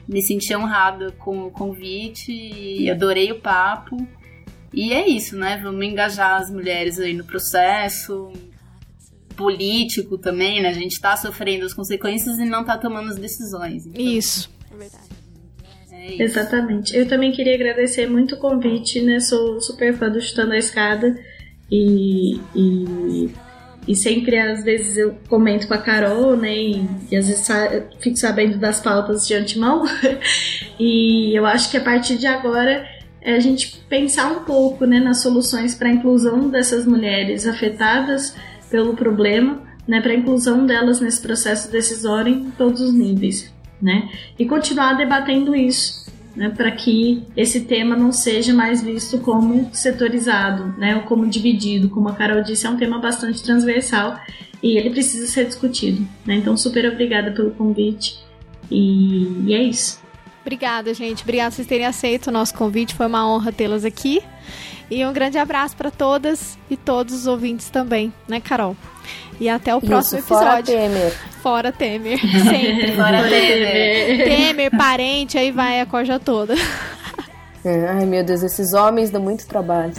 me 0.09 0.21
senti 0.21 0.55
honrada 0.55 1.13
com 1.13 1.47
o 1.47 1.51
convite 1.51 2.33
e 2.33 2.91
adorei 2.91 3.31
o 3.31 3.41
papo. 3.41 3.97
E 4.73 4.93
é 4.93 5.09
isso, 5.09 5.37
né? 5.37 5.61
Vamos 5.63 5.85
engajar 5.87 6.43
as 6.43 6.51
mulheres 6.51 6.99
aí 6.99 7.15
no 7.15 7.25
processo 7.25 8.33
político 9.37 10.19
também, 10.19 10.61
né? 10.61 10.69
A 10.69 10.75
gente 10.75 11.01
tá 11.01 11.17
sofrendo 11.17 11.65
as 11.65 11.73
consequências 11.73 12.39
e 12.39 12.45
não 12.45 12.65
tá 12.65 12.77
tomando 12.77 13.09
as 13.09 13.17
decisões. 13.17 13.87
Então... 13.87 14.05
Isso. 14.05 14.51
É 14.73 14.77
verdade. 14.77 16.23
Exatamente. 16.23 16.95
Eu 16.95 17.09
também 17.09 17.33
queria 17.33 17.55
agradecer 17.55 18.07
muito 18.07 18.35
o 18.35 18.39
convite, 18.39 19.01
né? 19.01 19.21
Sou 19.21 19.61
super 19.61 19.97
fã 19.97 20.11
do 20.11 20.21
Chutando 20.21 20.53
a 20.53 20.59
Escada 20.59 21.17
e, 21.71 22.41
e, 22.55 23.31
e, 23.89 23.97
sempre 23.97 24.39
às 24.39 24.63
vezes 24.63 24.97
eu 24.97 25.17
comento 25.29 25.67
com 25.67 25.75
a 25.75 25.79
Carol, 25.79 26.37
né? 26.37 26.57
E, 26.57 26.89
e 27.11 27.17
às 27.17 27.29
vezes 27.29 27.49
fico 28.01 28.17
sabendo 28.17 28.59
das 28.59 28.81
pautas 28.81 29.27
de 29.27 29.35
antemão. 29.35 29.85
e 30.79 31.37
eu 31.37 31.47
acho 31.47 31.71
que 31.71 31.77
a 31.77 31.81
partir 31.81 32.17
de 32.17 32.27
agora 32.27 32.87
é 33.25 33.35
a 33.35 33.41
gente 33.41 33.83
pensar 33.89 34.31
um 34.31 34.45
pouco 34.45 34.85
né, 34.85 35.01
nas 35.01 35.23
soluções 35.23 35.75
para 35.75 35.89
a 35.89 35.93
inclusão 35.93 36.51
dessas 36.51 36.87
mulheres 36.87 37.47
afetadas 37.47 38.37
pelo 38.71 38.95
problema, 38.95 39.63
né, 39.89 40.01
para 40.01 40.13
a 40.13 40.17
inclusão 40.17 40.67
delas 40.67 41.01
nesse 41.01 41.23
processo 41.23 41.73
decisório 41.73 42.35
em 42.35 42.51
todos 42.51 42.83
os 42.83 42.93
níveis. 42.93 43.53
Né? 43.81 44.11
E 44.39 44.47
continuar 44.47 44.95
debatendo 44.95 45.55
isso, 45.55 46.04
né, 46.37 46.51
para 46.51 46.71
que 46.71 47.23
esse 47.37 47.61
tema 47.61 47.97
não 47.97 48.13
seja 48.13 48.53
mais 48.53 48.83
visto 48.83 49.19
como 49.19 49.71
setorizado, 49.73 50.75
né, 50.79 50.97
ou 50.97 51.03
como 51.03 51.29
dividido. 51.29 51.89
Como 51.89 52.09
a 52.09 52.15
Carol 52.15 52.43
disse, 52.43 52.67
é 52.67 52.71
um 52.71 52.77
tema 52.77 52.99
bastante 52.99 53.43
transversal 53.43 54.19
e 54.63 54.77
ele 54.77 54.91
precisa 54.91 55.27
ser 55.27 55.47
discutido. 55.47 56.07
Né? 56.25 56.37
Então, 56.37 56.57
super 56.57 56.87
obrigada 56.91 57.31
pelo 57.33 57.51
convite 57.53 58.19
e, 58.71 59.45
e 59.47 59.55
é 59.55 59.63
isso. 59.63 60.03
Obrigada, 60.43 60.93
gente. 60.93 61.23
Obrigada 61.23 61.51
por 61.51 61.57
vocês 61.57 61.69
terem 61.69 61.87
aceito 61.87 62.27
o 62.27 62.31
nosso 62.31 62.55
convite. 62.55 62.95
Foi 62.95 63.07
uma 63.07 63.27
honra 63.27 63.51
tê-las 63.51 63.85
aqui. 63.85 64.23
E 64.91 65.05
um 65.05 65.13
grande 65.13 65.39
abraço 65.39 65.77
para 65.77 65.91
todas 65.91 66.59
e 66.71 66.77
todos 66.77 67.15
os 67.15 67.27
ouvintes 67.27 67.71
também, 67.71 68.13
né, 68.29 68.41
Carol? 68.41 68.77
E 69.41 69.49
até 69.49 69.75
o 69.75 69.81
próximo 69.81 70.21
Isso, 70.21 70.33
episódio. 70.33 70.75
Fora 70.75 70.89
Temer. 70.89 71.13
Fora 71.43 71.73
Temer. 71.73 72.21
Sempre. 72.45 72.97
fora 72.97 73.23
Temer. 73.29 74.25
Temer, 74.25 74.71
parente, 74.71 75.39
aí 75.39 75.51
vai 75.51 75.81
a 75.81 75.87
corja 75.87 76.19
toda. 76.19 76.55
Ai, 77.65 78.05
meu 78.05 78.23
Deus, 78.23 78.43
esses 78.43 78.75
homens 78.75 79.11
dão 79.11 79.21
muito 79.21 79.47
trabalho. 79.47 79.93